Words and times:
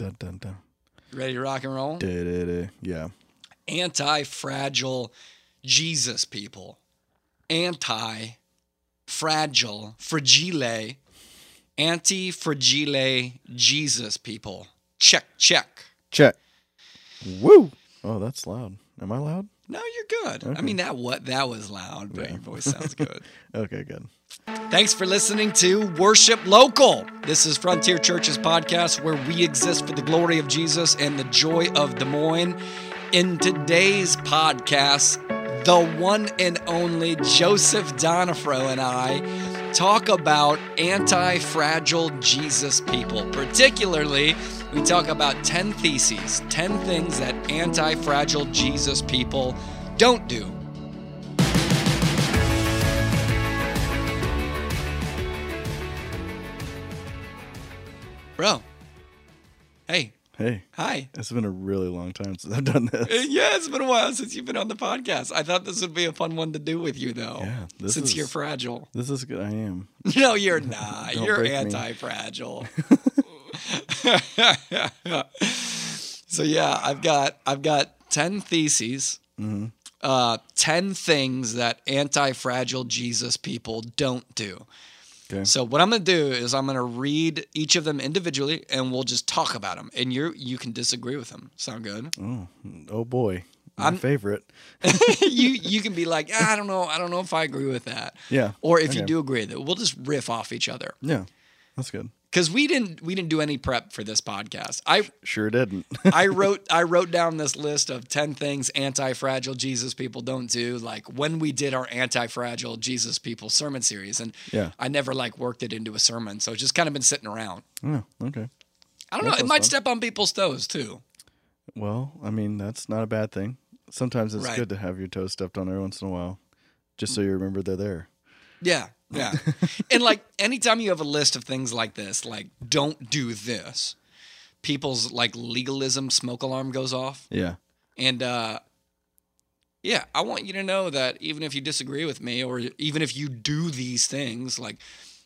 Dun, 0.00 0.16
dun, 0.18 0.38
dun. 0.38 0.56
Ready 1.12 1.34
to 1.34 1.40
rock 1.40 1.62
and 1.62 1.74
roll? 1.74 1.98
Da, 1.98 2.24
da, 2.24 2.44
da. 2.46 2.68
Yeah. 2.80 3.08
Anti 3.68 4.22
fragile 4.22 5.12
Jesus 5.62 6.24
people. 6.24 6.78
Anti 7.50 8.28
fragile, 9.06 9.96
fragile, 9.98 10.92
anti 11.76 12.30
fragile 12.30 13.32
Jesus 13.54 14.16
people. 14.16 14.68
Check, 14.98 15.24
check. 15.36 15.84
Check. 16.10 16.36
Woo. 17.42 17.70
Oh, 18.02 18.18
that's 18.18 18.46
loud. 18.46 18.78
Am 19.02 19.12
I 19.12 19.18
loud? 19.18 19.48
No, 19.68 19.80
you're 19.80 20.22
good. 20.38 20.56
I 20.56 20.62
mean 20.62 20.76
that 20.78 20.96
what 20.96 21.26
that 21.26 21.46
was 21.46 21.70
loud, 21.70 22.14
but 22.14 22.24
Yeah. 22.24 22.30
your 22.30 22.40
voice 22.40 22.64
sounds 22.64 22.94
good. 22.94 23.20
Okay, 23.54 23.82
good. 23.82 24.06
Thanks 24.70 24.94
for 24.94 25.06
listening 25.06 25.50
to 25.54 25.88
Worship 25.96 26.38
Local. 26.46 27.04
This 27.26 27.46
is 27.46 27.58
Frontier 27.58 27.98
Church's 27.98 28.38
podcast 28.38 29.02
where 29.02 29.16
we 29.26 29.42
exist 29.42 29.84
for 29.84 29.92
the 29.92 30.02
glory 30.02 30.38
of 30.38 30.46
Jesus 30.46 30.94
and 30.96 31.18
the 31.18 31.24
joy 31.24 31.66
of 31.74 31.96
Des 31.96 32.04
Moines. 32.04 32.56
In 33.10 33.38
today's 33.38 34.14
podcast, 34.18 35.18
the 35.64 35.84
one 36.00 36.28
and 36.38 36.60
only 36.68 37.16
Joseph 37.16 37.92
Donifro 37.96 38.70
and 38.70 38.80
I 38.80 39.72
talk 39.72 40.08
about 40.08 40.60
anti 40.78 41.40
fragile 41.40 42.10
Jesus 42.20 42.80
people. 42.82 43.28
Particularly, 43.30 44.36
we 44.72 44.82
talk 44.82 45.08
about 45.08 45.42
10 45.42 45.72
theses, 45.72 46.40
10 46.50 46.78
things 46.80 47.18
that 47.18 47.34
anti 47.50 47.96
fragile 47.96 48.44
Jesus 48.46 49.02
people 49.02 49.56
don't 49.96 50.28
do. 50.28 50.59
Bro, 58.40 58.62
hey, 59.86 60.12
Hey, 60.38 60.62
hi. 60.72 61.10
it's 61.12 61.30
been 61.30 61.44
a 61.44 61.50
really 61.50 61.88
long 61.88 62.14
time 62.14 62.38
since 62.38 62.54
I've 62.54 62.64
done 62.64 62.88
Uh, 62.90 63.04
this. 63.04 63.26
Yeah, 63.28 63.50
it's 63.56 63.68
been 63.68 63.82
a 63.82 63.86
while 63.86 64.14
since 64.14 64.34
you've 64.34 64.46
been 64.46 64.56
on 64.56 64.68
the 64.68 64.74
podcast. 64.76 65.30
I 65.30 65.42
thought 65.42 65.66
this 65.66 65.82
would 65.82 65.92
be 65.92 66.06
a 66.06 66.12
fun 66.14 66.36
one 66.36 66.54
to 66.54 66.58
do 66.58 66.80
with 66.80 66.98
you, 66.98 67.12
though. 67.12 67.40
Yeah, 67.42 67.66
this 67.78 67.92
since 67.92 68.08
is- 68.08 68.16
you're 68.16 68.26
fragile. 68.26 68.88
This 68.94 69.10
is 69.10 69.26
good. 69.26 69.40
I 69.40 69.50
am. 69.50 69.88
No, 70.16 70.32
you're 70.36 70.58
not. 70.62 71.16
You're 71.16 71.36
break 71.36 71.50
me. 71.52 71.56
anti-fragile. 71.58 72.66
so 76.26 76.42
yeah, 76.42 76.80
I've 76.82 77.02
got 77.02 77.36
I've 77.46 77.60
got 77.60 78.08
ten 78.08 78.40
theses, 78.40 79.20
Mm-hmm. 79.38 79.66
uh, 80.00 80.38
ten 80.54 80.94
things 80.94 81.56
that 81.56 81.82
anti-fragile 81.86 82.84
Jesus 82.84 83.36
people 83.36 83.82
don't 83.96 84.34
do. 84.34 84.64
Okay. 85.32 85.44
So 85.44 85.64
what 85.64 85.80
I'm 85.80 85.90
gonna 85.90 86.02
do 86.02 86.28
is 86.28 86.54
I'm 86.54 86.66
gonna 86.66 86.82
read 86.82 87.46
each 87.54 87.76
of 87.76 87.84
them 87.84 88.00
individually, 88.00 88.64
and 88.68 88.90
we'll 88.90 89.04
just 89.04 89.28
talk 89.28 89.54
about 89.54 89.76
them. 89.76 89.90
And 89.94 90.12
you 90.12 90.32
you 90.36 90.58
can 90.58 90.72
disagree 90.72 91.16
with 91.16 91.30
them. 91.30 91.50
Sound 91.56 91.84
good? 91.84 92.14
Oh, 92.20 92.48
oh 92.90 93.04
boy. 93.04 93.44
My 93.76 93.84
I'm- 93.86 93.96
favorite. 93.96 94.44
you 95.22 95.50
you 95.50 95.80
can 95.80 95.94
be 95.94 96.04
like, 96.04 96.30
"Ah, 96.34 96.52
I 96.52 96.56
don't 96.56 96.66
know, 96.66 96.84
I 96.84 96.98
don't 96.98 97.10
know 97.10 97.20
if 97.20 97.32
I 97.32 97.44
agree 97.44 97.66
with 97.66 97.84
that. 97.84 98.16
Yeah. 98.28 98.52
Or 98.60 98.80
if 98.80 98.94
you 98.94 99.02
do 99.02 99.18
agree 99.18 99.40
with 99.40 99.52
it, 99.52 99.62
we'll 99.62 99.76
just 99.76 99.96
riff 100.02 100.28
off 100.28 100.52
each 100.52 100.68
other. 100.68 100.94
Yeah. 101.00 101.24
That's 101.76 101.90
good. 101.90 102.10
Because 102.30 102.48
we 102.48 102.68
didn't 102.68 103.02
we 103.02 103.16
didn't 103.16 103.28
do 103.28 103.40
any 103.40 103.58
prep 103.58 103.92
for 103.92 104.04
this 104.04 104.20
podcast. 104.20 104.82
I 104.86 105.10
Sure 105.24 105.50
didn't. 105.50 105.86
I 106.12 106.28
wrote 106.28 106.64
I 106.70 106.84
wrote 106.84 107.10
down 107.10 107.38
this 107.38 107.56
list 107.56 107.90
of 107.90 108.08
ten 108.08 108.34
things 108.34 108.68
anti-fragile 108.70 109.54
Jesus 109.54 109.94
people 109.94 110.20
don't 110.22 110.46
do. 110.48 110.78
Like 110.78 111.06
when 111.08 111.40
we 111.40 111.50
did 111.50 111.74
our 111.74 111.88
anti-fragile 111.90 112.76
Jesus 112.76 113.18
people 113.18 113.50
sermon 113.50 113.82
series, 113.82 114.20
and 114.20 114.32
Yeah. 114.52 114.70
I 114.78 114.86
never 114.88 115.12
like 115.12 115.38
worked 115.38 115.62
it 115.64 115.72
into 115.72 115.94
a 115.94 115.98
sermon, 115.98 116.38
so 116.38 116.52
it's 116.52 116.60
just 116.60 116.74
kind 116.74 116.86
of 116.86 116.92
been 116.92 117.02
sitting 117.02 117.26
around. 117.28 117.62
oh, 117.84 118.04
okay. 118.22 118.48
I 119.10 119.16
don't 119.16 119.26
know. 119.26 119.32
It 119.34 119.46
might 119.46 119.62
fun. 119.62 119.62
step 119.64 119.86
on 119.88 119.98
people's 119.98 120.30
toes 120.30 120.68
too. 120.68 121.02
Well, 121.74 122.12
I 122.22 122.30
mean, 122.30 122.58
that's 122.58 122.88
not 122.88 123.02
a 123.02 123.06
bad 123.08 123.32
thing. 123.32 123.56
Sometimes 123.90 124.34
it's 124.36 124.44
Right. 124.44 124.56
good 124.56 124.68
to 124.68 124.76
have 124.76 124.98
your 125.00 125.08
toes 125.08 125.32
stepped 125.32 125.58
on 125.58 125.68
every 125.68 125.80
once 125.80 126.00
in 126.00 126.06
a 126.06 126.10
while, 126.12 126.38
just 126.96 127.12
so 127.14 127.20
mm. 127.22 127.24
you 127.24 127.32
remember 127.32 127.60
they're 127.60 127.74
there. 127.76 128.08
Yeah, 128.62 128.88
yeah. 129.10 129.32
and 129.90 130.02
like 130.02 130.24
anytime 130.38 130.80
you 130.80 130.90
have 130.90 131.00
a 131.00 131.04
list 131.04 131.36
of 131.36 131.44
things 131.44 131.72
like 131.72 131.94
this, 131.94 132.24
like 132.24 132.48
don't 132.66 133.10
do 133.10 133.34
this, 133.34 133.96
people's 134.62 135.10
like 135.12 135.32
legalism 135.34 136.10
smoke 136.10 136.42
alarm 136.42 136.70
goes 136.70 136.92
off. 136.92 137.26
Yeah. 137.30 137.56
And 137.98 138.22
uh 138.22 138.60
yeah, 139.82 140.04
I 140.14 140.20
want 140.20 140.44
you 140.44 140.52
to 140.54 140.62
know 140.62 140.90
that 140.90 141.16
even 141.20 141.42
if 141.42 141.54
you 141.54 141.60
disagree 141.62 142.04
with 142.04 142.20
me 142.20 142.44
or 142.44 142.60
even 142.76 143.00
if 143.00 143.16
you 143.16 143.28
do 143.30 143.70
these 143.70 144.06
things, 144.06 144.58
like 144.58 144.76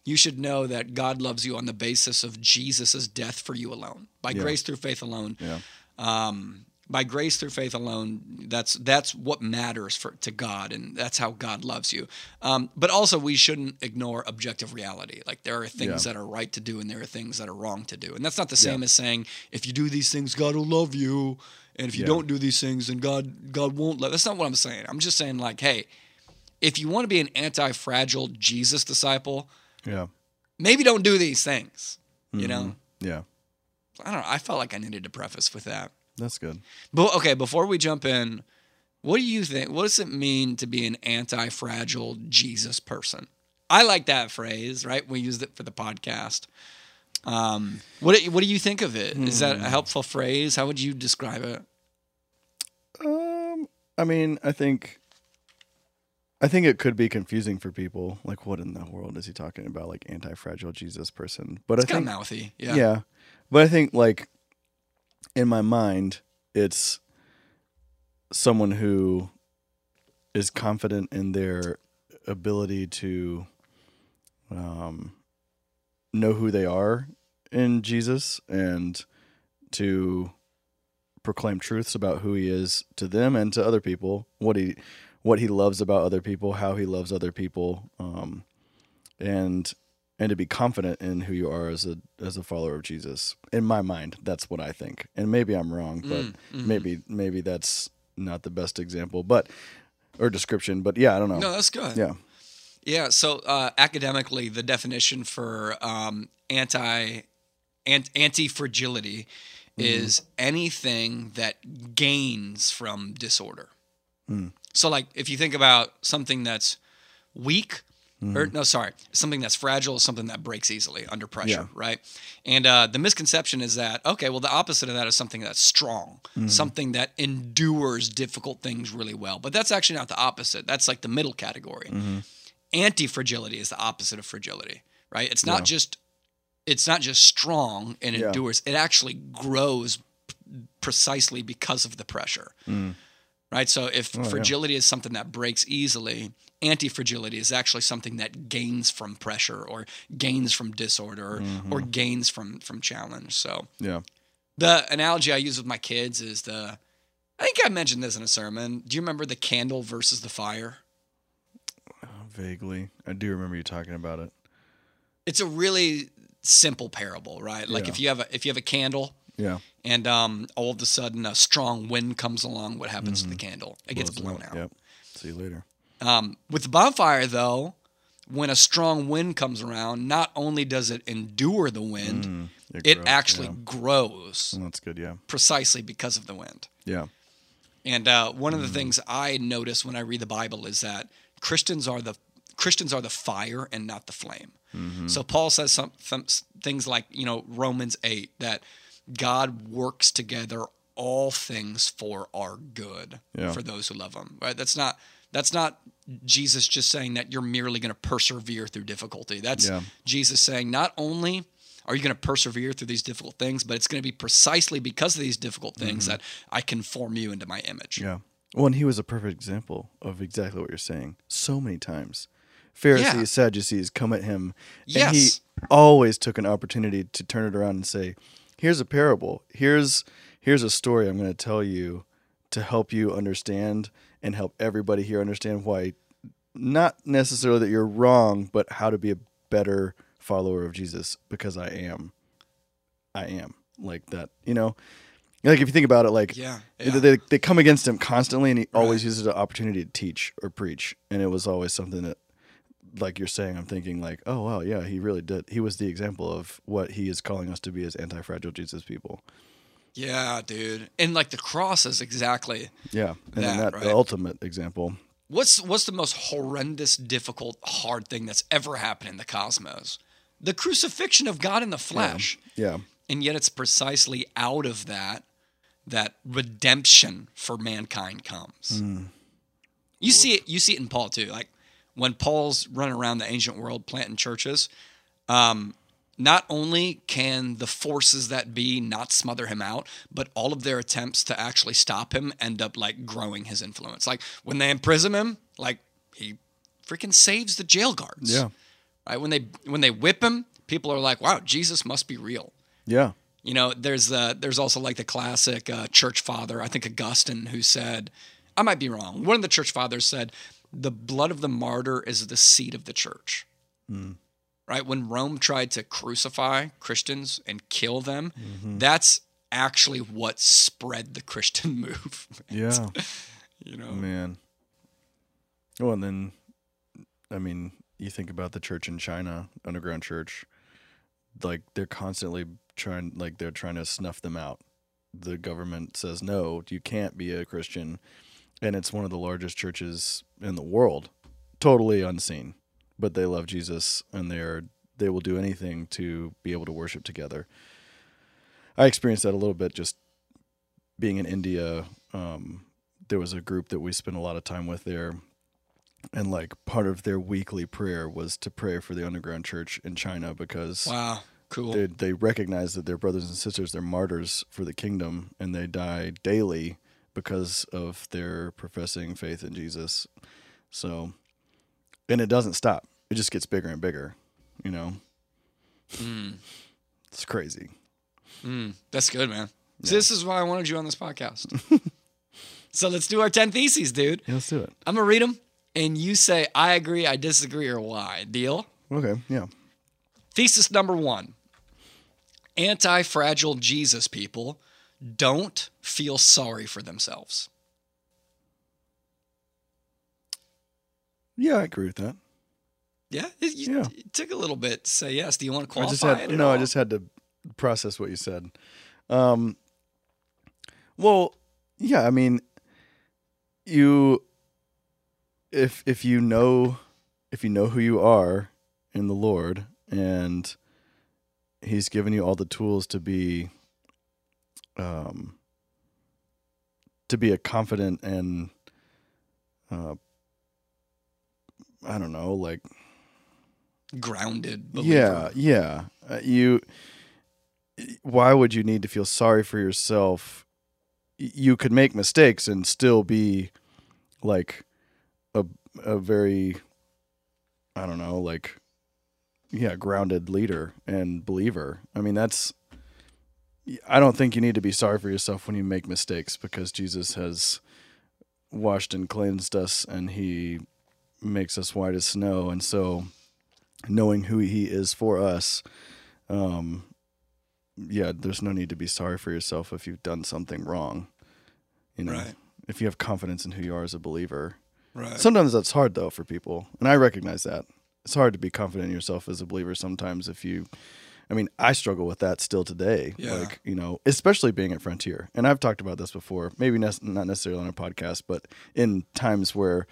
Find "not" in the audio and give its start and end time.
18.38-18.48, 24.26-24.36, 98.16-98.42, 129.99-130.09, 135.47-135.61, 136.88-137.03, 180.08-180.31, 193.87-194.06, 204.76-204.98, 205.52-205.80, 210.70-210.92, 236.55-236.96, 286.17-286.44, 288.81-289.11, 487.02-487.26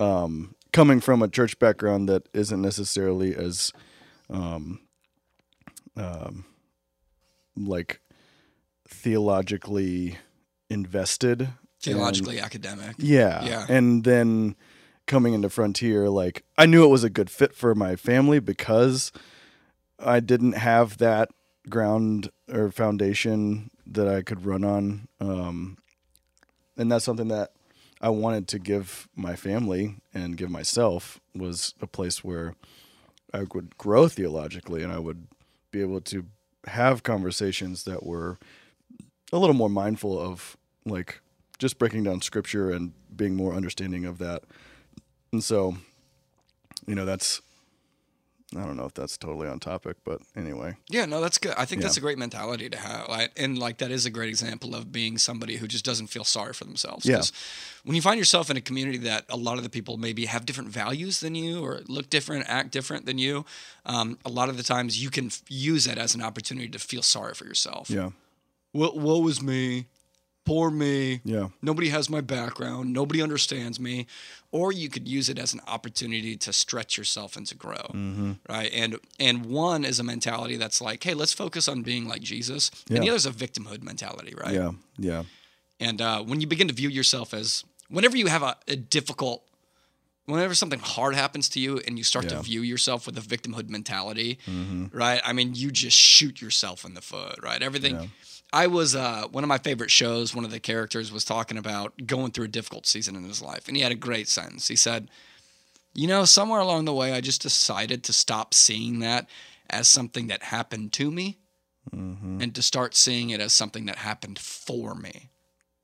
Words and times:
um, 0.00 0.54
coming 0.72 1.00
from 1.00 1.22
a 1.22 1.28
church 1.28 1.58
background 1.58 2.08
that 2.08 2.28
isn't 2.34 2.60
necessarily 2.60 3.34
as 3.34 3.72
um, 4.30 4.80
um, 5.96 6.44
like 7.56 8.00
theologically 8.88 10.18
invested 10.70 11.48
Theologically 11.82 12.38
academic. 12.38 12.94
yeah. 12.98 13.44
Yeah. 13.44 13.66
And 13.68 14.04
then 14.04 14.54
coming 15.06 15.34
into 15.34 15.48
Frontier, 15.48 16.08
like 16.08 16.44
I 16.56 16.64
knew 16.66 16.84
it 16.84 16.88
was 16.88 17.02
a 17.02 17.10
good 17.10 17.28
fit 17.28 17.54
for 17.54 17.74
my 17.74 17.96
family 17.96 18.38
because 18.38 19.10
I 20.04 20.20
didn't 20.20 20.52
have 20.52 20.98
that 20.98 21.30
ground 21.68 22.30
or 22.50 22.70
foundation 22.70 23.70
that 23.86 24.08
I 24.08 24.22
could 24.22 24.44
run 24.44 24.64
on. 24.64 25.08
Um, 25.20 25.78
and 26.76 26.90
that's 26.90 27.04
something 27.04 27.28
that 27.28 27.52
I 28.00 28.08
wanted 28.08 28.48
to 28.48 28.58
give 28.58 29.08
my 29.14 29.36
family 29.36 29.96
and 30.12 30.36
give 30.36 30.50
myself 30.50 31.20
was 31.34 31.74
a 31.80 31.86
place 31.86 32.24
where 32.24 32.54
I 33.32 33.44
would 33.54 33.78
grow 33.78 34.08
theologically 34.08 34.82
and 34.82 34.92
I 34.92 34.98
would 34.98 35.26
be 35.70 35.80
able 35.80 36.00
to 36.02 36.26
have 36.66 37.02
conversations 37.02 37.84
that 37.84 38.04
were 38.04 38.38
a 39.32 39.38
little 39.38 39.54
more 39.54 39.70
mindful 39.70 40.18
of 40.18 40.56
like 40.84 41.20
just 41.58 41.78
breaking 41.78 42.02
down 42.02 42.20
scripture 42.20 42.70
and 42.70 42.92
being 43.14 43.36
more 43.36 43.54
understanding 43.54 44.04
of 44.04 44.18
that. 44.18 44.42
And 45.32 45.42
so, 45.42 45.76
you 46.86 46.94
know, 46.94 47.04
that's 47.04 47.40
I 48.56 48.64
don't 48.64 48.76
know 48.76 48.84
if 48.84 48.94
that's 48.94 49.16
totally 49.16 49.48
on 49.48 49.58
topic, 49.60 49.96
but 50.04 50.20
anyway. 50.36 50.76
Yeah, 50.88 51.06
no, 51.06 51.20
that's 51.20 51.38
good. 51.38 51.54
I 51.56 51.64
think 51.64 51.80
that's 51.82 51.96
a 51.96 52.00
great 52.00 52.18
mentality 52.18 52.68
to 52.68 52.76
have. 52.76 53.08
Like, 53.08 53.32
and 53.36 53.58
like 53.58 53.78
that 53.78 53.90
is 53.90 54.04
a 54.06 54.10
great 54.10 54.28
example 54.28 54.74
of 54.74 54.92
being 54.92 55.18
somebody 55.18 55.56
who 55.56 55.66
just 55.66 55.84
doesn't 55.84 56.08
feel 56.08 56.24
sorry 56.24 56.52
for 56.52 56.64
themselves. 56.64 57.06
Yeah. 57.06 57.16
'Cause 57.16 57.32
when 57.84 57.96
you 57.96 58.02
find 58.02 58.18
yourself 58.18 58.50
in 58.50 58.56
a 58.56 58.60
community 58.60 58.98
that 58.98 59.24
a 59.28 59.36
lot 59.36 59.56
of 59.58 59.64
the 59.64 59.70
people 59.70 59.96
maybe 59.96 60.26
have 60.26 60.44
different 60.46 60.70
values 60.70 61.20
than 61.20 61.34
you 61.34 61.60
or 61.64 61.82
look 61.88 62.10
different, 62.10 62.44
act 62.48 62.70
different 62.72 63.06
than 63.06 63.18
you, 63.18 63.44
um, 63.86 64.18
a 64.24 64.28
lot 64.30 64.48
of 64.48 64.56
the 64.56 64.62
times 64.62 65.02
you 65.02 65.10
can 65.10 65.26
f- 65.26 65.42
use 65.48 65.86
it 65.86 65.98
as 65.98 66.14
an 66.14 66.22
opportunity 66.22 66.68
to 66.68 66.78
feel 66.78 67.02
sorry 67.02 67.34
for 67.34 67.44
yourself. 67.44 67.88
Yeah. 67.90 68.10
What 68.72 68.96
woe 68.96 69.26
is 69.28 69.42
me? 69.42 69.86
Poor 70.44 70.70
me. 70.70 71.20
Yeah. 71.24 71.48
Nobody 71.62 71.88
has 71.90 72.10
my 72.10 72.20
background. 72.20 72.92
Nobody 72.92 73.22
understands 73.22 73.78
me. 73.78 74.06
Or 74.50 74.72
you 74.72 74.88
could 74.88 75.06
use 75.08 75.28
it 75.28 75.38
as 75.38 75.54
an 75.54 75.60
opportunity 75.68 76.36
to 76.38 76.52
stretch 76.52 76.98
yourself 76.98 77.36
and 77.36 77.46
to 77.46 77.54
grow. 77.54 77.76
Mm-hmm. 77.94 78.32
Right. 78.48 78.70
And 78.74 78.98
and 79.20 79.46
one 79.46 79.84
is 79.84 80.00
a 80.00 80.04
mentality 80.04 80.56
that's 80.56 80.80
like, 80.80 81.04
hey, 81.04 81.14
let's 81.14 81.32
focus 81.32 81.68
on 81.68 81.82
being 81.82 82.08
like 82.08 82.22
Jesus. 82.22 82.70
And 82.90 82.98
the 83.02 83.08
other 83.10 83.16
is 83.16 83.26
a 83.26 83.30
victimhood 83.30 83.82
mentality, 83.82 84.34
right? 84.36 84.52
Yeah. 84.54 84.72
Yeah. 84.98 85.22
And 85.78 86.00
uh, 86.02 86.22
when 86.22 86.40
you 86.40 86.46
begin 86.46 86.68
to 86.68 86.74
view 86.74 86.88
yourself 86.88 87.32
as 87.34 87.64
whenever 87.88 88.16
you 88.16 88.26
have 88.26 88.42
a, 88.42 88.56
a 88.68 88.76
difficult 88.76 89.44
whenever 90.26 90.54
something 90.54 90.78
hard 90.78 91.14
happens 91.14 91.48
to 91.50 91.60
you 91.60 91.80
and 91.86 91.98
you 91.98 92.04
start 92.04 92.28
to 92.28 92.40
view 92.42 92.62
yourself 92.62 93.06
with 93.06 93.18
a 93.18 93.20
victimhood 93.20 93.68
mentality, 93.68 94.38
Mm-hmm. 94.46 94.96
right? 94.96 95.20
I 95.24 95.32
mean, 95.32 95.54
you 95.54 95.70
just 95.72 95.96
shoot 95.96 96.40
yourself 96.40 96.84
in 96.84 96.94
the 96.94 97.00
foot, 97.00 97.38
right? 97.42 97.60
Everything. 97.60 97.94
Yeah. 97.96 98.06
I 98.52 98.66
was 98.66 98.94
uh, 98.94 99.26
one 99.30 99.44
of 99.44 99.48
my 99.48 99.58
favorite 99.58 99.90
shows. 99.90 100.34
One 100.34 100.44
of 100.44 100.50
the 100.50 100.60
characters 100.60 101.10
was 101.10 101.24
talking 101.24 101.56
about 101.56 101.94
going 102.06 102.32
through 102.32 102.44
a 102.46 102.48
difficult 102.48 102.86
season 102.86 103.16
in 103.16 103.24
his 103.24 103.40
life, 103.40 103.66
and 103.68 103.76
he 103.76 103.82
had 103.82 103.92
a 103.92 103.96
great 103.96 104.28
sentence. 104.28 104.68
He 104.68 104.76
said, 104.76 105.08
"You 105.94 106.06
know, 106.06 106.24
somewhere 106.26 106.60
along 106.60 106.84
the 106.84 106.92
way, 106.94 107.12
I 107.12 107.20
just 107.20 107.40
decided 107.42 108.04
to 108.04 108.12
stop 108.12 108.52
seeing 108.52 108.98
that 109.00 109.26
as 109.70 109.88
something 109.88 110.26
that 110.26 110.42
happened 110.44 110.92
to 110.94 111.10
me, 111.10 111.38
Mm-hmm. 111.92 112.40
and 112.40 112.54
to 112.54 112.62
start 112.62 112.94
seeing 112.94 113.30
it 113.30 113.40
as 113.40 113.52
something 113.54 113.86
that 113.86 113.96
happened 113.96 114.38
for 114.38 114.94
me." 114.94 115.30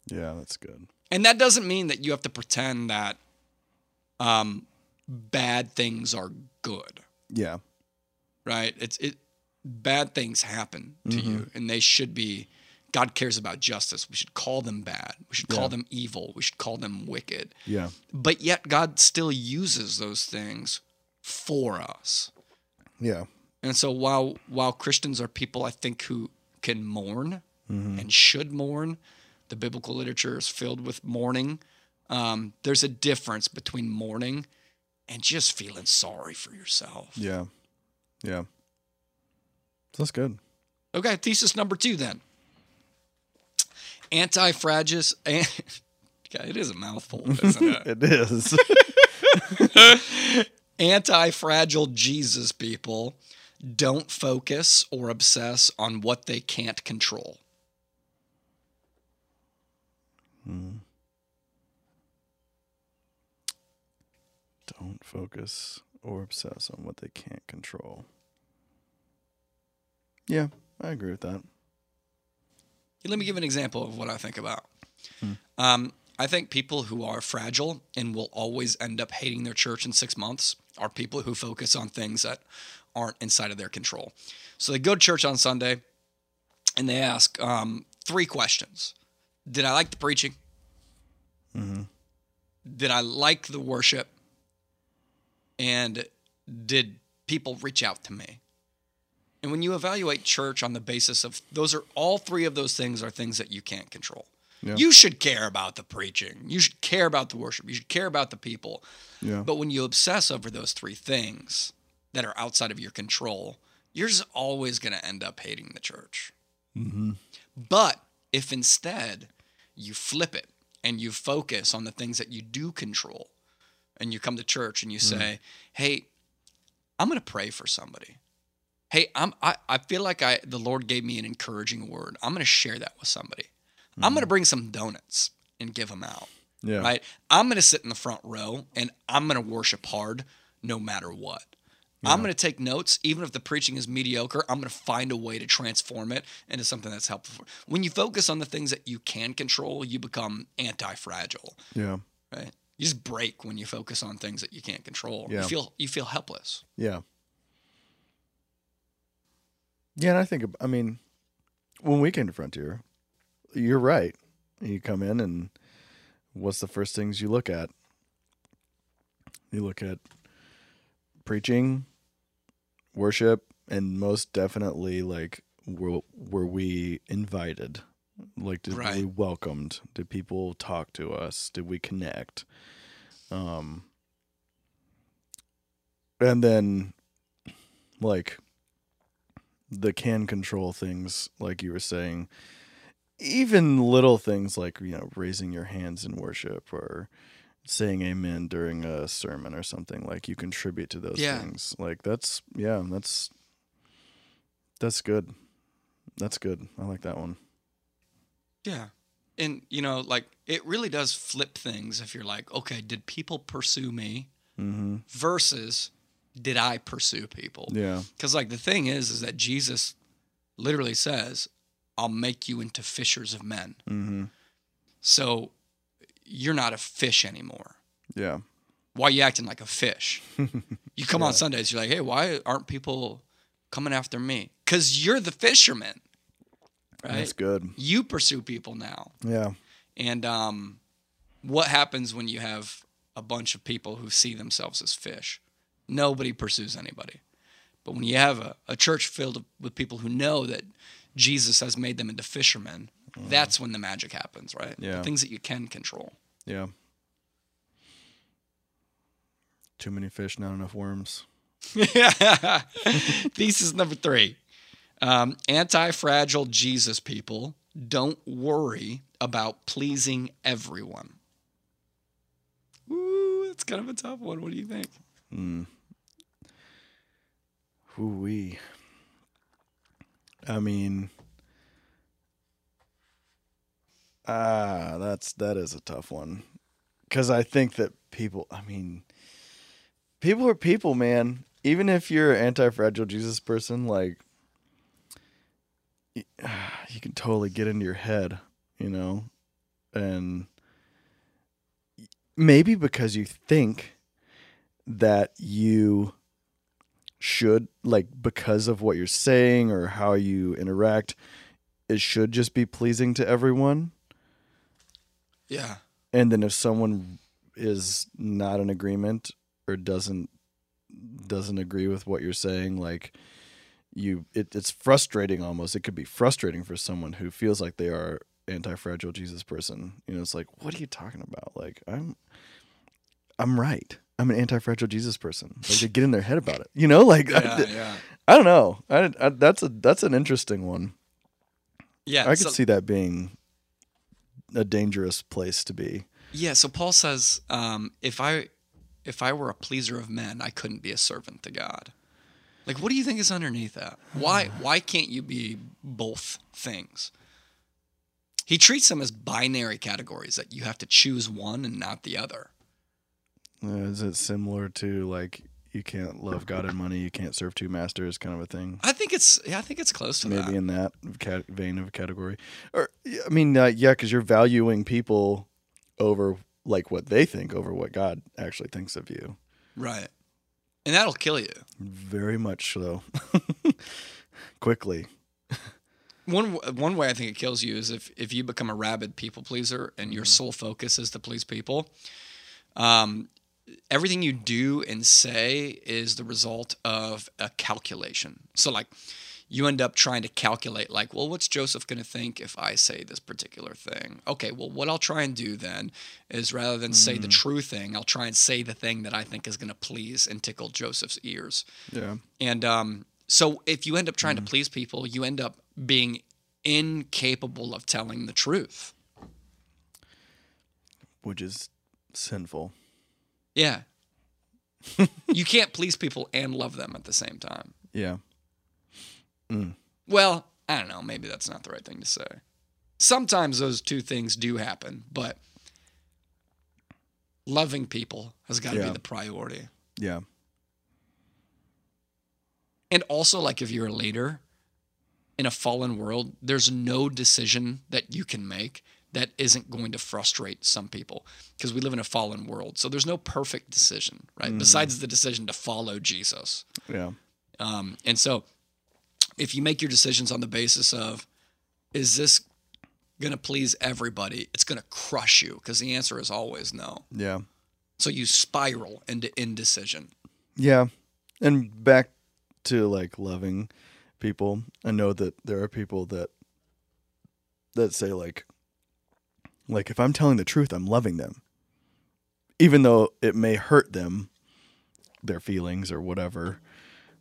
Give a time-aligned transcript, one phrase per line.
[0.07, 0.35] Yeah.
[0.39, 0.89] That's good.
[1.11, 3.17] And that doesn't mean that you have to pretend that
[4.21, 4.67] um,
[5.09, 6.31] bad things are
[6.63, 7.59] good, Yeah.
[8.45, 8.75] right?
[8.79, 9.17] It's it
[9.65, 11.31] bad things happen to Mm-hmm.
[11.31, 12.49] you, and they should be.
[12.93, 14.09] God cares about justice.
[14.09, 15.15] We should call them bad.
[15.29, 15.69] We should call Yeah.
[15.69, 16.33] them evil.
[16.35, 17.55] We should call them wicked.
[17.67, 17.91] Yeah.
[18.13, 20.81] But yet, God still uses those things
[21.21, 22.31] for us.
[22.99, 23.25] Yeah.
[23.63, 26.31] And so, while while Christians are people, I think who
[26.63, 28.97] can mourn and should mourn,
[29.51, 31.59] the biblical literature is filled with mourning.
[32.09, 34.47] Um, there's a difference between mourning
[35.07, 37.11] and just feeling sorry for yourself.
[37.15, 37.45] Yeah.
[38.23, 38.45] Yeah.
[39.93, 40.39] So that's good.
[40.95, 42.23] Okay, thesis number two then.
[44.13, 45.03] Anti-fragile.
[45.27, 45.45] An-
[46.33, 48.03] God, it is a mouthful, isn't it?
[48.03, 48.59] It is.
[50.79, 53.15] Anti-fragile Jesus people
[53.77, 57.39] don't focus or obsess on what they can't control.
[60.45, 60.77] Hmm.
[64.79, 68.05] Don't focus or obsess on what they can't control.
[70.29, 70.49] Yeah,
[70.81, 71.43] I agree with that.
[73.07, 74.65] Let me give an example of what I think about.
[75.57, 79.87] Um, I think people who are fragile and will always end up hating their church
[79.87, 82.41] in six months are people who focus on things that
[82.95, 84.13] aren't inside of their control.
[84.59, 85.81] So they go to church on Sunday
[86.77, 88.95] and they ask um, three questions
[89.51, 90.35] Did I like the preaching?
[92.77, 94.09] Did I like the worship?
[95.59, 96.05] And
[96.67, 98.41] did people reach out to me?
[99.43, 102.77] And when you evaluate church on the basis of those are all three of those
[102.77, 104.27] things are things that you can't control.
[104.63, 104.75] Yeah.
[104.77, 106.43] You should care about the preaching.
[106.47, 107.69] You should care about the worship.
[107.69, 108.83] You should care about the people.
[109.23, 109.43] Yeah.
[109.43, 111.73] But when you obsess over those three things
[112.13, 113.59] that are outside of your control,
[113.93, 116.33] you're just always going to end up hating the church.
[116.77, 117.13] Mm-hmm.
[117.57, 118.03] But
[118.33, 119.29] if instead
[119.77, 120.49] you flip it
[120.83, 123.31] and you focus on the things that you do control,
[124.01, 125.03] and you come to church and you mm.
[125.03, 125.41] say,
[125.73, 126.07] "Hey,
[126.99, 128.17] I'm going to pray for somebody.
[128.91, 132.17] Hey, I'm I, I feel like I the Lord gave me an encouraging word.
[132.23, 133.45] I'm going to share that with somebody.
[133.97, 134.29] I'm going to mm-hmm.
[134.29, 136.29] bring some donuts and give them out.
[136.63, 136.79] Yeah.
[136.79, 137.03] Right?
[137.31, 140.25] I'm going to sit in the front row and I'm going to worship hard
[140.63, 141.43] no matter what.
[142.05, 144.45] I'm going to take notes, even if the preaching is mediocre.
[144.49, 147.45] I'm going to find a way to transform it into something that's helpful.
[147.67, 151.97] When you focus on the things that you can control, you become anti-fragile, Yeah.
[152.33, 152.53] right?
[152.77, 155.27] You just break when you focus on things that you can't control.
[155.29, 155.43] Yeah.
[155.43, 156.63] You feel you feel helpless.
[156.77, 157.01] Yeah.
[160.01, 161.01] Yeah, and I think I mean,
[161.81, 162.83] when we came to Frontier,
[163.53, 164.15] you're right.
[164.61, 165.51] You come in and
[166.33, 167.69] what's the first things you look at?
[169.51, 169.99] You look at
[171.25, 171.87] preaching,
[172.95, 177.81] worship, and most definitely like were were we invited?
[178.37, 179.81] Like did we welcomed?
[179.95, 181.51] Did people talk to us?
[181.51, 182.45] Did we connect?
[183.33, 183.83] Um
[186.21, 186.93] and then
[188.01, 188.39] like
[189.71, 192.29] the can control things like you were saying
[193.21, 197.09] even little things like you know raising your hands in worship or
[197.67, 201.39] saying amen during a sermon or something like you contribute to those Yeah.
[201.39, 201.75] things.
[201.79, 203.31] Like that's yeah that's
[204.81, 205.35] that's good.
[206.17, 206.69] That's good.
[206.79, 207.37] I like that one.
[208.65, 208.87] Yeah.
[209.37, 213.39] And you know, like it really does flip things if you're like, okay, did people
[213.39, 214.97] pursue me mm-hmm.
[215.09, 215.91] versus
[216.43, 217.69] did I pursue people?
[217.73, 219.95] yeah Because like the thing is, is that Jesus
[220.57, 221.49] literally says,
[221.97, 224.25] "I'll make you into fishers of men." mm-hmm
[225.01, 225.51] So
[226.25, 227.77] you're not a fish anymore.
[228.15, 228.39] yeah
[228.95, 230.23] Why are you acting like a fish?
[230.99, 233.23] You come on Sundays, you're like, "Hey, why aren't people
[233.71, 236.01] coming after me?" Because you're the fisherman,
[237.05, 237.15] right?
[237.19, 239.13] that's good You pursue people now.
[239.25, 239.53] yeah
[239.97, 240.81] And um,
[241.43, 242.83] what happens when you have
[243.15, 245.41] a bunch of people who see themselves as fish?
[245.89, 247.21] Nobody pursues anybody.
[247.85, 250.63] But when you have a, a church filled with people who know that
[251.17, 252.91] Jesus has made them into fishermen,
[253.29, 254.79] that's when the magic happens, right?
[254.81, 254.85] Mm.
[254.85, 254.97] Yeah.
[254.99, 256.13] The things that you can control.
[256.47, 256.67] yeah
[259.79, 261.25] too many fish not enough worms
[263.35, 264.37] Thesis number three
[265.01, 267.55] um, anti fragile Jesus people
[267.89, 271.15] don't worry about pleasing everyone.
[272.91, 274.41] Ooh, that's kind of a tough one.
[274.41, 274.89] What do you think?
[275.33, 275.67] Mm.
[277.99, 278.61] Hoo-wee.
[280.47, 281.11] I mean,
[284.25, 286.45] ah, that's that is a tough one,
[287.09, 288.47] because I think that people.
[288.53, 289.03] I mean,
[290.21, 291.43] people are people, man.
[291.65, 294.21] Even if you're an anti-fragile Jesus person, like
[296.15, 298.39] you can totally get into your head,
[298.79, 299.25] you know,
[299.93, 300.47] and
[302.37, 303.97] maybe because you think
[304.87, 306.15] that you
[307.19, 311.15] should like because of what you're saying or how you interact
[311.89, 313.93] it should just be pleasing to everyone.
[315.49, 315.77] Yeah.
[316.13, 317.19] and then if someone
[317.57, 319.31] is not in agreement
[319.67, 320.29] or doesn't
[321.27, 323.17] doesn't agree with what you're saying like
[323.95, 325.75] you it, it's frustrating almost.
[325.75, 330.03] It could be frustrating for someone who feels like they are anti-fragile jesus person.
[330.07, 331.53] You know it's like what are you talking about?
[331.57, 332.17] Like i'm
[333.39, 336.69] i'm right i'm an anti-fragile jesus person like they get in their head about it
[336.75, 337.57] you know like Yeah.
[337.59, 337.97] I, yeah.
[338.27, 340.95] I don't know I, I, that's a that's an interesting one
[342.07, 342.23] Yeah.
[342.25, 343.37] i could so, see that being
[344.55, 346.55] a dangerous place to be Yeah.
[346.55, 348.49] So Paul says, um, if I
[349.05, 351.93] if I were a pleaser of men, I couldn't be a servant to God.
[352.67, 353.99] Like, what do you think is underneath that?
[354.15, 357.13] Why why can't you be both things?
[358.47, 362.17] He treats them as binary categories that you have to choose one and not the
[362.17, 362.49] other.
[363.65, 365.43] Uh, is it similar to like
[365.73, 368.79] you can't love God and money, you can't serve two masters, kind of a thing?
[368.83, 370.55] I think it's yeah, I think it's close to Maybe that.
[370.55, 372.37] in that cat- vein of a category,
[372.73, 372.89] or
[373.27, 375.49] I mean, uh, yeah, because you're valuing people
[375.99, 379.37] over like what they think over what God actually thinks of you.
[379.77, 380.09] Right.
[380.87, 381.49] And that'll kill you.
[381.79, 383.03] Very much so.
[384.61, 385.07] Quickly,
[386.25, 389.17] One one way I think it kills you is if if you become a rabid
[389.17, 390.15] people pleaser and Mm-hmm.
[390.15, 391.89] your sole focus is to please people.
[392.77, 393.29] Um,
[393.91, 398.41] everything you do and say is the result of a calculation.
[398.55, 398.87] So like
[399.51, 402.75] you end up trying to calculate like, well, what's Joseph going to think if I
[402.75, 404.21] say this particular thing?
[404.27, 405.91] Okay, well, what I'll try and do then
[406.29, 409.25] is rather than say the true thing, I'll try and say the thing that I
[409.25, 411.65] think is going to please and tickle Joseph's ears.
[411.91, 414.45] yeah, And um, so if you end up trying Mm-hmm.
[414.45, 416.21] to please people, you end up being
[416.63, 418.93] incapable of telling the truth.
[421.23, 421.69] which is
[422.15, 422.73] sinful.
[423.59, 423.81] Yeah.
[425.27, 427.75] you can't please people and love them at the same time.
[427.93, 428.19] Yeah,
[429.51, 429.75] mm.
[430.07, 431.03] Well, I don't know.
[431.03, 432.25] Maybe that's not the right thing to say.
[432.99, 435.37] Sometimes those two things do happen, but
[437.47, 438.85] loving people has got to Yeah.
[438.87, 439.69] be the priority.
[439.99, 440.21] yeah,
[442.91, 444.41] And also, like if you're a leader
[445.37, 449.99] in a fallen world, there's no decision that you can make that isn't going to
[449.99, 452.79] frustrate some people because we live in a fallen world.
[452.79, 454.57] So there's no perfect decision, right?
[454.57, 456.65] Besides the decision to follow Jesus.
[456.89, 457.13] Yeah.
[457.59, 458.45] Um, and so
[459.39, 461.27] if you make your decisions on the basis of,
[461.95, 462.43] is this
[463.21, 464.49] going to please everybody?
[464.53, 466.99] It's going to crush you because the answer is always no.
[467.11, 467.41] Yeah.
[467.99, 470.11] So you spiral into indecision.
[470.55, 470.87] Yeah.
[471.41, 472.11] And back
[472.65, 473.71] to like loving
[474.21, 474.63] people.
[474.85, 476.31] I know that there are people that
[477.75, 478.45] that say like
[479.69, 481.43] like if I'm telling the truth, I'm loving them.
[482.59, 484.31] Even though it may hurt them
[485.23, 486.61] their feelings or whatever.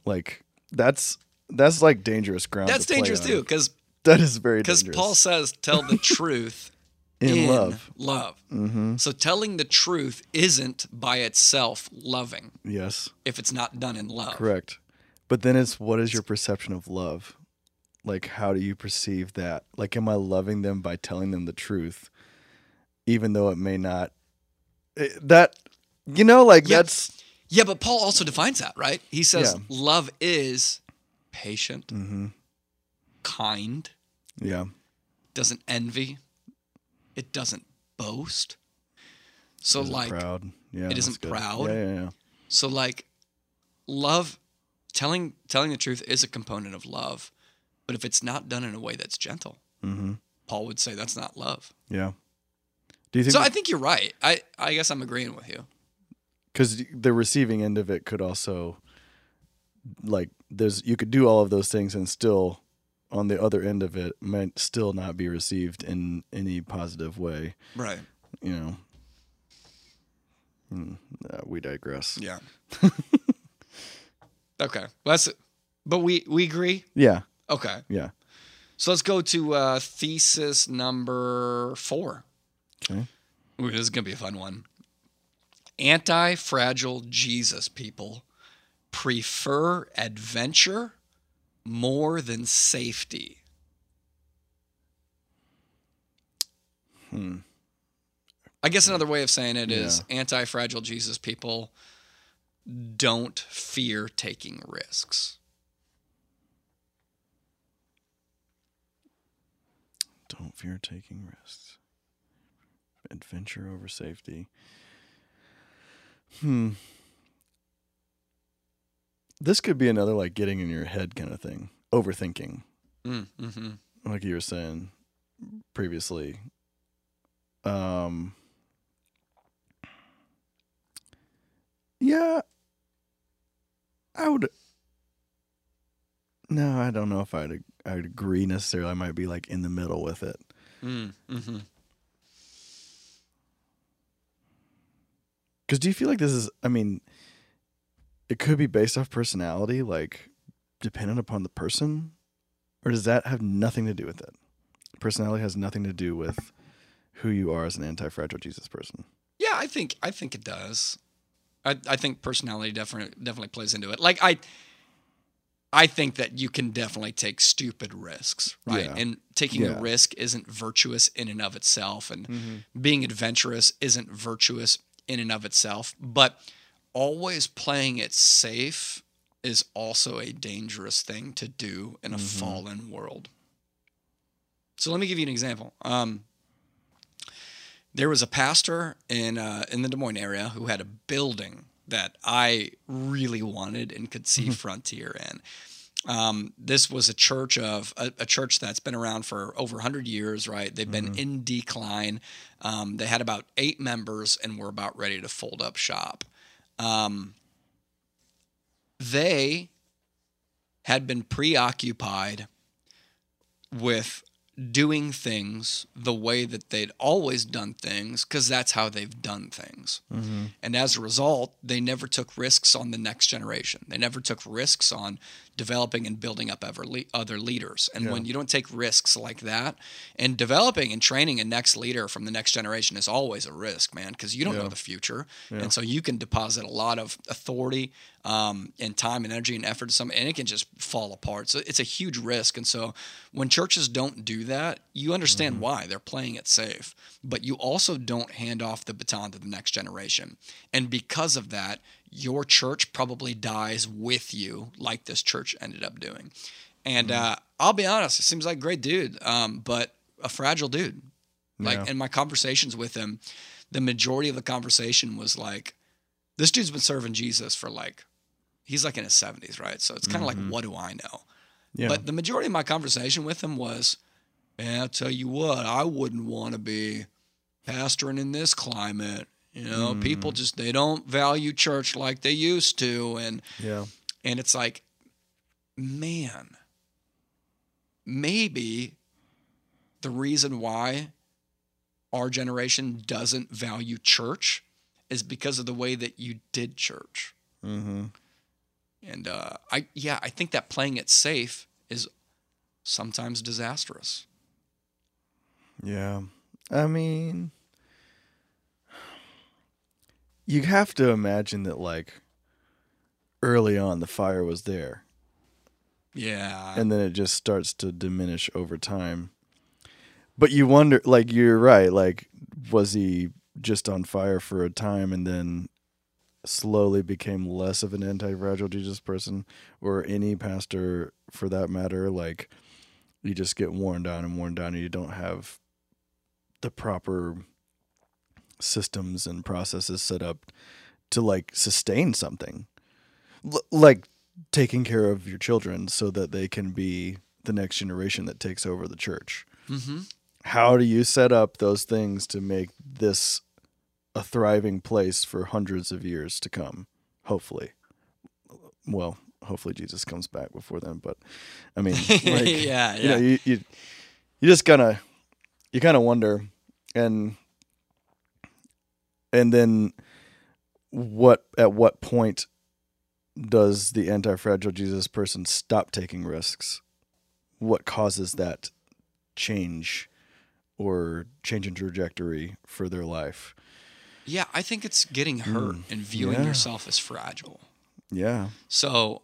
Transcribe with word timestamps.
Like 0.05 0.43
that's 0.71 1.17
that's 1.49 1.81
like 1.81 2.03
dangerous 2.03 2.45
ground. 2.47 2.69
That's 2.69 2.85
to 2.85 2.93
play 2.93 2.97
dangerous 3.01 3.19
too 3.19 3.41
because 3.41 3.69
That 4.03 4.19
is 4.19 4.37
very 4.37 4.59
because. 4.59 4.83
Paul 4.83 5.15
says 5.15 5.51
tell 5.61 5.81
the 5.83 5.97
truth 6.01 6.71
in, 7.19 7.47
love. 7.47 7.91
Love. 7.97 8.35
Mm-hmm. 8.51 8.97
So 8.97 9.11
telling 9.11 9.57
the 9.57 9.63
truth 9.63 10.25
isn't 10.33 10.85
by 10.91 11.17
itself 11.17 11.89
loving 11.91 12.51
Yes. 12.63 13.09
if 13.25 13.39
it's 13.39 13.51
not 13.51 13.79
done 13.79 13.95
in 13.97 14.07
love. 14.07 14.35
Correct. 14.35 14.77
But 15.27 15.41
then 15.41 15.55
it's 15.55 15.79
what 15.79 15.99
is 15.99 16.13
your 16.13 16.23
perception 16.23 16.73
of 16.73 16.87
love? 16.87 17.35
Like 18.03 18.27
how 18.27 18.53
do 18.53 18.59
you 18.59 18.75
perceive 18.75 19.33
that? 19.33 19.63
Like 19.75 19.97
am 19.97 20.07
I 20.07 20.13
loving 20.13 20.61
them 20.61 20.81
by 20.81 20.95
telling 20.95 21.31
them 21.31 21.45
the 21.45 21.53
truth 21.53 22.09
even 23.07 23.33
though 23.33 23.49
it 23.49 23.57
may 23.57 23.77
not 23.77 24.11
eh, 24.97 25.07
that 25.21 25.55
you 26.05 26.23
know 26.23 26.45
like 26.45 26.67
Yeah. 26.67 26.77
that's 26.77 27.11
Yeah, 27.49 27.63
but 27.63 27.79
Paul 27.79 27.99
also 28.03 28.23
defines 28.25 28.59
that, 28.59 28.73
right? 28.75 29.01
He 29.09 29.23
says 29.23 29.55
Yeah. 29.55 29.63
love 29.69 30.09
is 30.19 30.81
patient, 31.31 31.87
mhm. 31.87 32.33
kind, 33.23 33.89
Yeah. 34.41 34.65
doesn't 35.33 35.61
envy, 35.67 36.17
it 37.15 37.31
doesn't 37.31 37.65
boast. 37.97 38.57
So 39.61 39.81
Isn't 39.81 39.93
like 39.93 40.09
proud. 40.09 40.51
Yeah. 40.71 40.89
it 40.89 40.97
isn't 40.97 41.21
good. 41.21 41.31
proud. 41.31 41.67
Yeah, 41.69 41.73
yeah, 41.85 41.93
yeah. 42.03 42.09
so 42.49 42.67
like 42.67 43.05
love 43.87 44.37
telling 44.93 45.33
telling 45.47 45.69
the 45.71 45.77
truth 45.77 46.01
is 46.07 46.23
a 46.23 46.27
component 46.27 46.75
of 46.75 46.85
love, 46.85 47.31
but 47.85 47.95
if 47.95 48.03
it's 48.05 48.21
not 48.21 48.49
done 48.49 48.63
in 48.63 48.75
a 48.75 48.79
way 48.79 48.95
that's 48.95 49.17
gentle, 49.17 49.57
Mhm. 49.83 50.19
Paul 50.47 50.65
would 50.65 50.79
say 50.79 50.95
that's 50.95 51.15
not 51.15 51.37
love. 51.37 51.71
Yeah. 51.89 52.11
Do 53.17 53.21
you 53.21 53.23
think 53.23 53.33
So 53.33 53.41
I 53.41 53.49
think 53.49 53.67
you're 53.67 53.79
right. 53.79 54.13
I 54.21 54.41
I 54.59 54.73
guess 54.75 54.91
I'm 54.91 55.01
agreeing 55.01 55.35
with 55.35 55.49
you. 55.49 55.65
cuz 56.53 56.83
the 56.93 57.13
receiving 57.13 57.63
end 57.63 57.77
of 57.77 57.89
it 57.89 58.05
could 58.05 58.21
also 58.21 58.77
like 60.03 60.29
there's 60.51 60.85
you 60.85 60.95
could 60.95 61.09
do 61.11 61.27
all 61.27 61.41
of 61.41 61.49
those 61.49 61.67
things 61.67 61.95
and 61.95 62.07
still 62.07 62.61
on 63.11 63.27
the 63.27 63.41
other 63.41 63.61
end 63.63 63.81
of 63.83 63.95
it 63.95 64.13
might 64.21 64.59
still 64.59 64.93
not 64.93 65.17
be 65.17 65.27
received 65.29 65.83
in 65.83 66.23
any 66.31 66.61
positive 66.61 67.17
way. 67.17 67.55
Right. 67.75 67.99
you 68.41 68.51
know. 68.59 68.77
Hmm, 70.69 70.93
uh, 71.29 71.41
we 71.45 71.59
digress. 71.61 72.17
Yeah. 72.21 72.39
okay. 74.59 74.81
Well, 75.03 75.13
that's. 75.13 75.29
But 75.85 75.99
we 75.99 76.23
we 76.27 76.43
agree. 76.43 76.83
Yeah, 76.93 77.21
Okay. 77.49 77.81
yeah. 77.89 78.09
So 78.75 78.91
let's 78.91 79.01
go 79.01 79.21
to 79.21 79.53
uh, 79.53 79.79
thesis 79.79 80.67
number 80.67 81.73
four. 81.77 82.25
Okay. 82.83 83.05
Ooh, 83.61 83.71
this 83.71 83.81
is 83.81 83.89
gonna 83.89 84.03
be 84.03 84.13
a 84.13 84.17
fun 84.17 84.37
one. 84.37 84.65
Anti-fragile 85.79 87.01
Jesus 87.01 87.67
people 87.67 88.23
prefer 88.91 89.87
adventure 89.95 90.93
more 91.65 92.21
than 92.21 92.45
safety. 92.45 93.37
Hmm. 97.09 97.37
I 98.63 98.69
guess 98.69 98.87
another 98.87 99.05
way 99.05 99.23
of 99.23 99.29
saying 99.29 99.55
it 99.55 99.71
is 99.71 100.03
anti-fragile 100.09 100.81
Jesus 100.81 101.17
people 101.17 101.71
don't 102.97 103.39
fear 103.39 104.09
taking 104.09 104.61
risks. 104.67 105.37
Don't 110.27 110.55
fear 110.55 110.79
taking 110.81 111.31
risks. 111.43 111.66
Adventure 113.11 113.69
over 113.73 113.87
safety. 113.87 114.47
Hmm. 116.41 116.71
This 119.39 119.61
could 119.61 119.77
be 119.77 119.87
another 119.87 120.13
like 120.13 120.33
getting 120.33 120.59
in 120.59 120.69
your 120.69 120.85
head 120.85 121.15
kind 121.15 121.31
of 121.31 121.39
thing. 121.39 121.69
Overthinking, 121.93 122.63
Mm, 123.05 123.27
hmm 123.39 123.69
like 124.03 124.23
you 124.23 124.33
were 124.33 124.41
saying 124.41 124.91
previously. 125.73 126.39
Um. 127.63 128.33
Yeah. 131.99 132.41
I 134.15 134.29
would. 134.29 134.49
No, 136.49 136.79
I 136.79 136.91
don't 136.91 137.09
know 137.09 137.21
if 137.21 137.33
I'd 137.33 137.63
I'd 137.85 138.05
agree 138.05 138.45
necessarily. 138.45 138.89
I 138.91 138.95
might 138.95 139.15
be 139.15 139.27
like 139.27 139.47
in 139.47 139.61
the 139.61 139.69
middle 139.69 140.03
with 140.03 140.23
it. 140.23 140.37
Mm, 140.83 141.13
hmm 141.29 141.57
Because 145.67 145.79
do 145.79 145.89
you 145.89 145.93
feel 145.93 146.07
like 146.07 146.19
this 146.19 146.31
is? 146.31 146.49
I 146.63 146.69
mean, 146.69 147.01
it 148.29 148.39
could 148.39 148.57
be 148.57 148.67
based 148.67 148.97
off 148.97 149.09
personality, 149.09 149.81
like 149.81 150.29
dependent 150.81 151.19
upon 151.19 151.43
the 151.43 151.49
person, 151.49 152.11
or 152.85 152.91
does 152.91 153.03
that 153.03 153.27
have 153.27 153.41
nothing 153.41 153.85
to 153.85 153.93
do 153.93 154.05
with 154.05 154.21
it? 154.21 154.33
Personality 154.99 155.41
has 155.41 155.57
nothing 155.57 155.83
to 155.83 155.93
do 155.93 156.15
with 156.15 156.51
who 157.15 157.29
you 157.29 157.51
are 157.51 157.65
as 157.65 157.75
an 157.75 157.83
anti-fragile 157.83 158.39
Jesus 158.39 158.67
person. 158.67 159.03
Yeah, 159.39 159.53
I 159.53 159.67
think 159.67 159.95
I 160.01 160.11
think 160.11 160.33
it 160.33 160.43
does. 160.43 160.97
I 161.65 161.77
I 161.87 161.95
think 161.97 162.21
personality 162.21 162.71
definitely 162.71 163.13
definitely 163.21 163.49
plays 163.49 163.73
into 163.73 163.91
it. 163.91 163.99
Like 163.99 164.19
I 164.21 164.37
I 165.73 165.85
think 165.85 166.15
that 166.15 166.39
you 166.39 166.49
can 166.49 166.71
definitely 166.71 167.11
take 167.11 167.41
stupid 167.41 167.93
risks, 167.93 168.55
right? 168.65 168.85
Yeah. 168.85 168.95
And 168.95 169.17
taking 169.35 169.63
Yeah. 169.63 169.77
a 169.77 169.81
risk 169.81 170.13
isn't 170.15 170.47
virtuous 170.47 171.09
in 171.09 171.27
and 171.27 171.41
of 171.41 171.55
itself 171.55 172.09
and 172.09 172.27
mm-hmm. 172.27 172.81
being 172.81 173.03
adventurous 173.03 173.73
isn't 173.81 174.09
virtuous 174.09 174.77
in 175.07 175.19
and 175.19 175.31
of 175.31 175.45
itself, 175.45 175.95
but 175.99 176.39
always 176.93 177.47
playing 177.47 177.97
it 177.97 178.13
safe 178.13 179.03
is 179.43 179.63
also 179.73 180.19
a 180.19 180.31
dangerous 180.31 181.01
thing 181.01 181.31
to 181.33 181.47
do 181.47 181.97
in 182.03 182.13
a 182.13 182.17
fallen 182.17 182.91
world. 182.91 183.29
So 184.75 184.91
let 184.91 184.99
me 184.99 185.07
give 185.07 185.17
you 185.17 185.23
an 185.23 185.29
example. 185.29 185.73
Um, 185.81 186.23
there 187.93 188.09
was 188.09 188.21
a 188.21 188.27
pastor 188.27 188.95
in 189.09 189.37
uh, 189.37 189.65
in 189.71 189.81
the 189.81 189.89
Des 189.89 189.97
Moines 189.97 190.17
area 190.17 190.49
who 190.49 190.67
had 190.67 190.81
a 190.81 190.85
building 190.85 191.65
that 191.87 192.17
I 192.23 192.71
really 192.87 193.41
wanted 193.41 193.91
and 193.91 194.11
could 194.11 194.27
see 194.27 194.49
Frontier 194.49 195.15
in. 195.29 195.41
Um, 196.05 196.53
this 196.57 196.89
was 196.89 197.09
a 197.09 197.13
church 197.13 197.57
of 197.57 197.93
a, 197.97 198.11
a 198.19 198.25
church 198.25 198.59
that's 198.59 198.79
been 198.79 198.95
around 198.95 199.25
for 199.25 199.53
over 199.57 199.77
100 199.77 200.07
years, 200.07 200.47
right? 200.47 200.73
They've 200.73 200.89
been 200.89 201.17
in 201.17 201.43
decline. 201.43 202.21
Um, 202.61 202.97
they 202.97 203.07
had 203.07 203.19
about 203.19 203.45
eight 203.57 203.79
members 203.79 204.37
and 204.43 204.57
were 204.57 204.69
about 204.69 204.97
ready 204.97 205.19
to 205.19 205.27
fold 205.27 205.61
up 205.61 205.75
shop. 205.75 206.23
Um, 206.79 207.33
they 208.99 209.69
had 210.83 211.05
been 211.05 211.23
preoccupied 211.23 212.47
with 213.77 214.23
doing 214.71 215.11
things 215.11 215.85
the 215.95 216.13
way 216.13 216.45
that 216.45 216.69
they'd 216.71 216.91
always 216.97 217.45
done 217.45 217.73
things 217.75 218.23
because 218.25 218.47
that's 218.47 218.71
how 218.71 218.89
they've 218.89 219.21
done 219.21 219.49
things. 219.49 220.01
And 220.63 220.75
as 220.75 220.97
a 220.97 221.01
result, 221.01 221.53
they 221.61 221.79
never 221.79 222.07
took 222.07 222.35
risks 222.37 222.73
on 222.73 222.89
the 222.91 222.97
next 222.97 223.27
generation. 223.27 223.85
They 223.87 223.97
never 223.99 224.19
took 224.19 224.39
risks 224.47 224.91
on 224.91 225.19
developing 225.57 226.07
and 226.07 226.19
building 226.19 226.49
up 226.49 226.63
ever 226.63 226.85
le- 226.85 227.03
other 227.13 227.37
leaders. 227.39 227.89
And 227.93 228.05
when 228.11 228.25
you 228.25 228.33
don't 228.33 228.47
take 228.49 228.67
risks 228.71 229.17
like 229.17 229.41
that, 229.41 229.75
and 230.15 230.37
developing 230.37 230.93
and 230.93 231.01
training 231.01 231.39
a 231.39 231.43
next 231.43 231.75
leader 231.75 232.07
from 232.07 232.25
the 232.25 232.31
next 232.31 232.51
generation 232.53 232.95
is 232.95 233.07
always 233.07 233.45
a 233.45 233.51
risk, 233.51 233.93
man, 233.93 234.11
because 234.11 234.35
you 234.35 234.45
don't 234.45 234.55
know 234.63 234.69
the 234.69 234.75
future. 234.75 235.25
And 235.63 235.73
so 235.73 235.81
you 235.81 236.01
can 236.01 236.17
deposit 236.17 236.63
a 236.63 236.69
lot 236.69 236.99
of 236.99 237.17
authority 237.27 237.91
um, 238.23 238.73
and 238.79 238.95
time 238.95 239.23
and 239.23 239.33
energy 239.33 239.55
and 239.55 239.65
effort 239.65 239.87
to 239.89 239.95
something, 239.95 240.17
and 240.17 240.27
it 240.29 240.35
can 240.35 240.45
just 240.45 240.67
fall 240.77 241.13
apart. 241.13 241.49
So 241.49 241.59
it's 241.65 241.79
a 241.79 241.83
huge 241.83 242.17
risk. 242.17 242.57
And 242.57 242.67
so 242.67 242.93
when 243.31 243.49
churches 243.49 243.87
don't 243.87 244.25
do 244.25 244.43
that, 244.45 244.79
you 244.93 245.13
understand 245.13 245.59
why 245.61 245.87
they're 245.87 245.99
playing 245.99 246.35
it 246.35 246.47
safe. 246.47 246.93
But 247.23 247.43
you 247.43 247.55
also 247.55 247.97
don't 247.97 248.31
hand 248.31 248.61
off 248.61 248.85
the 248.85 248.93
baton 248.93 249.31
to 249.31 249.39
the 249.39 249.47
next 249.47 249.71
generation. 249.71 250.37
And 250.73 250.89
because 250.89 251.37
of 251.37 251.49
that, 251.49 251.79
your 252.09 252.43
church 252.43 252.93
probably 252.93 253.33
dies 253.33 253.87
with 253.87 254.33
you, 254.33 254.71
like 254.77 255.05
this 255.05 255.21
church 255.21 255.55
ended 255.61 255.83
up 255.83 255.99
doing. 255.99 256.31
And 256.85 257.11
uh, 257.11 257.35
I'll 257.59 257.73
be 257.73 257.85
honest, 257.85 258.19
it 258.19 258.23
seems 258.23 258.45
like 258.45 258.57
a 258.57 258.61
great 258.61 258.81
dude, 258.81 259.21
um, 259.23 259.59
but 259.59 259.95
a 260.23 260.29
fragile 260.29 260.69
dude. 260.69 261.01
Like 261.59 261.77
Yeah. 261.85 261.91
in 261.91 261.97
my 261.97 262.07
conversations 262.07 262.75
with 262.75 262.95
him, 262.95 263.19
the 263.71 263.81
majority 263.81 264.29
of 264.29 264.35
the 264.35 264.41
conversation 264.41 265.17
was 265.17 265.37
like, 265.37 265.73
this 266.37 266.51
dude's 266.51 266.71
been 266.71 266.79
serving 266.79 267.13
Jesus 267.13 267.55
for 267.55 267.69
like, 267.69 268.05
he's 268.63 268.85
like 268.85 268.97
in 268.97 269.03
his 269.03 269.13
70s, 269.13 269.59
right? 269.59 269.81
So 269.81 269.95
it's 269.95 270.07
kind 270.07 270.23
of 270.23 270.27
like, 270.27 270.37
what 270.51 270.61
do 270.63 270.75
I 270.75 270.93
know? 270.93 271.21
Yeah. 271.73 271.87
But 271.89 272.05
the 272.05 272.11
majority 272.13 272.45
of 272.45 272.51
my 272.53 272.63
conversation 272.63 273.25
with 273.25 273.43
him 273.43 273.57
was, 273.57 273.97
yeah, 274.57 274.81
I'll 274.83 274.87
tell 274.87 275.11
you 275.11 275.27
what, 275.27 275.65
I 275.65 275.83
wouldn't 275.83 276.25
want 276.25 276.53
to 276.53 276.59
be 276.59 277.05
pastoring 277.67 278.19
in 278.19 278.31
this 278.31 278.53
climate. 278.53 279.27
You 279.57 279.69
know, 279.69 279.95
people 279.95 280.31
just 280.31 280.55
they 280.55 280.71
don't 280.71 281.07
value 281.07 281.51
church 281.51 281.95
like 281.95 282.21
they 282.21 282.31
used 282.31 282.77
to, 282.79 283.17
and 283.17 283.41
yeah. 283.59 283.85
and 284.23 284.39
it's 284.39 284.53
like, 284.53 284.83
man, 285.75 286.55
maybe 288.05 288.93
the 290.01 290.11
reason 290.11 290.59
why 290.59 291.09
our 292.13 292.29
generation 292.29 293.01
doesn't 293.05 293.49
value 293.49 293.97
church 293.97 294.63
is 295.09 295.23
because 295.23 295.57
of 295.57 295.65
the 295.65 295.73
way 295.73 295.95
that 295.95 296.19
you 296.19 296.39
did 296.51 296.77
church. 296.77 297.33
Mm-hmm. 297.65 298.05
And 299.07 299.27
uh, 299.27 299.51
I, 299.71 299.87
yeah, 299.93 300.19
I 300.21 300.29
think 300.29 300.51
that 300.51 300.69
playing 300.69 300.97
it 300.97 301.09
safe 301.09 301.67
is 301.89 302.07
sometimes 302.83 303.41
disastrous. 303.41 304.25
Yeah. 305.81 306.21
I 306.69 306.87
mean, 306.87 307.51
you 310.47 310.63
have 310.63 310.95
to 310.95 311.09
imagine 311.09 311.61
that, 311.63 311.77
like, 311.79 312.21
early 313.43 313.77
on, 313.77 313.99
the 313.99 314.07
fire 314.07 314.43
was 314.43 314.63
there, 314.63 315.03
Yeah. 316.15 316.73
and 316.75 316.91
then 316.91 316.99
it 317.01 317.11
just 317.11 317.35
starts 317.35 317.73
to 317.75 317.91
diminish 317.91 318.49
over 318.55 318.77
time. 318.77 319.29
But 320.37 320.51
you 320.51 320.65
wonder, 320.65 321.01
like, 321.05 321.31
you're 321.31 321.59
right. 321.59 321.91
Like, 321.91 322.29
was 322.71 322.93
he 322.93 323.29
just 323.59 323.89
on 323.89 324.03
fire 324.03 324.39
for 324.39 324.63
a 324.63 324.69
time 324.69 325.11
and 325.13 325.25
then 325.27 325.67
slowly 326.45 327.01
became 327.01 327.45
less 327.47 327.83
of 327.83 327.93
an 327.93 328.03
anti 328.03 328.33
fragile 328.33 328.67
Jesus 328.69 328.99
person, 328.99 329.45
or 329.81 330.05
any 330.07 330.35
pastor 330.35 331.13
for 331.29 331.49
that 331.49 331.69
matter? 331.69 332.09
Like, 332.09 332.49
you 333.21 333.33
just 333.33 333.55
get 333.55 333.73
worn 333.73 334.03
down 334.03 334.23
and 334.23 334.37
worn 334.37 334.55
down, 334.55 334.73
and 334.73 334.81
you 334.81 334.89
don't 334.89 335.11
have 335.13 335.59
the 336.61 336.71
proper 336.71 337.37
systems 338.59 339.27
and 339.27 339.45
processes 339.45 340.01
set 340.01 340.21
up 340.21 340.51
to 341.11 341.21
like 341.21 341.51
sustain 341.53 342.13
something. 342.13 342.67
L- 343.45 343.61
like 343.71 344.07
taking 344.51 344.83
care 344.83 345.05
of 345.09 345.27
your 345.27 345.37
children 345.37 345.87
so 345.87 346.11
that 346.11 346.31
they 346.31 346.47
can 346.47 346.71
be 346.71 347.17
the 347.43 347.53
next 347.53 347.77
generation 347.77 348.25
that 348.25 348.39
takes 348.39 348.65
over 348.65 348.87
the 348.87 348.95
church. 348.95 349.45
Mm-hmm. 349.69 349.99
how 350.45 350.77
do 350.77 350.85
you 350.85 351.03
set 351.03 351.33
up 351.33 351.57
those 351.57 351.83
things 351.83 352.25
to 352.27 352.39
make 352.39 352.69
this 352.79 353.41
a 354.15 354.23
thriving 354.23 354.79
place 354.79 355.25
for 355.25 355.43
hundreds 355.43 355.91
of 355.91 356.05
years 356.05 356.39
to 356.39 356.49
come? 356.49 356.87
Hopefully. 357.25 357.71
Well 358.85 359.17
hopefully 359.43 359.73
jesus 359.73 360.03
comes 360.03 360.27
back 360.27 360.51
before 360.51 360.81
then 360.81 360.97
but 360.97 361.15
i 361.77 361.81
mean 361.81 361.93
like, 362.09 362.65
yeah, 362.65 362.97
you 362.97 363.07
know 363.07 363.15
yeah. 363.15 363.17
you, 363.17 363.39
you 363.45 363.59
you 364.41 364.49
just 364.49 364.65
kind 364.65 364.81
of 364.81 365.01
you 365.71 365.79
kind 365.79 365.97
of 365.97 366.03
wonder. 366.03 366.47
And 366.95 367.35
and 369.37 369.53
then 369.53 369.93
what 370.89 371.45
at 371.57 371.73
what 371.73 372.01
point 372.01 372.47
does 373.49 373.91
the 373.91 374.09
anti-fragile 374.09 374.71
jesus 374.71 375.07
person 375.07 375.45
stop 375.45 375.91
taking 375.91 376.23
risks 376.25 376.81
what 377.59 377.85
causes 377.85 378.33
that 378.33 378.71
change 379.35 380.09
or 380.77 381.25
change 381.43 381.67
in 381.67 381.73
trajectory 381.75 382.55
for 382.65 382.89
their 382.89 383.05
life 383.05 383.53
Yeah, 384.25 384.45
I 384.53 384.61
think 384.61 384.83
it's 384.85 385.05
getting 385.05 385.39
hurt 385.39 385.75
Mm, 385.75 385.83
and 385.91 386.01
viewing 386.01 386.39
yeah. 386.39 386.47
yourself 386.47 386.87
as 386.87 386.97
fragile. 386.99 387.59
yeah 388.11 388.49
So 388.67 389.21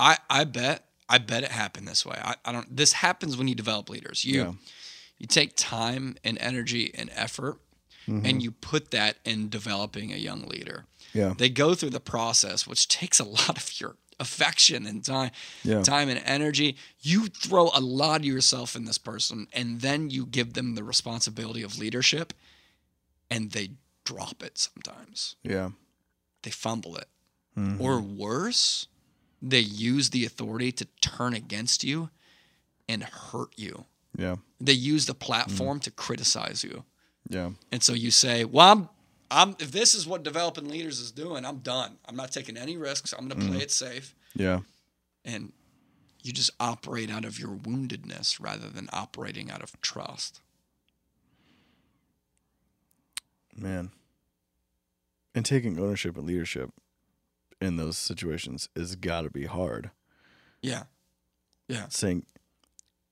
I 0.00 0.16
I 0.30 0.44
bet 0.44 0.84
I 1.08 1.18
bet 1.18 1.42
it 1.42 1.50
happened 1.50 1.86
this 1.88 2.04
way. 2.06 2.18
I, 2.22 2.34
I 2.44 2.52
don't 2.52 2.76
this 2.76 2.92
happens 2.94 3.36
when 3.36 3.48
you 3.48 3.54
develop 3.54 3.88
leaders. 3.90 4.24
You 4.24 4.40
Yeah. 4.40 4.52
you 5.18 5.26
take 5.26 5.52
time 5.56 6.16
and 6.24 6.38
energy 6.38 6.92
and 6.94 7.10
effort 7.14 7.58
and 8.08 8.42
you 8.42 8.50
put 8.50 8.90
that 8.90 9.18
in 9.24 9.48
developing 9.50 10.12
a 10.12 10.16
young 10.16 10.42
leader. 10.48 10.84
yeah 11.12 11.34
They 11.36 11.50
go 11.50 11.74
through 11.74 11.90
the 11.90 12.00
process, 12.00 12.66
which 12.66 12.88
takes 12.88 13.20
a 13.20 13.24
lot 13.38 13.56
of 13.58 13.80
your 13.80 13.96
affection 14.20 14.86
and 14.86 15.04
time, 15.04 15.30
Yeah. 15.62 15.82
time 15.82 16.08
and 16.08 16.20
energy. 16.24 16.76
You 17.00 17.26
throw 17.28 17.70
a 17.74 17.80
lot 17.80 18.20
of 18.20 18.26
yourself 18.26 18.74
in 18.74 18.84
this 18.84 18.98
person, 18.98 19.46
and 19.52 19.80
then 19.80 20.10
you 20.10 20.26
give 20.26 20.54
them 20.54 20.74
the 20.74 20.82
responsibility 20.84 21.62
of 21.62 21.78
leadership, 21.78 22.32
and 23.30 23.50
they 23.52 23.70
drop 24.04 24.42
it 24.42 24.58
sometimes. 24.58 25.36
yeah 25.42 25.70
They 26.42 26.50
fumble 26.50 26.96
it. 26.96 27.08
Mhm. 27.56 27.80
Or 27.80 28.00
worse, 28.00 28.86
they 29.42 29.60
use 29.60 30.10
the 30.10 30.24
authority 30.24 30.72
to 30.72 30.84
turn 31.00 31.34
against 31.34 31.84
you 31.84 32.08
and 32.88 33.02
hurt 33.04 33.52
you. 33.56 33.84
yeah 34.16 34.36
They 34.60 34.72
use 34.94 35.04
the 35.06 35.14
platform 35.14 35.78
to 35.80 35.90
criticize 35.90 36.64
you. 36.64 36.84
Yeah 37.28 37.50
And 37.72 37.82
so 37.82 37.92
you 37.92 38.10
say, 38.10 38.44
"Well, 38.44 38.72
I'm, 38.72 38.88
I'm. 39.30 39.56
If 39.58 39.72
this 39.72 39.94
is 39.94 40.06
what 40.06 40.22
developing 40.22 40.68
leaders 40.68 41.00
is 41.00 41.12
doing, 41.12 41.44
I'm 41.44 41.58
done. 41.58 41.98
I'm 42.06 42.16
not 42.16 42.32
taking 42.32 42.56
any 42.56 42.76
risks. 42.76 43.12
I'm 43.12 43.28
going 43.28 43.40
to 43.40 43.46
play 43.46 43.58
mm. 43.58 43.62
it 43.62 43.70
safe." 43.70 44.14
yeah 44.34 44.60
And 45.24 45.52
you 46.22 46.32
just 46.32 46.50
operate 46.60 47.10
out 47.10 47.24
of 47.24 47.38
your 47.38 47.50
woundedness 47.50 48.40
rather 48.40 48.68
than 48.68 48.88
operating 48.92 49.50
out 49.50 49.62
of 49.62 49.80
trust. 49.80 50.40
man 53.60 53.90
and 55.34 55.44
taking 55.44 55.78
ownership 55.78 56.16
and 56.16 56.26
leadership 56.26 56.70
in 57.60 57.76
those 57.76 57.98
situations 57.98 58.68
is 58.76 58.96
got 58.96 59.22
to 59.22 59.30
be 59.30 59.46
hard 59.46 59.90
Yeah. 60.62 60.84
Yeah, 61.68 61.86
saying 61.90 62.24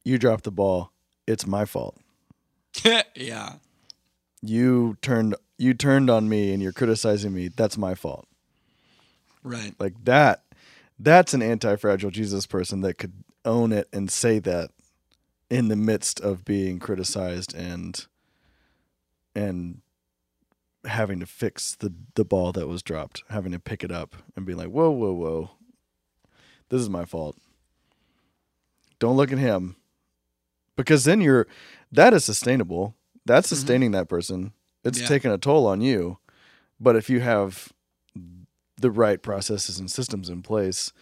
you 0.05 0.18
dropped 0.18 0.44
the 0.44 0.50
ball 0.50 0.92
it's 1.26 1.46
my 1.46 1.64
fault 1.64 1.98
yeah, 3.14 3.55
you 4.49 4.97
turned 5.03 5.35
you 5.59 5.75
turned 5.75 6.11
on 6.11 6.29
me 6.29 6.53
and 6.53 6.63
you're 6.63 6.73
criticizing 6.73 7.33
me 7.33 7.49
that's 7.49 7.79
my 7.79 7.95
fault. 7.95 8.27
Right. 9.43 9.75
like 9.79 9.95
that 10.05 10.43
that's 10.99 11.33
an 11.33 11.43
anti-fragile 11.43 12.11
jesus 12.11 12.47
person 12.47 12.81
that 12.81 12.95
could 12.99 13.13
own 13.45 13.71
it 13.73 13.89
and 13.93 14.11
say 14.11 14.41
that 14.41 14.71
in 15.49 15.69
the 15.69 15.77
midst 15.77 16.19
of 16.21 16.45
being 16.45 16.81
criticized 16.81 17.55
and 17.55 18.07
and 19.37 19.83
having 20.85 21.21
to 21.21 21.27
fix 21.27 21.77
the 21.77 21.93
the 22.15 22.25
ball 22.25 22.53
that 22.53 22.67
was 22.67 22.83
dropped 22.83 23.23
having 23.31 23.53
to 23.53 23.59
pick 23.61 23.85
it 23.85 23.93
up 23.93 24.17
and 24.35 24.47
be 24.47 24.55
like 24.55 24.69
whoa 24.69 24.91
whoa 24.91 25.13
whoa. 25.13 25.51
This 26.69 26.81
is 26.81 26.91
my 26.91 27.05
fault. 27.05 27.37
Don't 28.99 29.17
look 29.17 29.31
at 29.31 29.39
him. 29.39 29.77
Because 30.75 31.05
then 31.05 31.21
you're 31.21 31.47
that 31.93 32.13
is 32.13 32.25
sustainable 32.25 32.95
that's 33.27 33.49
sustaining 33.49 33.91
that 33.93 34.09
person. 34.09 34.53
It's 34.85 35.01
Yeah. 35.01 35.07
taking 35.09 35.31
a 35.31 35.39
toll 35.39 35.67
on 35.67 35.81
you. 35.81 36.19
But 36.81 36.97
if 36.97 37.11
you 37.11 37.21
have 37.21 37.73
the 38.81 38.91
right 38.91 39.23
processes 39.23 39.79
and 39.79 39.91
systems 39.91 40.29
in 40.29 40.43
place 40.43 40.93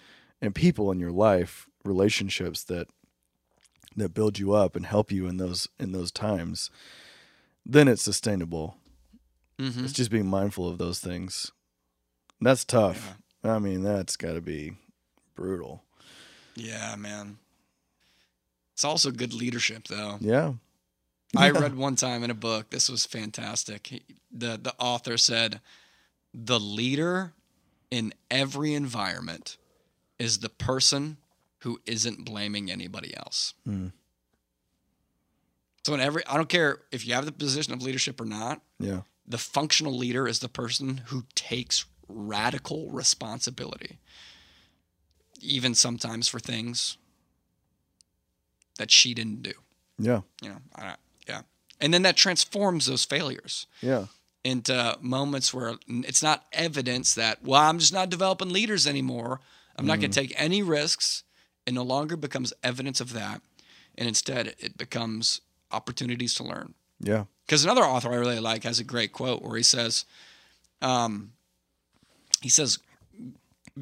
and 0.40 0.54
people 0.54 0.90
in 0.90 0.98
your 1.00 1.12
life 1.12 1.68
relationships 1.84 2.64
that 2.64 2.88
that 3.96 4.14
build 4.14 4.38
you 4.38 4.52
up 4.52 4.74
and 4.74 4.86
help 4.86 5.12
you 5.12 5.26
in 5.28 5.36
those 5.36 5.68
in 5.78 5.92
those 5.92 6.10
times 6.10 6.70
then 7.66 7.86
it's 7.88 8.02
sustainable. 8.02 8.76
Hmm 9.58 9.84
it's 9.84 9.92
just 9.92 10.10
being 10.10 10.26
mindful 10.26 10.68
of 10.68 10.78
those 10.78 10.98
things. 11.00 11.50
And 12.40 12.46
that's 12.46 12.64
tough. 12.64 13.16
I 13.42 13.58
mean 13.58 13.82
that's 13.82 14.16
got 14.16 14.32
to 14.34 14.40
be 14.40 14.72
brutal. 15.34 15.82
Yeah, 16.56 16.94
man. 16.96 17.38
It's 18.72 18.84
also 18.84 19.10
good 19.10 19.32
leadership, 19.34 19.88
though. 19.88 20.18
yeah 20.20 20.54
I 21.36 21.50
read 21.50 21.76
one 21.76 21.96
time 21.96 22.22
in 22.22 22.30
a 22.30 22.34
book. 22.34 22.70
This 22.70 22.88
was 22.88 23.06
fantastic. 23.06 23.86
He, 23.88 24.02
the 24.30 24.58
The 24.60 24.74
author 24.78 25.16
said, 25.16 25.60
"The 26.32 26.60
leader 26.60 27.32
in 27.90 28.14
every 28.30 28.74
environment 28.74 29.56
is 30.18 30.38
the 30.38 30.48
person 30.48 31.16
who 31.58 31.80
isn't 31.86 32.24
blaming 32.24 32.70
anybody 32.70 33.16
else." 33.16 33.54
Mm. 33.66 33.92
So 35.84 35.92
in 35.92 36.00
every, 36.00 36.26
I 36.26 36.36
don't 36.36 36.48
care 36.48 36.80
if 36.90 37.06
you 37.06 37.12
have 37.14 37.26
the 37.26 37.32
position 37.32 37.74
of 37.74 37.82
leadership 37.82 38.20
or 38.20 38.24
not. 38.24 38.62
yeah 38.78 39.02
The 39.26 39.38
functional 39.38 39.94
leader 39.96 40.26
is 40.26 40.38
the 40.38 40.48
person 40.48 41.02
who 41.06 41.24
takes 41.34 41.84
radical 42.08 42.90
responsibility, 42.90 43.98
even 45.40 45.74
sometimes 45.74 46.26
for 46.26 46.40
things 46.40 46.96
that 48.78 48.90
she 48.90 49.12
didn't 49.14 49.42
do. 49.42 49.52
Yeah. 49.98 50.22
You 50.42 50.50
know, 50.50 50.58
I, 50.74 50.96
yeah. 51.28 51.42
And 51.80 51.92
then 51.92 52.02
that 52.02 52.16
transforms 52.16 52.86
those 52.86 53.04
failures 53.04 53.66
Yeah. 53.80 54.06
into 54.44 54.96
moments 55.00 55.52
where 55.52 55.74
it's 55.88 56.22
not 56.22 56.44
evidence 56.52 57.14
that, 57.14 57.42
well, 57.42 57.60
I'm 57.60 57.78
just 57.78 57.92
not 57.92 58.10
developing 58.10 58.50
leaders 58.50 58.86
anymore. 58.86 59.40
I'm 59.76 59.86
not 59.86 60.00
going 60.00 60.10
to 60.10 60.20
take 60.20 60.34
any 60.40 60.62
risks. 60.62 61.24
It 61.66 61.74
no 61.74 61.82
longer 61.82 62.16
becomes 62.16 62.52
evidence 62.62 63.00
of 63.00 63.12
that. 63.14 63.42
And 63.96 64.06
instead, 64.08 64.54
it 64.58 64.76
becomes 64.76 65.40
opportunities 65.72 66.34
to 66.34 66.44
learn. 66.44 66.74
Yeah. 67.00 67.24
Because 67.46 67.64
another 67.64 67.82
author 67.82 68.12
I 68.12 68.16
really 68.16 68.40
like 68.40 68.64
has 68.64 68.78
a 68.78 68.84
great 68.84 69.12
quote 69.12 69.42
where 69.42 69.56
he 69.56 69.62
says, 69.62 70.04
um, 70.80 71.32
he 72.40 72.48
says, 72.48 72.78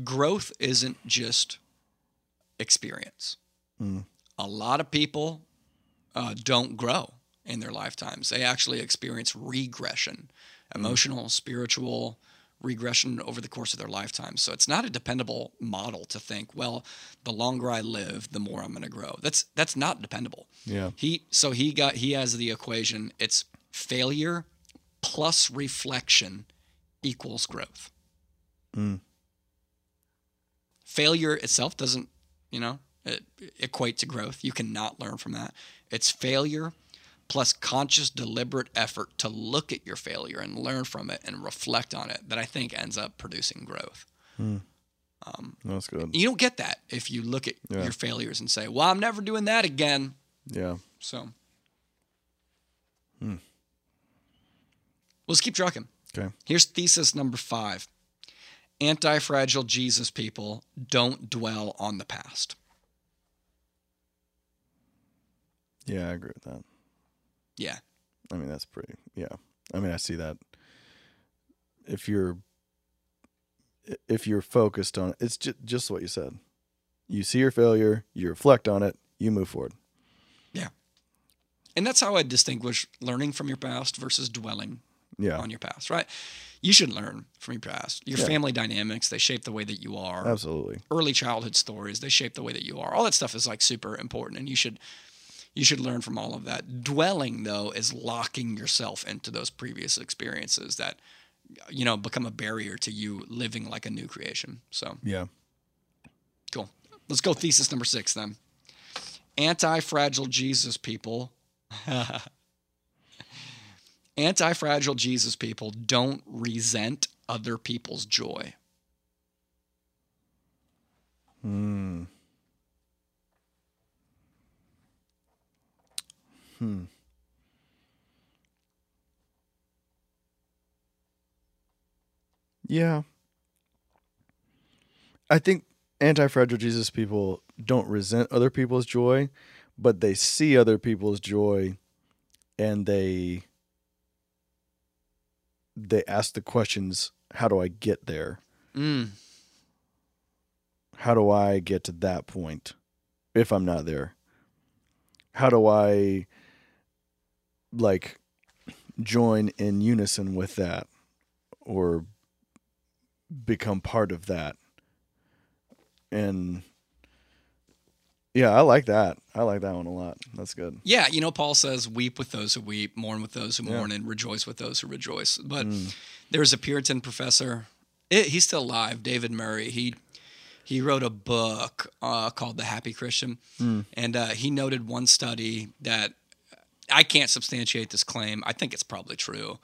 growth 0.05 0.53
isn't 0.59 1.05
just 1.07 1.59
experience. 2.59 3.37
Mm. 3.81 4.05
A 4.39 4.47
lot 4.47 4.81
of 4.81 4.91
people 4.91 5.43
uh, 6.15 6.35
don't 6.43 6.77
grow 6.77 7.15
in 7.45 7.61
their 7.61 7.73
lifetimes. 7.73 8.29
They 8.29 8.43
actually 8.43 8.81
experience 8.81 9.35
regression, 9.35 10.31
emotional, 10.75 11.29
spiritual 11.29 12.19
regression 12.63 13.21
over 13.23 13.41
the 13.41 13.49
course 13.49 13.73
of 13.73 13.79
their 13.79 13.89
lifetime. 13.89 14.37
So 14.37 14.53
it's 14.53 14.69
not 14.69 14.85
a 14.85 14.91
dependable 14.91 15.53
model 15.61 16.05
to 16.07 16.21
think, 16.21 16.51
well, 16.55 16.85
the 17.25 17.33
longer 17.33 17.71
I 17.71 17.81
live, 17.81 18.31
the 18.31 18.39
more 18.39 18.63
I'm 18.63 18.71
going 18.71 18.83
to 18.83 18.89
grow. 18.89 19.17
That's 19.21 19.47
that's 19.55 19.77
not 19.77 20.01
dependable. 20.01 20.47
Yeah. 20.65 20.91
He 20.97 21.23
so 21.31 21.51
he 21.51 21.73
got 21.73 21.97
he 21.97 22.13
has 22.13 22.37
the 22.37 22.51
equation. 22.51 23.13
It's 23.19 23.45
failure 23.73 24.45
plus 25.01 25.51
reflection 25.51 26.45
equals 27.03 27.47
growth. 27.47 27.91
Mm. 28.77 29.01
Failure 30.85 31.35
itself 31.35 31.77
doesn't, 31.77 32.09
you 32.51 32.61
know, 32.61 32.79
it, 33.05 33.25
equate 33.59 33.99
to 33.99 34.07
growth. 34.07 34.45
You 34.45 34.53
cannot 34.53 35.01
learn 35.01 35.17
from 35.17 35.33
that. 35.33 35.55
It's 35.91 36.11
failure 36.11 36.73
plus 37.29 37.53
conscious, 37.53 38.11
deliberate 38.11 38.69
effort 38.75 39.17
to 39.19 39.29
look 39.29 39.73
at 39.73 39.87
your 39.87 39.97
failure 39.97 40.39
and 40.39 40.59
learn 40.59 40.85
from 40.85 41.11
it 41.11 41.21
and 41.25 41.43
reflect 41.45 41.95
on 41.95 42.11
it 42.11 42.29
that 42.29 42.39
I 42.39 42.45
think 42.45 42.77
ends 42.79 42.99
up 42.99 43.17
producing 43.19 43.65
growth. 43.65 44.05
Mm. 44.41 44.61
Um, 45.25 45.57
That's 45.65 45.87
good. 45.87 46.15
you 46.15 46.27
don't 46.27 46.39
get 46.39 46.57
that 46.57 46.81
if 46.89 47.11
you 47.11 47.23
look 47.23 47.47
at 47.47 47.55
Yeah. 47.71 47.85
your 47.85 47.93
failures 47.93 48.41
and 48.41 48.51
say, 48.51 48.67
"Well, 48.69 48.89
I'm 48.89 48.99
never 48.99 49.23
doing 49.23 49.45
that 49.47 49.65
again." 49.65 50.15
Yeah. 50.47 50.79
So, 50.99 51.33
Hmm. 53.21 53.37
let's 55.29 55.41
keep 55.41 55.55
trucking. 55.55 55.89
Okay. 56.17 56.33
Here's 56.45 56.65
thesis 56.65 57.15
number 57.15 57.37
five 57.37 57.87
Anti 58.81 59.21
fragile 59.21 59.63
Jesus 59.63 60.11
people 60.11 60.65
don't 60.89 61.31
dwell 61.31 61.77
on 61.79 61.99
the 61.99 62.05
past. 62.05 62.57
Yeah, 65.87 66.09
I 66.09 66.13
agree 66.13 66.33
with 66.35 66.43
that. 66.45 66.65
Yeah. 67.57 67.79
I 68.33 68.37
mean, 68.37 68.49
that's 68.49 68.65
pretty. 68.65 68.95
Yeah. 69.15 69.29
I 69.75 69.81
mean, 69.81 69.93
I 69.93 69.97
see 69.97 70.15
that. 70.17 70.37
If 71.87 72.09
you're, 72.09 72.39
if 74.09 74.27
you're 74.27 74.43
focused 74.43 74.97
on 74.97 75.15
it's 75.19 75.37
just 75.37 75.57
just 75.65 75.91
what 75.91 76.03
you 76.03 76.09
said. 76.09 76.39
You 77.09 77.25
see 77.25 77.41
your 77.41 77.51
failure, 77.51 78.05
you 78.15 78.29
reflect 78.29 78.69
on 78.69 78.83
it, 78.83 78.97
you 79.19 79.31
move 79.31 79.49
forward. 79.49 79.73
Yeah. 80.53 80.69
And 81.77 81.87
that's 81.87 82.01
how 82.01 82.15
I 82.17 82.23
distinguish 82.23 82.87
learning 83.01 83.33
from 83.33 83.49
your 83.49 83.57
past 83.57 83.97
versus 83.97 84.29
dwelling 84.29 84.81
Yeah. 85.19 85.39
on 85.39 85.51
your 85.51 85.59
past, 85.59 85.91
right? 85.91 86.07
You 86.63 86.73
should 86.73 86.93
learn 86.93 87.27
from 87.41 87.55
your 87.55 87.61
past. 87.61 88.07
Your 88.07 88.19
Yeah. 88.19 88.27
family 88.27 88.53
dynamics, 88.53 89.09
they 89.09 89.19
shape 89.19 89.43
the 89.45 89.53
way 89.53 89.65
that 89.65 89.83
you 89.83 89.97
are. 89.97 90.27
Absolutely. 90.29 90.79
Early 90.91 91.13
childhood 91.13 91.57
stories, 91.57 92.01
they 92.01 92.09
shape 92.09 92.35
the 92.35 92.43
way 92.43 92.53
that 92.53 92.63
you 92.65 92.79
are. 92.79 92.95
All 92.95 93.05
that 93.05 93.15
stuff 93.15 93.35
is 93.35 93.47
like 93.47 93.61
super 93.63 93.97
important 93.97 94.39
and 94.39 94.49
you 94.49 94.57
should 94.57 94.79
you 95.55 95.65
should 95.65 95.81
learn 95.81 96.01
from 96.01 96.19
all 96.19 96.35
of 96.35 96.45
that. 96.45 96.83
Dwelling 96.83 97.43
though 97.45 97.71
is 97.71 97.93
locking 97.93 98.57
yourself 98.57 99.07
into 99.07 99.31
those 99.31 99.51
previous 99.51 99.99
experiences 99.99 100.77
that 100.77 100.99
you 101.69 101.85
know 101.85 101.97
become 101.97 102.27
a 102.27 102.31
barrier 102.31 102.77
to 102.79 102.91
you 102.91 103.25
living 103.29 103.69
like 103.69 103.87
a 103.87 103.91
new 103.91 104.07
creation. 104.07 104.61
So 104.71 104.99
Yeah. 105.03 105.27
Cool. 106.53 106.71
Let's 107.09 107.21
go 107.21 107.35
thesis 107.35 107.71
number 107.71 107.85
six 107.85 108.15
then. 108.15 108.37
Anti 109.39 109.81
fragile 109.81 110.27
Jesus 110.27 110.77
people. 110.77 111.33
Anti 114.17 114.53
fragile 114.53 114.95
Jesus 114.95 115.37
people 115.37 115.71
don't 115.71 116.23
resent 116.27 117.09
other 117.29 117.57
people's 117.57 118.05
joy. 118.05 118.55
Hmm. 121.41 122.05
Hmm. 126.63 126.83
Yeah. 132.69 133.03
I 135.29 135.41
think 135.41 135.65
anti 136.01 136.29
fragile 136.29 136.59
Jesus 136.59 136.89
people 136.89 137.43
don't 137.65 137.89
resent 137.89 138.31
other 138.31 138.49
people's 138.49 138.87
joy, 138.87 139.29
but 139.77 140.01
they 140.01 140.15
see 140.15 140.57
other 140.57 140.79
people's 140.79 141.19
joy 141.19 141.79
and 142.57 142.87
they 142.87 143.43
they 145.77 146.05
ask 146.07 146.35
the 146.35 146.41
questions, 146.41 147.11
how 147.35 147.49
do 147.49 147.59
I 147.61 147.67
get 147.67 148.07
there? 148.07 148.39
Mm. 148.77 149.09
how 150.99 151.15
do 151.15 151.29
I 151.29 151.59
get 151.59 151.83
to 151.85 151.93
that 151.93 152.29
point 152.29 152.75
if 153.35 153.51
I'm 153.53 153.65
not 153.65 153.85
there? 153.85 154.15
How 155.33 155.51
do 155.51 155.67
I 155.67 156.27
like 157.73 158.19
join 159.01 159.49
in 159.59 159.81
unison 159.81 160.35
with 160.35 160.57
that 160.57 160.87
or 161.61 162.05
become 163.45 163.81
part 163.81 164.13
of 164.13 164.27
that? 164.27 164.57
And 166.11 166.63
yeah, 168.35 168.51
I 168.51 168.61
like 168.63 168.87
that. 168.87 169.19
I 169.35 169.43
like 169.43 169.61
that 169.61 169.75
one 169.75 169.87
a 169.87 169.91
lot. 169.93 170.19
That's 170.35 170.55
good. 170.55 170.79
Yeah, 170.85 171.07
you 171.09 171.21
know, 171.21 171.31
Paul 171.31 171.55
says, 171.55 171.89
weep 171.89 172.19
with 172.19 172.33
those 172.33 172.55
who 172.55 172.61
weep, 172.61 172.97
mourn 172.97 173.21
with 173.23 173.33
those 173.33 173.57
who 173.59 173.65
Yeah. 173.65 173.77
mourn, 173.77 173.93
and 173.93 174.07
rejoice 174.07 174.47
with 174.47 174.57
those 174.59 174.81
who 174.81 174.87
rejoice. 174.89 175.39
But 175.39 175.67
Mm. 175.67 175.95
there's 176.31 176.53
a 176.53 176.59
Puritan 176.59 177.01
professor. 177.01 177.67
It, 178.11 178.27
he's 178.27 178.45
still 178.45 178.63
alive, 178.63 179.03
David 179.03 179.33
Murray. 179.33 179.71
He 179.71 179.95
he 180.65 180.81
wrote 180.81 181.03
a 181.03 181.11
book 181.11 181.93
uh, 182.01 182.31
called 182.31 182.57
The 182.57 182.65
Happy 182.65 182.93
Christian, 182.93 183.39
Mm. 183.59 183.85
and 183.95 184.15
uh, 184.17 184.27
he 184.29 184.49
noted 184.51 184.87
one 184.87 185.07
study 185.09 185.71
that 185.81 186.13
I 186.93 187.03
can't 187.03 187.31
substantiate 187.31 187.91
this 187.91 188.05
claim. 188.05 188.43
I 188.47 188.53
think 188.53 188.73
it's 188.73 188.83
probably 188.83 189.17
true. 189.17 189.59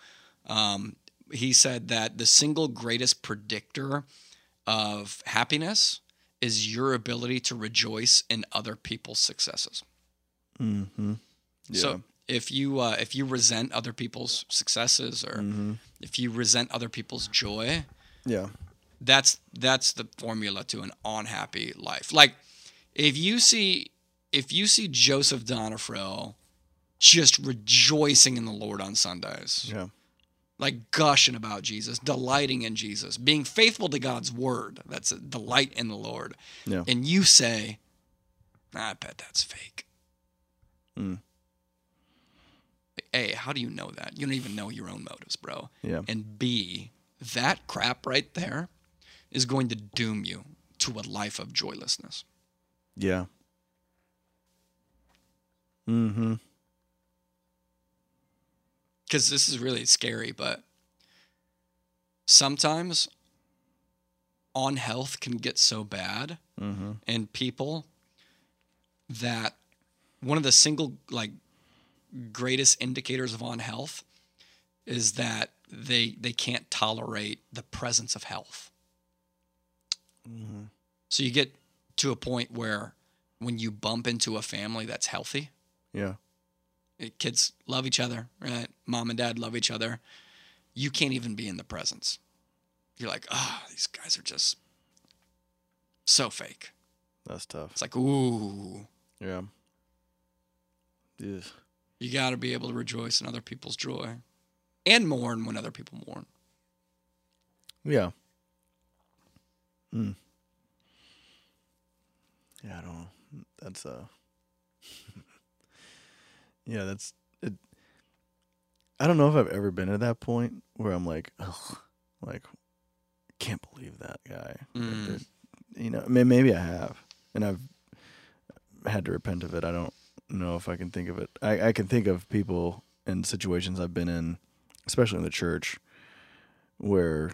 Um, 0.47 0.97
he 1.31 1.53
said 1.53 1.89
that 1.89 2.19
the 2.19 2.27
single 2.27 2.69
greatest 2.69 3.23
predictor 3.23 4.05
of 4.67 5.23
happiness 5.27 6.01
is 6.41 6.75
your 6.75 6.95
ability 6.95 7.41
to 7.41 7.55
rejoice 7.55 8.23
in 8.29 8.45
other 8.53 8.77
people's 8.77 9.19
successes. 9.19 9.83
Mm-hmm. 10.61 11.15
Yeah. 11.69 11.81
So 11.81 12.03
if 12.27 12.51
you 12.51 12.81
uh, 12.81 12.97
if 12.99 13.15
you 13.15 13.25
resent 13.25 13.73
other 13.73 13.93
people's 13.93 14.45
successes 14.49 15.25
or 15.25 15.39
mm-hmm. 15.39 15.75
if 16.01 16.19
you 16.19 16.31
resent 16.31 16.71
other 16.71 16.89
people's 16.89 17.29
joy, 17.29 17.85
Yeah. 18.25 18.49
that's 19.01 19.41
that's 19.59 19.93
the 19.93 20.07
formula 20.19 20.65
to 20.65 20.83
an 20.83 20.93
unhappy 21.05 21.73
life. 21.77 22.13
Like 22.13 22.35
if 22.95 23.17
you 23.17 23.39
see 23.39 23.91
if 24.33 24.53
you 24.53 24.67
see 24.67 24.89
Joseph 24.89 25.45
Donafro 25.45 26.35
just 26.99 27.39
rejoicing 27.39 28.37
in 28.37 28.45
the 28.45 28.53
Lord 28.53 28.81
on 28.81 28.95
Sundays, 28.95 29.67
Yeah. 29.73 29.89
like 30.59 30.91
gushing 30.91 31.35
about 31.35 31.63
Jesus, 31.63 31.99
delighting 31.99 32.63
in 32.63 32.75
Jesus, 32.75 33.17
being 33.17 33.45
faithful 33.45 33.89
to 33.89 33.99
God's 33.99 34.33
word, 34.33 34.81
that's 34.87 35.13
a 35.13 35.19
delight 35.19 35.73
in 35.75 35.89
the 35.89 35.97
Lord. 35.97 36.35
Yeah. 36.67 36.85
And 36.89 37.07
you 37.07 37.23
say, 37.23 37.79
I 38.75 38.95
bet 38.95 39.19
that's 39.19 39.43
fake. 39.43 39.87
Mm. 40.99 41.21
A, 43.15 43.33
how 43.33 43.53
do 43.53 43.61
you 43.61 43.71
know 43.71 43.91
that? 43.97 44.19
You 44.19 44.27
don't 44.27 44.35
even 44.35 44.57
know 44.57 44.69
your 44.71 44.91
own 44.91 45.05
motives, 45.09 45.37
bro. 45.37 45.71
Yeah. 45.83 46.03
And 46.09 46.39
B, 46.39 46.91
that 47.35 47.67
crap 47.67 48.07
right 48.07 48.33
there 48.35 48.69
is 49.31 49.45
going 49.47 49.69
to 49.69 49.77
doom 49.77 50.25
you 50.25 50.45
to 50.79 50.93
a 50.99 51.03
life 51.09 51.39
of 51.39 51.53
joylessness. 51.53 52.25
Yeah. 52.97 53.27
Mm-hmm. 55.89 56.35
Because 59.09 59.31
this 59.31 59.49
is 59.49 59.59
really 59.59 59.87
scary, 59.87 60.33
but 60.33 60.63
sometimes 62.27 63.09
on 64.55 64.77
health 64.77 65.21
can 65.21 65.37
get 65.37 65.59
so 65.59 65.85
bad 65.85 66.39
Mm-hmm. 66.61 66.91
in 67.07 67.29
people 67.29 67.87
that 69.09 69.55
one 70.21 70.37
of 70.37 70.43
the 70.43 70.51
single 70.51 70.95
like 71.09 71.31
greatest 72.33 72.83
indicators 72.83 73.33
of 73.33 73.45
on 73.45 73.61
health 73.61 74.03
is 74.85 75.13
that 75.13 75.51
they 75.71 76.17
they 76.21 76.33
can't 76.33 76.69
tolerate 76.69 77.39
the 77.53 77.63
presence 77.63 78.17
of 78.17 78.25
health. 78.25 78.73
Mm-hmm. 80.29 80.63
So 81.09 81.23
you 81.23 81.31
get 81.31 81.55
to 81.99 82.11
a 82.11 82.17
point 82.17 82.51
where 82.51 82.95
when 83.39 83.61
you 83.61 83.71
bump 83.71 84.09
into 84.09 84.37
a 84.37 84.43
family 84.43 84.85
that's 84.85 85.07
healthy, 85.07 85.51
Yeah. 85.93 86.15
Kids 87.19 87.53
love 87.67 87.87
each 87.87 88.01
other, 88.01 88.29
right? 88.41 88.67
Mom 88.87 89.11
and 89.11 89.19
dad 89.19 89.39
love 89.39 89.55
each 89.57 89.71
other. 89.71 90.01
You 90.75 90.91
can't 90.91 91.13
even 91.13 91.35
be 91.35 91.47
in 91.49 91.57
the 91.57 91.65
presence. 91.65 92.19
You're 92.97 93.09
like, 93.09 93.27
ah, 93.31 93.65
these 93.71 93.87
guys 93.87 94.19
are 94.19 94.23
just 94.23 94.57
so 96.05 96.31
fake. 96.31 96.73
That's 97.27 97.47
tough. 97.47 97.73
It's 97.73 97.83
like, 97.83 97.97
ooh, 97.97 98.87
Yeah. 99.21 99.43
You 101.21 102.13
got 102.13 102.31
to 102.31 102.37
be 102.37 102.53
able 102.53 102.69
to 102.69 102.75
rejoice 102.75 103.21
in 103.21 103.27
other 103.27 103.41
people's 103.41 103.77
joy 103.77 104.17
and 104.87 105.09
mourn 105.09 105.45
when 105.45 105.57
other 105.57 105.71
people 105.73 105.99
mourn. 106.07 106.27
Yeah. 107.85 108.11
Hmm. 109.93 110.13
Yeah, 112.65 112.79
I 112.79 112.83
don't 112.83 112.95
know. 112.99 113.09
That's 113.61 113.85
uh 113.87 114.05
Yeah, 116.69 116.85
that's 116.85 117.13
it 117.43 117.55
I 119.01 119.07
don't 119.07 119.17
know 119.17 119.29
if 119.29 119.35
I've 119.35 119.53
ever 119.53 119.71
been 119.71 119.89
at 119.89 120.01
that 120.01 120.21
point 120.21 120.63
where 120.77 120.93
I'm 120.93 121.07
like, 121.07 121.33
ugh, 121.41 121.79
like 122.21 122.45
can't 123.39 123.65
believe 123.73 123.99
that 124.01 124.21
guy. 124.29 124.57
Mm. 124.75 125.25
you 125.77 125.91
know, 125.91 126.05
maybe 126.09 126.55
I 126.55 126.61
have. 126.61 127.03
And 127.35 127.45
I've 127.45 127.61
had 128.87 129.05
to 129.05 129.13
repent 129.13 129.45
of 129.45 129.55
it. 129.55 129.65
I 129.65 129.71
don't 129.71 129.95
know 130.29 130.57
if 130.57 130.69
I 130.69 130.77
can 130.77 130.91
think 130.91 131.09
of 131.09 131.19
it. 131.19 131.31
I, 131.41 131.69
I 131.69 131.73
can 131.73 131.87
think 131.87 132.07
of 132.07 132.29
people 132.29 132.83
and 133.07 133.25
situations 133.25 133.81
I've 133.81 133.95
been 133.95 134.09
in, 134.09 134.39
especially 134.87 135.19
in 135.19 135.25
the 135.25 135.31
church, 135.31 135.79
where 136.79 137.31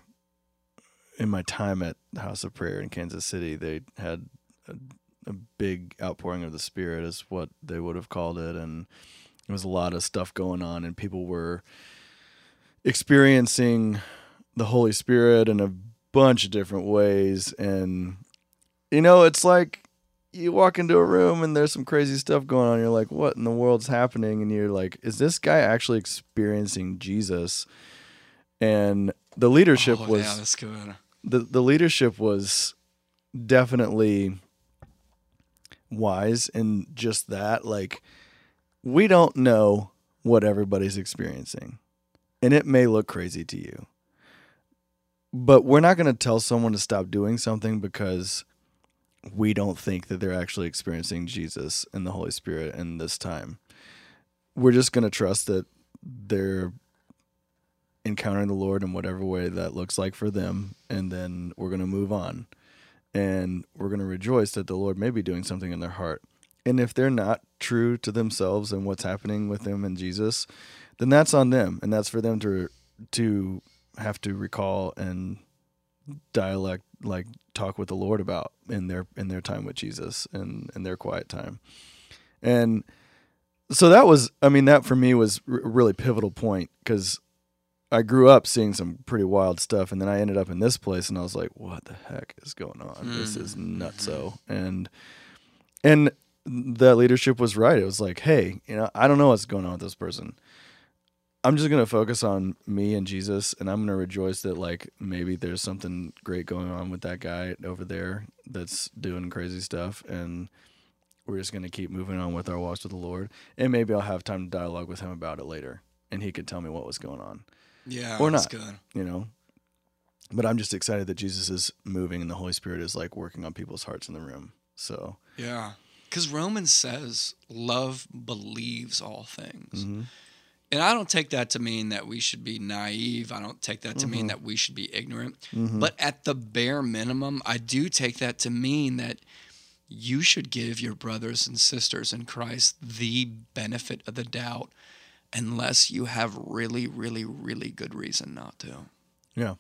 in 1.19 1.29
my 1.29 1.43
time 1.43 1.83
at 1.83 1.97
the 2.13 2.21
House 2.21 2.45
of 2.45 2.55
Prayer 2.55 2.81
in 2.81 2.91
Kansas 2.91 3.25
City, 3.25 3.57
they 3.57 3.81
had 3.99 4.27
a, 4.69 4.77
a 5.27 5.33
big 5.33 5.95
outpouring 6.03 6.45
of 6.45 6.53
the 6.53 6.59
Spirit, 6.59 7.05
is 7.05 7.25
what 7.29 7.49
they 7.63 7.81
would 7.81 7.97
have 7.97 8.09
called 8.09 8.39
it, 8.39 8.57
and 8.57 8.87
there 9.47 9.53
was 9.55 9.65
a 9.65 9.69
lot 9.69 9.95
of 9.95 10.03
stuff 10.03 10.33
going 10.35 10.63
on, 10.63 10.85
and 10.85 10.97
people 10.97 11.27
were 11.27 11.63
experiencing 12.85 14.01
the 14.57 14.67
Holy 14.67 14.93
Spirit 14.93 15.49
in 15.49 15.61
a 15.61 15.73
bunch 16.13 16.45
of 16.45 16.51
different 16.51 16.87
ways, 16.87 17.53
and 17.55 18.17
you 18.91 19.01
know, 19.01 19.23
it's 19.25 19.45
like 19.45 19.85
you 20.35 20.53
walk 20.53 20.79
into 20.79 20.97
a 20.97 21.05
room 21.05 21.43
and 21.43 21.57
there's 21.57 21.73
some 21.73 21.85
crazy 21.85 22.17
stuff 22.17 22.47
going 22.47 22.69
on. 22.69 22.79
You're 22.81 22.89
like, 22.89 23.11
what 23.11 23.37
in 23.37 23.45
the 23.45 23.51
world's 23.51 23.87
happening? 23.87 24.43
And 24.43 24.51
you're 24.51 24.71
like, 24.71 24.99
is 25.03 25.19
this 25.19 25.39
guy 25.39 25.59
actually 25.59 25.99
experiencing 25.99 26.99
Jesus? 26.99 27.67
And 28.61 29.13
the 29.37 29.51
leadership 29.51 29.99
oh, 30.01 30.09
was 30.09 30.57
yeah, 30.63 30.95
the 31.23 31.41
the 31.41 31.63
leadership 31.63 32.19
was 32.19 32.75
definitely 33.47 34.39
wise 35.91 36.49
in 36.49 36.87
just 36.95 37.31
that 37.31 37.65
like 37.65 38.03
we 38.85 39.07
don't 39.09 39.37
know 39.37 39.91
what 40.23 40.45
everybody's 40.45 40.97
experiencing 40.97 41.79
and 42.43 42.53
it 42.53 42.67
may 42.67 42.87
look 42.87 43.07
crazy 43.07 43.45
to 43.45 43.59
you 43.59 43.87
but 45.33 45.65
we're 45.65 45.81
not 45.81 45.97
going 45.97 46.07
to 46.07 46.13
tell 46.13 46.39
someone 46.39 46.71
to 46.71 46.79
stop 46.79 47.11
doing 47.11 47.39
something 47.39 47.81
because 47.81 48.45
we 49.35 49.53
don't 49.53 49.77
think 49.77 50.07
that 50.07 50.21
they're 50.21 50.33
actually 50.33 50.69
experiencing 50.69 51.27
Jesus 51.27 51.85
and 51.93 52.07
the 52.07 52.13
Holy 52.13 52.31
Spirit 52.31 52.77
in 52.77 52.99
this 52.99 53.19
time. 53.19 53.59
We're 54.55 54.71
just 54.71 54.93
going 54.93 55.03
to 55.03 55.11
trust 55.11 55.49
that 55.49 55.67
they're 56.03 56.73
encountering 58.05 58.47
the 58.47 58.55
Lord 58.55 58.85
in 58.85 58.93
whatever 58.93 59.25
way 59.25 59.49
that 59.49 59.75
looks 59.75 59.99
like 59.99 60.15
for 60.15 60.31
them, 60.31 60.77
and 60.89 61.11
then 61.11 61.53
we're 61.57 61.71
going 61.71 61.81
to 61.81 61.87
move 61.87 62.13
on. 62.13 62.47
And 63.13 63.65
we're 63.77 63.89
going 63.89 64.01
to 64.01 64.07
rejoice 64.07 64.53
that 64.53 64.69
the 64.69 64.77
Lord 64.77 64.99
may 64.99 65.11
be 65.11 65.23
doing 65.23 65.43
something 65.43 65.73
in 65.73 65.81
their 65.81 65.91
heart. 65.91 66.23
And 66.67 66.81
if 66.81 66.95
they're 66.95 67.11
not 67.11 67.43
true 67.61 67.97
to 67.99 68.11
themselves 68.11 68.73
and 68.73 68.85
what's 68.87 69.03
happening 69.03 69.49
with 69.49 69.63
them 69.63 69.85
and 69.85 69.99
Jesus, 69.99 70.47
then 70.99 71.09
that's 71.09 71.35
on 71.35 71.51
them, 71.51 71.79
and 71.83 71.93
that's 71.93 72.09
for 72.09 72.21
them 72.21 72.39
to 72.41 72.69
to 73.13 73.61
have 73.99 74.21
to 74.21 74.35
recall 74.35 74.93
and 74.97 75.39
dialect 76.33 76.85
like 77.03 77.27
talk 77.55 77.79
with 77.79 77.89
the 77.89 77.97
Lord 77.97 78.21
about 78.21 78.53
in 78.69 78.89
their 78.89 79.07
in 79.17 79.29
their 79.29 79.41
time 79.41 79.65
with 79.65 79.77
Jesus 79.77 80.27
and 80.33 80.71
in 80.75 80.83
their 80.83 80.97
quiet 80.97 81.29
time. 81.29 81.61
And 82.43 82.85
so 83.71 83.89
that 83.89 84.07
was 84.07 84.31
I 84.43 84.49
mean 84.49 84.67
that 84.67 84.85
for 84.85 84.97
me 84.97 85.15
was 85.15 85.39
a 85.49 85.69
really 85.69 85.93
pivotal 85.93 86.31
point 86.31 86.71
cuz 86.85 87.21
I 87.93 88.03
grew 88.03 88.29
up 88.29 88.47
seeing 88.47 88.75
some 88.75 88.99
pretty 89.07 89.25
wild 89.25 89.61
stuff 89.61 89.93
and 89.93 90.01
then 90.01 90.09
I 90.09 90.21
ended 90.21 90.37
up 90.37 90.51
in 90.51 90.59
this 90.59 90.77
place 90.77 91.09
and 91.09 91.17
I 91.17 91.23
was 91.23 91.35
like 91.35 91.51
what 91.55 91.85
the 91.85 91.95
heck 91.95 92.35
is 92.43 92.55
going 92.55 92.81
on? 92.81 93.19
This 93.19 93.37
is 93.37 93.55
mm. 93.55 93.79
nutso. 93.79 94.39
Mm-hmm. 94.49 94.53
And 94.53 94.89
and 95.83 96.11
that 96.47 96.97
leadership 96.97 97.41
was 97.41 97.57
right. 97.57 97.79
It 97.79 97.85
was 97.85 98.01
like, 98.01 98.21
"Hey, 98.21 98.61
you 98.67 98.77
know, 98.77 98.91
I 98.95 99.09
don't 99.09 99.19
know 99.19 99.29
what's 99.29 99.47
going 99.47 99.65
on 99.65 99.73
with 99.73 99.81
this 99.81 99.95
person. 99.95 100.35
I'm 101.43 101.57
just 101.59 101.69
gonna 101.69 101.85
focus 101.87 102.23
on 102.23 102.57
me 102.67 102.95
and 102.95 103.07
Jesus, 103.07 103.55
and 103.61 103.71
I'm 103.71 103.83
gonna 103.83 103.97
rejoice 103.97 104.41
that 104.43 104.57
like 104.57 104.89
maybe 104.99 105.37
there's 105.37 105.61
something 105.61 106.13
great 106.25 106.47
going 106.47 106.71
on 106.71 106.89
with 106.91 107.03
that 107.03 107.21
guy 107.21 107.55
over 107.65 107.85
there 107.85 108.27
that's 108.47 108.89
doing 108.91 109.29
crazy 109.31 109.61
stuff, 109.61 110.03
and 110.09 110.49
we're 111.27 111.39
just 111.39 111.53
gonna 111.53 111.69
keep 111.69 111.91
moving 111.91 112.19
on 112.19 112.33
with 112.33 112.49
our 112.49 112.59
walks 112.59 112.83
with 112.83 112.93
the 112.93 112.99
Lord, 112.99 113.31
and 113.59 113.71
maybe 113.73 113.93
I'll 113.93 114.01
have 114.01 114.25
time 114.25 114.45
to 114.45 114.51
dialogue 114.59 114.89
with 114.89 115.01
him 115.01 115.11
about 115.11 115.39
it 115.39 115.45
later, 115.45 115.83
and 116.11 116.23
he 116.23 116.33
could 116.33 116.47
tell 116.49 116.61
me 116.63 116.71
what 116.71 116.87
was 116.87 116.99
going 116.99 117.21
on, 117.21 117.45
Yeah, 117.87 118.19
Or 118.19 118.31
not. 118.31 118.49
good. 118.51 118.79
you 118.95 119.05
know. 119.05 119.29
But 120.33 120.47
I'm 120.47 120.57
just 120.57 120.73
excited 120.73 121.07
that 121.09 121.15
Jesus 121.17 121.51
is 121.51 121.71
moving, 121.85 122.23
and 122.23 122.31
the 122.31 122.37
Holy 122.37 122.55
Spirit 122.55 122.81
is 122.81 122.95
like 122.97 123.15
working 123.17 123.45
on 123.45 123.53
people's 123.53 123.85
hearts 123.85 124.09
in 124.09 124.15
the 124.15 124.21
room. 124.23 124.53
So 124.75 125.19
Yeah. 125.37 125.73
Because 126.15 126.29
Romans 126.29 126.73
says 126.73 127.35
love 127.49 128.07
believes 128.25 129.01
all 129.01 129.25
things. 129.25 129.85
mhm. 129.85 130.05
And 130.71 130.81
I 130.81 130.95
don't 130.95 131.09
take 131.09 131.31
that 131.31 131.51
to 131.51 131.59
mean 131.59 131.89
that 131.89 132.07
we 132.07 132.21
should 132.21 132.45
be 132.45 132.61
naive. 132.61 133.33
I 133.33 133.41
don't 133.41 133.61
take 133.61 133.81
that 133.81 133.99
to 133.99 134.07
mean 134.07 134.29
that 134.29 134.41
we 134.41 134.55
should 134.55 134.77
be 134.77 134.95
ignorant. 134.95 135.49
Mhm. 135.53 135.81
But 135.81 135.99
at 135.99 136.23
the 136.23 136.37
bare 136.37 136.83
minimum, 136.83 137.43
I 137.45 137.59
do 137.59 137.89
take 137.89 138.19
that 138.19 138.39
to 138.41 138.51
mean 138.51 138.97
that 138.99 139.19
you 139.89 140.23
should 140.23 140.51
give 140.53 140.81
your 140.81 140.95
brothers 140.95 141.49
and 141.49 141.61
sisters 141.61 142.13
in 142.13 142.27
Christ 142.27 142.77
the 142.81 143.25
benefit 143.55 144.01
of 144.07 144.15
the 144.15 144.25
doubt 144.25 144.71
unless 145.33 145.91
you 145.91 146.05
have 146.05 146.37
really, 146.37 146.87
really, 146.87 147.25
really 147.25 147.71
good 147.71 147.93
reason 147.93 148.35
not 148.35 148.57
to. 148.61 148.87
Yeah. 149.35 149.57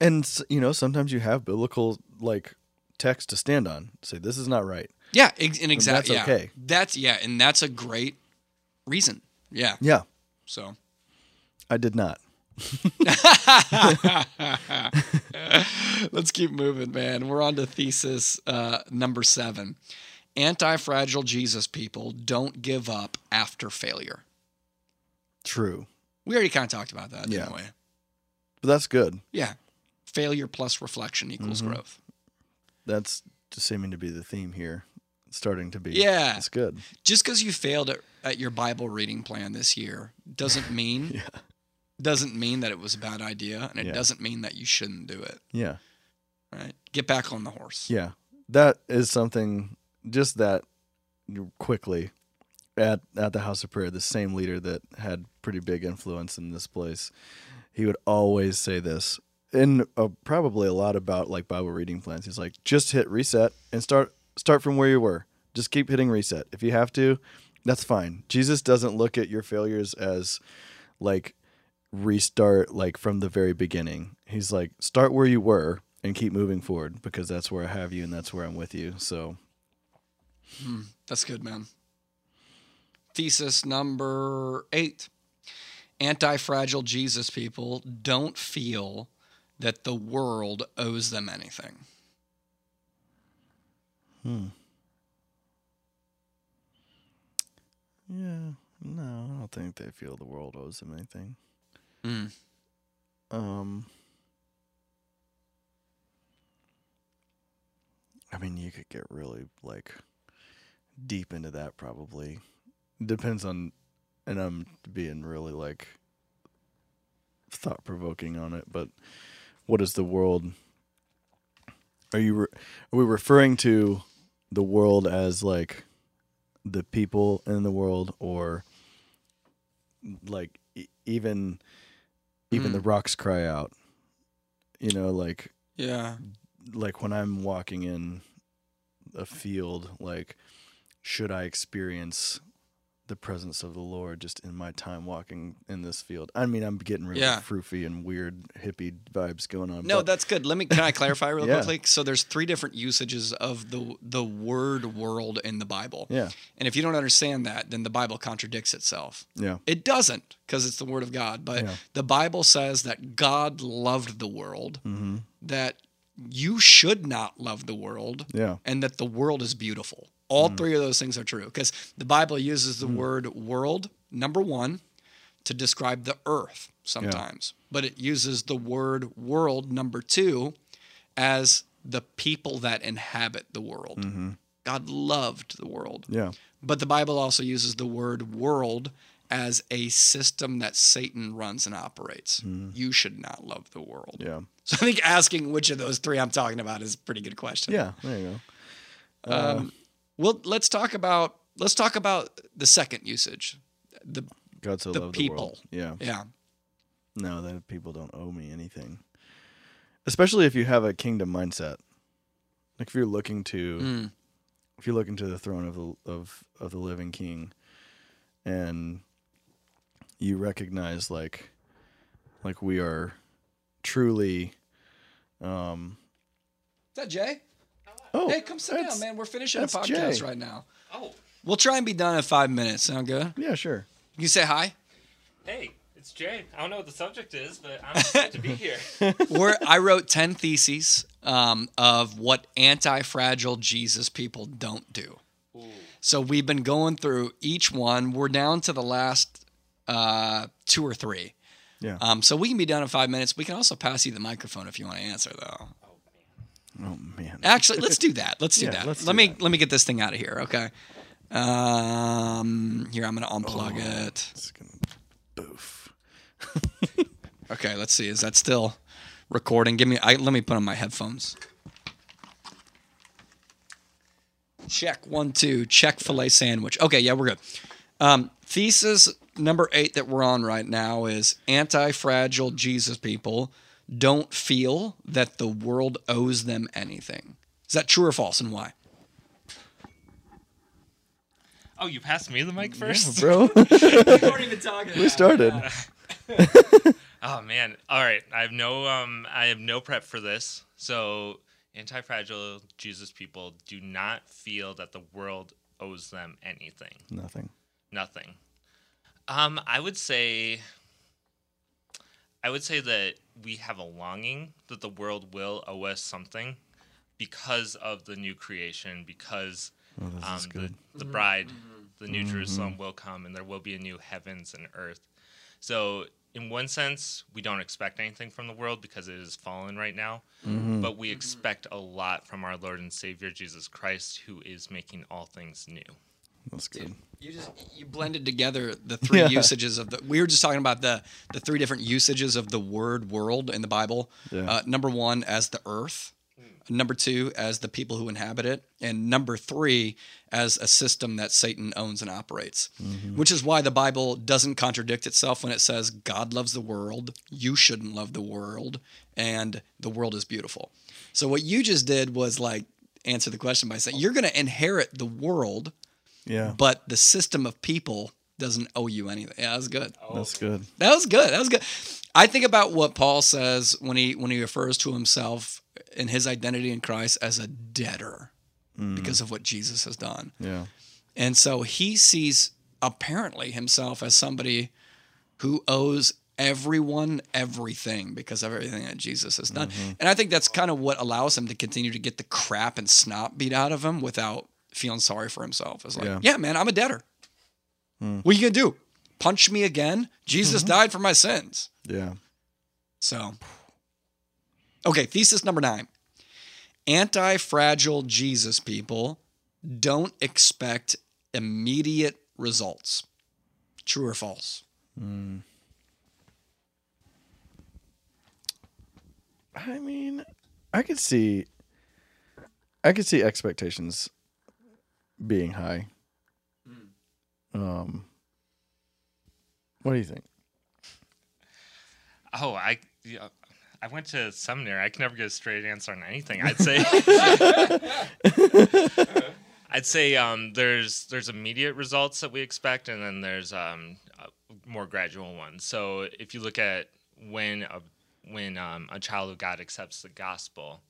And 0.00 0.28
you 0.50 0.60
know, 0.60 0.72
sometimes 0.72 1.12
you 1.12 1.20
have 1.20 1.44
biblical 1.44 2.00
like 2.20 2.54
text 2.98 3.28
to 3.28 3.36
stand 3.36 3.68
on. 3.68 3.92
Say 4.02 4.18
this 4.18 4.36
is 4.36 4.48
not 4.48 4.66
right. 4.66 4.90
Yeah, 5.14 5.30
ex- 5.38 5.60
and 5.62 5.70
exactly. 5.72 6.14
that's 6.16 6.28
yeah. 6.28 6.34
okay. 6.34 6.50
That's 6.56 6.96
yeah, 6.96 7.18
and 7.22 7.40
that's 7.40 7.62
a 7.62 7.68
great 7.68 8.16
reason. 8.86 9.20
Yeah. 9.50 9.76
Yeah, 9.80 10.02
So 10.46 10.76
I 11.70 11.76
did 11.76 11.94
not. 11.94 12.18
Let's 16.12 16.30
keep 16.32 16.50
moving, 16.50 16.92
man. 16.92 17.28
We're 17.28 17.42
on 17.42 17.54
to 17.56 17.66
thesis 17.66 18.38
uh, 18.46 18.78
number 18.90 19.22
seven. 19.22 19.76
Anti 20.36 20.76
fragile 20.76 21.22
Jesus 21.22 21.66
people 21.66 22.12
don't 22.12 22.60
give 22.62 22.88
up 22.88 23.16
after 23.30 23.70
failure. 23.70 24.20
True. 25.44 25.86
We 26.24 26.34
already 26.34 26.48
kind 26.48 26.64
of 26.64 26.70
talked 26.70 26.92
about 26.92 27.10
that, 27.10 27.28
Yeah. 27.28 27.40
didn't 27.44 27.56
we? 27.56 27.62
But 28.62 28.68
that's 28.68 28.86
good. 28.86 29.20
Yeah. 29.30 29.54
Failure 30.06 30.46
plus 30.46 30.80
reflection 30.80 31.30
equals 31.30 31.60
Mm-hmm. 31.62 31.72
growth. 31.74 31.98
That's 32.86 33.22
just 33.50 33.66
seeming 33.66 33.90
to 33.92 33.96
be 33.98 34.10
the 34.10 34.24
theme 34.24 34.52
here. 34.52 34.84
Starting 35.34 35.70
to 35.72 35.80
be. 35.80 35.92
Yeah. 35.92 36.36
It's 36.36 36.48
good. 36.48 36.78
Just 37.02 37.24
because 37.24 37.42
you 37.42 37.52
failed 37.52 37.90
at, 37.90 37.98
at 38.22 38.38
your 38.38 38.50
Bible 38.50 38.88
reading 38.88 39.22
plan 39.22 39.52
this 39.52 39.76
year 39.76 40.12
doesn't 40.36 40.70
mean 40.80 41.10
Yeah. 41.14 41.22
doesn't 42.00 42.34
mean 42.34 42.60
that 42.60 42.70
it 42.70 42.78
was 42.78 42.94
a 42.94 42.98
bad 42.98 43.20
idea, 43.20 43.68
and 43.70 43.78
it 43.80 43.86
Yeah. 43.86 43.92
doesn't 43.92 44.20
mean 44.20 44.42
that 44.42 44.54
you 44.56 44.64
shouldn't 44.64 45.06
do 45.06 45.20
it. 45.22 45.38
Yeah. 45.52 45.76
Right? 46.52 46.72
Get 46.92 47.06
back 47.06 47.32
on 47.32 47.44
the 47.44 47.50
horse. 47.50 47.90
Yeah. 47.90 48.10
That 48.48 48.78
is 48.88 49.10
something 49.10 49.76
just 50.08 50.36
that 50.38 50.62
quickly 51.58 52.10
at 52.76 53.00
at 53.16 53.32
the 53.32 53.40
house 53.40 53.64
of 53.64 53.70
prayer 53.70 53.90
the 53.90 54.00
same 54.00 54.34
leader 54.34 54.60
that 54.60 54.82
had 54.98 55.24
pretty 55.42 55.60
big 55.60 55.84
influence 55.84 56.36
in 56.36 56.50
this 56.50 56.66
place 56.66 57.10
he 57.72 57.86
would 57.86 57.96
always 58.06 58.58
say 58.58 58.78
this 58.80 59.18
and 59.52 59.86
uh, 59.96 60.08
probably 60.24 60.66
a 60.68 60.72
lot 60.72 60.96
about 60.96 61.30
like 61.30 61.46
bible 61.48 61.70
reading 61.70 62.00
plans 62.02 62.24
he's 62.26 62.36
like 62.38 62.52
just 62.64 62.90
hit 62.92 63.08
reset 63.08 63.52
and 63.72 63.82
start 63.82 64.12
start 64.36 64.62
from 64.62 64.76
where 64.76 64.88
you 64.88 65.00
were. 65.00 65.26
Just 65.54 65.70
keep 65.70 65.88
hitting 65.88 66.10
reset. 66.10 66.46
If 66.52 66.62
you 66.62 66.72
have 66.72 66.92
to 66.94 67.18
that's 67.64 67.84
fine. 67.84 68.24
Jesus 68.28 68.62
doesn't 68.62 68.96
look 68.96 69.16
at 69.16 69.28
your 69.28 69.42
failures 69.42 69.94
as 69.94 70.38
like 71.00 71.34
restart 71.92 72.74
like 72.74 72.96
from 72.98 73.20
the 73.20 73.28
very 73.28 73.52
beginning. 73.52 74.16
He's 74.26 74.52
like 74.52 74.72
start 74.80 75.12
where 75.12 75.26
you 75.26 75.40
were 75.40 75.80
and 76.02 76.14
keep 76.14 76.32
moving 76.32 76.60
forward 76.60 77.00
because 77.00 77.28
that's 77.28 77.50
where 77.50 77.64
i 77.64 77.68
have 77.68 77.92
you 77.92 78.04
and 78.04 78.12
that's 78.12 78.34
where 78.34 78.44
i'm 78.44 78.54
with 78.54 78.74
you. 78.74 78.94
So 78.98 79.36
hmm, 80.62 80.82
That's 81.08 81.24
good, 81.24 81.42
man. 81.42 81.66
Thesis 83.14 83.64
number 83.64 84.66
eight. 84.72 85.08
Anti 86.00 86.36
fragile 86.36 86.82
Jesus 86.82 87.30
people 87.30 87.82
don't 88.02 88.36
feel 88.36 89.08
that 89.58 89.84
the 89.84 89.94
world 89.94 90.64
owes 90.76 91.10
them 91.10 91.30
anything. 91.32 91.86
Hmm. 94.24 94.46
Yeah, 98.08 98.52
No, 98.82 99.02
I 99.02 99.38
don't 99.38 99.52
think 99.52 99.76
they 99.76 99.90
feel 99.90 100.16
the 100.16 100.24
world 100.24 100.56
owes 100.56 100.80
them 100.80 100.92
anything. 100.94 101.36
Mm. 102.04 102.32
Um, 103.30 103.86
I 108.32 108.38
mean, 108.38 108.56
you 108.56 108.70
could 108.70 108.88
get 108.88 109.04
really 109.10 109.46
like 109.62 109.94
deep 111.06 111.32
into 111.32 111.50
that. 111.52 111.76
Probably 111.76 112.38
depends 113.04 113.44
on, 113.44 113.72
and 114.26 114.38
I'm 114.38 114.66
being 114.92 115.24
really 115.24 115.52
like 115.52 115.88
thought 117.50 117.84
provoking 117.84 118.36
on 118.36 118.52
it. 118.54 118.64
But 118.70 118.88
what 119.66 119.80
is 119.80 119.94
the 119.94 120.04
world? 120.04 120.44
Are 122.12 122.20
you 122.20 122.34
re- 122.34 122.46
are 122.92 122.98
we 122.98 123.04
referring 123.04 123.56
to 123.58 124.02
the 124.52 124.62
world 124.62 125.06
as 125.06 125.42
like 125.42 125.84
the 126.64 126.82
people 126.82 127.42
in 127.46 127.62
the 127.62 127.70
world, 127.72 128.14
or 128.18 128.64
like 130.26 130.60
e- 130.74 130.86
even 131.06 131.60
even 132.50 132.70
Mm. 132.70 132.74
the 132.74 132.80
rocks 132.80 133.14
cry 133.14 133.44
out? 133.44 133.72
You 134.80 134.92
know, 134.92 135.10
like 135.10 135.52
Yeah. 135.76 136.16
like 136.72 137.02
when 137.02 137.12
I'm 137.12 137.42
walking 137.42 137.82
in 137.82 138.22
a 139.14 139.26
field, 139.26 139.90
like 140.00 140.36
should 141.02 141.30
I 141.30 141.44
experience 141.44 142.40
the 143.06 143.16
presence 143.16 143.62
of 143.62 143.74
the 143.74 143.80
Lord 143.80 144.20
just 144.20 144.40
in 144.40 144.54
my 144.54 144.72
time 144.72 145.04
walking 145.04 145.56
in 145.68 145.82
this 145.82 146.00
field? 146.00 146.32
I 146.34 146.46
mean, 146.46 146.62
I'm 146.62 146.78
getting 146.78 147.06
really 147.06 147.20
Yeah. 147.20 147.40
froofy 147.40 147.84
and 147.84 148.04
weird 148.04 148.44
hippie 148.62 148.94
vibes 149.12 149.46
going 149.48 149.70
on. 149.70 149.84
No, 149.86 149.98
but- 149.98 150.06
that's 150.06 150.24
good. 150.24 150.46
Let 150.46 150.56
me 150.58 150.64
can 150.66 150.80
I 150.80 150.90
clarify 150.92 151.28
real 151.28 151.46
Yeah. 151.48 151.56
quickly? 151.62 151.80
So 151.84 152.02
there's 152.02 152.22
three 152.22 152.46
different 152.46 152.74
usages 152.74 153.32
of 153.34 153.70
the 153.70 153.94
the 154.00 154.24
word 154.24 154.96
world 154.96 155.40
in 155.44 155.58
the 155.58 155.64
Bible. 155.66 156.06
yeah, 156.10 156.30
And 156.58 156.66
if 156.66 156.74
you 156.76 156.82
don't 156.82 156.96
understand 156.96 157.44
that, 157.46 157.70
then 157.70 157.82
the 157.82 157.90
Bible 157.90 158.16
contradicts 158.18 158.72
itself. 158.74 159.26
yeah, 159.36 159.58
It 159.66 159.84
doesn't 159.84 160.36
because 160.46 160.64
it's 160.66 160.76
the 160.76 160.84
word 160.84 161.02
of 161.02 161.12
God, 161.12 161.44
but 161.44 161.64
Yeah. 161.64 161.74
the 161.92 162.02
Bible 162.02 162.42
says 162.42 162.82
that 162.84 163.16
God 163.16 163.60
loved 163.60 164.18
the 164.18 164.28
world, 164.28 164.80
mm-hmm. 164.84 165.16
that 165.42 165.76
you 166.30 166.60
should 166.60 167.06
not 167.06 167.40
love 167.40 167.66
the 167.66 167.74
world, 167.74 168.26
yeah, 168.32 168.58
and 168.64 168.82
that 168.82 168.98
the 168.98 169.04
world 169.04 169.42
is 169.42 169.52
beautiful. 169.54 170.08
All 170.28 170.48
Mm. 170.50 170.56
three 170.56 170.74
of 170.74 170.80
those 170.80 170.98
things 170.98 171.18
are 171.18 171.24
true 171.24 171.44
because 171.44 171.72
the 171.98 172.04
Bible 172.04 172.38
uses 172.38 172.78
the 172.80 172.86
word 172.86 173.26
world, 173.34 173.90
number 174.10 174.40
one, 174.40 174.80
to 175.44 175.52
describe 175.54 176.04
the 176.04 176.16
earth 176.26 176.72
sometimes, 176.82 177.52
but 177.70 177.84
it 177.84 177.98
uses 177.98 178.44
the 178.44 178.56
word 178.56 179.16
world, 179.16 179.70
number 179.72 180.00
two, 180.00 180.54
as 181.16 181.64
the 181.84 182.00
people 182.00 182.58
that 182.60 182.82
inhabit 182.82 183.46
the 183.52 183.60
world. 183.60 183.98
God 184.64 184.88
loved 184.88 185.58
the 185.58 185.68
world. 185.68 186.06
yeah, 186.08 186.32
But 186.62 186.78
the 186.80 186.86
Bible 186.86 187.18
also 187.18 187.42
uses 187.42 187.74
the 187.74 187.84
word 187.86 188.34
world 188.34 188.90
as 189.30 189.62
a 189.70 189.90
system 189.90 190.58
that 190.60 190.74
Satan 190.76 191.34
runs 191.34 191.66
and 191.66 191.74
operates. 191.74 192.42
You 192.42 192.90
should 192.92 193.18
not 193.20 193.46
love 193.46 193.70
the 193.72 193.82
world. 193.82 194.16
yeah, 194.20 194.40
So 194.64 194.76
I 194.76 194.78
think 194.78 195.00
asking 195.04 195.52
which 195.52 195.68
of 195.70 195.76
those 195.76 195.98
three 195.98 196.18
I'm 196.18 196.30
talking 196.30 196.60
about 196.60 196.80
is 196.80 196.94
a 196.94 196.98
pretty 196.98 197.20
good 197.20 197.36
question. 197.36 197.74
yeah. 197.74 197.92
There 198.02 198.18
you 198.18 198.40
go. 199.26 199.30
Uh, 199.30 199.56
Um, 199.58 199.72
well, 200.16 200.40
let's 200.44 200.68
talk 200.68 200.94
about 200.94 201.36
let's 201.58 201.74
talk 201.74 201.96
about 201.96 202.40
the 202.56 202.66
second 202.66 203.06
usage. 203.06 203.58
The 204.04 204.24
God 204.60 204.80
so 204.80 204.92
the 204.92 205.00
loved 205.00 205.14
people. 205.16 205.36
the 205.36 205.42
world. 205.42 205.60
Yeah. 205.70 205.94
yeah. 206.00 206.22
No, 207.16 207.42
that 207.42 207.66
people 207.68 207.92
don't 207.92 208.10
owe 208.14 208.32
me 208.32 208.50
anything. 208.50 208.98
Especially 210.06 210.46
if 210.46 210.54
you 210.54 210.64
have 210.64 210.84
a 210.84 210.92
kingdom 210.92 211.32
mindset. 211.32 211.76
Like 212.78 212.88
if 212.88 212.94
you're 212.94 213.06
looking 213.06 213.44
to 213.44 213.78
Mm. 213.78 214.10
if 214.78 214.86
you're 214.86 214.96
looking 214.96 215.16
to 215.16 215.26
the 215.26 215.38
throne 215.38 215.66
of 215.66 215.74
the 215.74 215.94
of 216.06 216.44
of 216.60 216.70
the 216.72 216.78
living 216.78 217.12
king 217.12 217.52
and 218.44 219.00
you 220.18 220.36
recognize 220.36 221.10
like 221.10 221.50
like 222.42 222.60
we 222.62 222.78
are 222.80 223.14
truly 223.82 224.52
um 225.40 225.96
Is 226.96 227.02
that 227.04 227.08
Jay? 227.10 227.40
Oh 228.14 228.28
Hey, 228.30 228.40
come 228.40 228.58
sit 228.58 228.76
down, 228.88 228.98
man. 229.00 229.16
We're 229.16 229.24
finishing 229.26 229.60
a 229.60 229.66
that's 229.66 229.74
podcast 229.74 230.18
Jay. 230.20 230.24
right 230.24 230.38
now. 230.38 230.64
Oh, 230.94 231.12
We'll 231.44 231.56
try 231.58 231.76
and 231.76 231.84
be 231.84 231.92
done 231.92 232.16
in 232.16 232.22
five 232.22 232.50
minutes. 232.50 232.84
Sound 232.84 233.06
good? 233.06 233.34
Yeah, 233.36 233.54
sure. 233.54 233.84
You 234.16 234.28
say 234.28 234.42
hi. 234.44 234.72
hey, 235.44 235.72
it's 235.96 236.10
Jay. 236.12 236.44
I 236.56 236.60
don't 236.62 236.70
know 236.70 236.76
what 236.76 236.86
the 236.86 236.92
subject 236.92 237.34
is, 237.34 237.58
but 237.58 237.80
I'm 237.84 237.96
excited 237.96 238.32
to 238.32 238.38
be 238.40 238.54
here. 238.54 238.76
We're, 239.30 239.54
I 239.66 239.76
wrote 239.78 240.08
10 240.08 240.34
theses 240.34 241.04
um, 241.22 241.68
of 241.76 242.18
what 242.18 242.46
anti 242.56 243.02
fragile 243.02 243.56
Jesus 243.56 244.08
people 244.08 244.46
don't 244.46 244.90
do. 244.92 245.18
So 246.00 246.20
we've 246.20 246.44
been 246.46 246.62
going 246.62 246.96
through 246.96 247.32
each 247.40 247.72
one. 247.72 248.12
We're 248.12 248.28
down 248.28 248.60
to 248.62 248.72
the 248.74 248.82
last 248.82 249.46
uh, 249.88 250.48
two 250.66 250.86
or 250.86 250.92
three. 250.94 251.32
Yeah. 251.80 251.96
Um, 252.00 252.20
so 252.22 252.36
we 252.36 252.48
can 252.48 252.58
be 252.58 252.66
done 252.66 252.82
in 252.82 252.88
five 252.88 253.08
minutes. 253.10 253.36
We 253.38 253.44
can 253.44 253.54
also 253.54 253.74
pass 253.74 254.04
you 254.04 254.12
the 254.12 254.20
microphone 254.20 254.68
if 254.68 254.78
you 254.78 254.84
want 254.86 254.98
to 254.98 255.04
answer, 255.04 255.30
though. 255.38 255.68
Oh 256.82 256.98
man. 257.16 257.38
Actually, 257.42 257.78
let's 257.80 257.98
do 257.98 258.12
that. 258.14 258.36
Let's 258.40 258.56
do 258.56 258.66
Yeah, 258.66 258.72
that. 258.72 258.86
let's 258.86 259.06
let 259.06 259.12
do 259.12 259.16
me 259.16 259.28
that. 259.28 259.40
let 259.42 259.50
me 259.52 259.58
get 259.58 259.70
this 259.70 259.84
thing 259.84 260.00
out 260.00 260.12
of 260.12 260.18
here. 260.18 260.38
Okay. 260.42 260.70
Um, 261.30 262.88
here 262.92 263.04
I'm 263.04 263.14
gonna 263.14 263.26
unplug 263.28 263.76
it. 263.78 264.28
It's 264.32 264.50
gonna 264.52 264.70
boof. 265.34 265.92
Okay, 267.50 267.74
let's 267.76 267.92
see. 267.92 268.08
Is 268.08 268.20
that 268.22 268.36
still 268.36 268.74
recording? 269.28 269.76
Give 269.76 269.86
me. 269.86 269.98
I, 269.98 270.14
let 270.14 270.32
me 270.32 270.40
put 270.40 270.56
on 270.56 270.64
my 270.64 270.74
headphones. 270.74 271.36
Check 274.68 275.06
one 275.06 275.32
two. 275.32 275.66
Check 275.66 276.00
filet 276.00 276.30
sandwich. 276.30 276.80
Okay, 276.80 276.98
yeah, 277.00 277.12
we're 277.12 277.26
good. 277.28 277.38
Um, 278.00 278.30
thesis 278.46 279.12
number 279.36 279.68
eight 279.72 279.92
that 279.94 280.08
we're 280.08 280.22
on 280.22 280.42
right 280.42 280.66
now 280.66 281.04
is 281.04 281.36
anti-fragile 281.46 282.52
Jesus 282.52 282.96
people 282.96 283.52
don't 283.88 284.32
feel 284.32 284.96
that 285.04 285.38
the 285.38 285.48
world 285.48 285.98
owes 286.08 286.44
them 286.44 286.68
anything. 286.74 287.36
Is 287.66 287.72
that 287.74 287.88
true 287.88 288.06
or 288.06 288.12
false, 288.12 288.40
and 288.40 288.52
why? 288.52 288.72
Oh, 291.78 291.86
you 291.86 292.00
passed 292.00 292.30
me 292.30 292.42
the 292.42 292.52
mic 292.52 292.74
first? 292.74 293.20
Bro, 293.20 293.50
weren't 293.54 293.72
even 294.40 294.60
talking. 294.60 295.00
we 295.00 295.08
started. 295.08 295.52
Oh 297.26 297.40
man. 297.40 297.76
All 297.88 298.02
right. 298.04 298.22
I 298.34 298.42
have 298.42 298.52
no 298.52 298.86
um 298.86 299.26
I 299.32 299.46
have 299.46 299.58
no 299.58 299.80
prep 299.80 300.04
for 300.04 300.20
this. 300.20 300.62
So 300.76 301.40
anti-fragile 301.74 302.60
Jesus 302.76 303.10
people 303.10 303.54
do 303.66 303.80
not 303.80 304.28
feel 304.28 304.74
that 304.74 304.92
the 304.92 305.00
world 305.14 305.54
owes 305.80 306.10
them 306.10 306.36
anything. 306.42 306.92
Nothing. 307.10 307.48
Nothing. 307.90 308.34
Um 309.26 309.58
I 309.66 309.80
would 309.80 309.96
say 309.96 310.60
I 312.44 312.50
would 312.50 312.62
say 312.62 312.78
that 312.80 313.14
we 313.42 313.56
have 313.56 313.78
a 313.78 313.84
longing 313.84 314.52
that 314.68 314.80
the 314.82 314.88
world 314.88 315.32
will 315.34 315.64
owe 315.66 315.84
us 315.84 316.00
something 316.00 316.56
because 317.18 317.74
of 317.76 318.04
the 318.04 318.16
new 318.16 318.34
creation 318.34 319.02
because 319.06 319.72
Oh, 320.00 320.06
um, 320.06 320.36
is 320.36 320.42
the, 320.46 320.48
good. 320.48 320.74
the 320.94 321.04
bride, 321.04 321.48
the 322.00 322.06
new 322.08 322.24
Jerusalem 322.24 322.76
will 322.76 322.92
come, 322.92 323.24
and 323.24 323.34
there 323.34 323.44
will 323.44 323.60
be 323.60 323.74
a 323.74 323.78
new 323.78 323.98
heavens 323.98 324.52
and 324.54 324.66
earth. 324.74 325.00
So, 325.60 326.06
in 326.34 326.50
one 326.50 326.66
sense, 326.68 327.22
we 327.32 327.40
don't 327.40 327.60
expect 327.60 328.00
anything 328.00 328.30
from 328.30 328.48
the 328.48 328.52
world 328.52 328.82
because 328.82 329.06
it 329.08 329.14
is 329.18 329.36
fallen 329.36 329.76
right 329.76 329.94
now, 329.96 330.22
Mm-hmm. 330.46 330.80
but 330.82 330.98
we 330.98 331.10
expect 331.10 331.66
a 331.72 331.78
lot 331.78 332.26
from 332.26 332.44
our 332.44 332.56
Lord 332.56 332.80
and 332.80 332.92
Savior 332.92 333.30
Jesus 333.30 333.68
Christ, 333.68 334.22
who 334.26 334.42
is 334.44 334.70
making 334.70 335.04
all 335.10 335.24
things 335.26 335.66
new. 335.68 335.80
That's 336.50 336.68
good. 336.68 336.94
You 337.20 337.32
just 337.32 337.50
you 337.74 337.86
blended 337.86 338.26
together 338.26 338.74
the 338.74 338.96
three 338.98 339.20
Yeah. 339.20 339.28
usages 339.28 339.78
of 339.78 339.90
the. 339.90 340.00
We 340.06 340.20
were 340.20 340.26
just 340.26 340.42
talking 340.42 340.58
about 340.58 340.82
the 340.82 341.02
the 341.32 341.40
three 341.40 341.58
different 341.58 341.82
usages 341.82 342.36
of 342.36 342.50
the 342.50 342.58
word 342.60 343.10
world 343.10 343.50
in 343.50 343.62
the 343.62 343.68
Bible. 343.68 344.10
Yeah. 344.30 344.50
Uh, 344.50 344.62
number 344.66 344.90
one 344.90 345.24
as 345.24 345.48
the 345.48 345.60
earth. 345.66 346.12
Number 346.70 346.94
two 346.94 347.30
as 347.36 347.58
the 347.58 347.68
people 347.68 347.98
who 347.98 348.08
inhabit 348.08 348.46
it, 348.46 348.64
and 348.80 349.10
number 349.10 349.36
three 349.36 349.96
as 350.32 350.56
a 350.56 350.66
system 350.66 351.16
that 351.16 351.30
Satan 351.30 351.74
owns 351.76 352.00
and 352.00 352.10
operates. 352.10 352.70
Which 353.14 353.30
is 353.30 353.42
why 353.44 353.60
the 353.60 353.70
Bible 353.70 354.16
doesn't 354.16 354.54
contradict 354.54 355.06
itself 355.06 355.44
when 355.44 355.52
it 355.52 355.60
says 355.60 355.90
God 355.90 356.32
loves 356.32 356.54
the 356.54 356.62
world, 356.62 357.18
you 357.30 357.54
shouldn't 357.54 357.94
love 357.94 358.14
the 358.14 358.22
world, 358.22 358.80
and 359.14 359.60
the 359.78 359.90
world 359.90 360.14
is 360.14 360.24
beautiful. 360.24 360.72
So 361.12 361.28
what 361.28 361.42
you 361.42 361.62
just 361.62 361.86
did 361.86 362.14
was 362.14 362.40
like 362.40 362.64
answer 363.04 363.28
the 363.28 363.36
question 363.36 363.68
by 363.68 363.76
saying 363.76 363.98
you're 363.98 364.12
going 364.14 364.24
to 364.24 364.40
inherit 364.40 364.98
the 364.98 365.04
world 365.04 365.70
Yeah. 366.26 366.54
but 366.56 366.88
the 366.88 366.96
system 366.96 367.46
of 367.46 367.60
people 367.60 368.12
doesn't 368.38 368.68
owe 368.74 368.86
you 368.86 369.08
anything. 369.08 369.34
Yeah, 369.38 369.50
that 369.50 369.56
was 369.56 369.68
good. 369.68 369.94
That's 370.14 370.36
oh. 370.36 370.40
good. 370.40 370.66
That 370.78 370.94
was 370.94 371.06
good. 371.06 371.30
That 371.30 371.38
was 371.38 371.48
good. 371.48 371.62
I 372.14 372.26
think 372.26 372.44
about 372.44 372.72
what 372.72 372.94
Paul 372.94 373.22
says 373.22 373.76
when 373.80 373.96
he 373.96 374.14
when 374.14 374.30
he 374.30 374.40
refers 374.40 374.78
to 374.78 374.92
himself 374.92 375.62
and 375.96 376.10
his 376.10 376.26
identity 376.26 376.70
in 376.70 376.80
Christ 376.80 377.18
as 377.20 377.38
a 377.38 377.46
debtor 377.46 378.30
mm. 378.78 378.94
because 378.94 379.20
of 379.20 379.30
what 379.30 379.42
Jesus 379.42 379.84
has 379.84 379.96
done. 379.96 380.32
Yeah. 380.38 380.66
And 381.16 381.36
so 381.36 381.62
he 381.62 381.96
sees 381.96 382.52
apparently 382.82 383.50
himself 383.50 384.02
as 384.02 384.14
somebody 384.14 384.70
who 385.38 385.62
owes 385.66 386.14
everyone 386.36 387.20
everything 387.32 388.14
because 388.14 388.42
of 388.42 388.52
everything 388.52 388.84
that 388.84 388.96
Jesus 388.96 389.36
has 389.36 389.50
done. 389.50 389.68
Mm-hmm. 389.68 389.92
And 390.00 390.08
I 390.08 390.14
think 390.14 390.30
that's 390.30 390.48
kind 390.48 390.70
of 390.70 390.80
what 390.80 391.00
allows 391.00 391.38
him 391.38 391.46
to 391.48 391.54
continue 391.54 391.92
to 391.92 391.98
get 391.98 392.16
the 392.16 392.24
crap 392.24 392.78
and 392.78 392.90
snot 392.90 393.38
beat 393.38 393.52
out 393.52 393.72
of 393.72 393.84
him 393.84 394.00
without 394.00 394.48
feeling 394.74 395.00
sorry 395.00 395.28
for 395.28 395.42
himself. 395.42 395.84
It's 395.84 395.96
like, 395.96 396.06
Yeah. 396.06 396.18
yeah, 396.22 396.36
man, 396.36 396.56
I'm 396.56 396.68
a 396.68 396.72
debtor. 396.72 397.02
Hmm. 398.00 398.20
What 398.20 398.34
are 398.34 398.38
you 398.38 398.50
gonna 398.50 398.70
do? 398.70 398.76
Punch 399.18 399.50
me 399.50 399.62
again? 399.62 400.08
Jesus 400.26 400.62
mm-hmm. 400.62 400.68
died 400.68 400.92
for 400.92 400.98
my 400.98 401.12
sins. 401.12 401.70
Yeah. 401.84 402.14
So, 403.00 403.34
okay, 404.86 405.06
thesis 405.06 405.44
number 405.44 405.60
nine 405.60 405.88
anti 406.86 407.36
fragile 407.36 408.02
Jesus 408.02 408.60
people 408.60 409.18
don't 409.80 410.12
expect 410.20 410.96
immediate 411.32 412.16
results. 412.36 413.06
True 413.84 414.06
or 414.06 414.14
false? 414.14 414.62
Hmm. 414.98 415.38
I 419.54 419.78
mean, 419.78 420.24
I 420.72 420.82
could 420.82 420.98
see 420.98 421.46
I 422.82 422.92
could 422.92 423.06
see 423.06 423.22
expectations 423.22 424.10
being 425.26 425.52
high. 425.52 425.86
Um 427.54 428.04
what 429.82 429.92
do 429.92 429.98
you 429.98 430.04
think? 430.04 430.24
Oh, 432.40 432.54
I 432.54 432.78
yeah, 433.04 433.28
I 433.82 433.88
went 433.88 434.06
to 434.06 434.32
seminary. 434.32 434.82
I 434.82 434.88
can 434.88 435.02
never 435.02 435.14
get 435.14 435.26
a 435.26 435.30
straight 435.30 435.64
answer 435.64 435.92
on 435.92 436.02
anything. 436.02 436.40
I'd 436.42 436.58
say 436.58 436.78
I'd 439.70 439.86
say 439.86 440.16
um, 440.16 440.52
there's 440.54 441.06
there's 441.06 441.28
immediate 441.28 441.74
results 441.74 442.20
that 442.20 442.32
we 442.32 442.40
expect, 442.40 442.88
and 442.88 443.02
then 443.02 443.20
there's 443.20 443.52
um, 443.52 443.96
more 444.66 444.86
gradual 444.86 445.34
ones. 445.34 445.64
So 445.64 446.08
if 446.18 446.32
you 446.32 446.40
look 446.40 446.58
at 446.58 446.88
when 447.28 447.64
a 447.64 447.80
when 448.30 448.56
um, 448.56 448.88
a 448.90 448.98
child 448.98 449.30
of 449.30 449.38
God 449.38 449.60
accepts 449.60 450.02
the 450.02 450.08
gospel, 450.08 450.80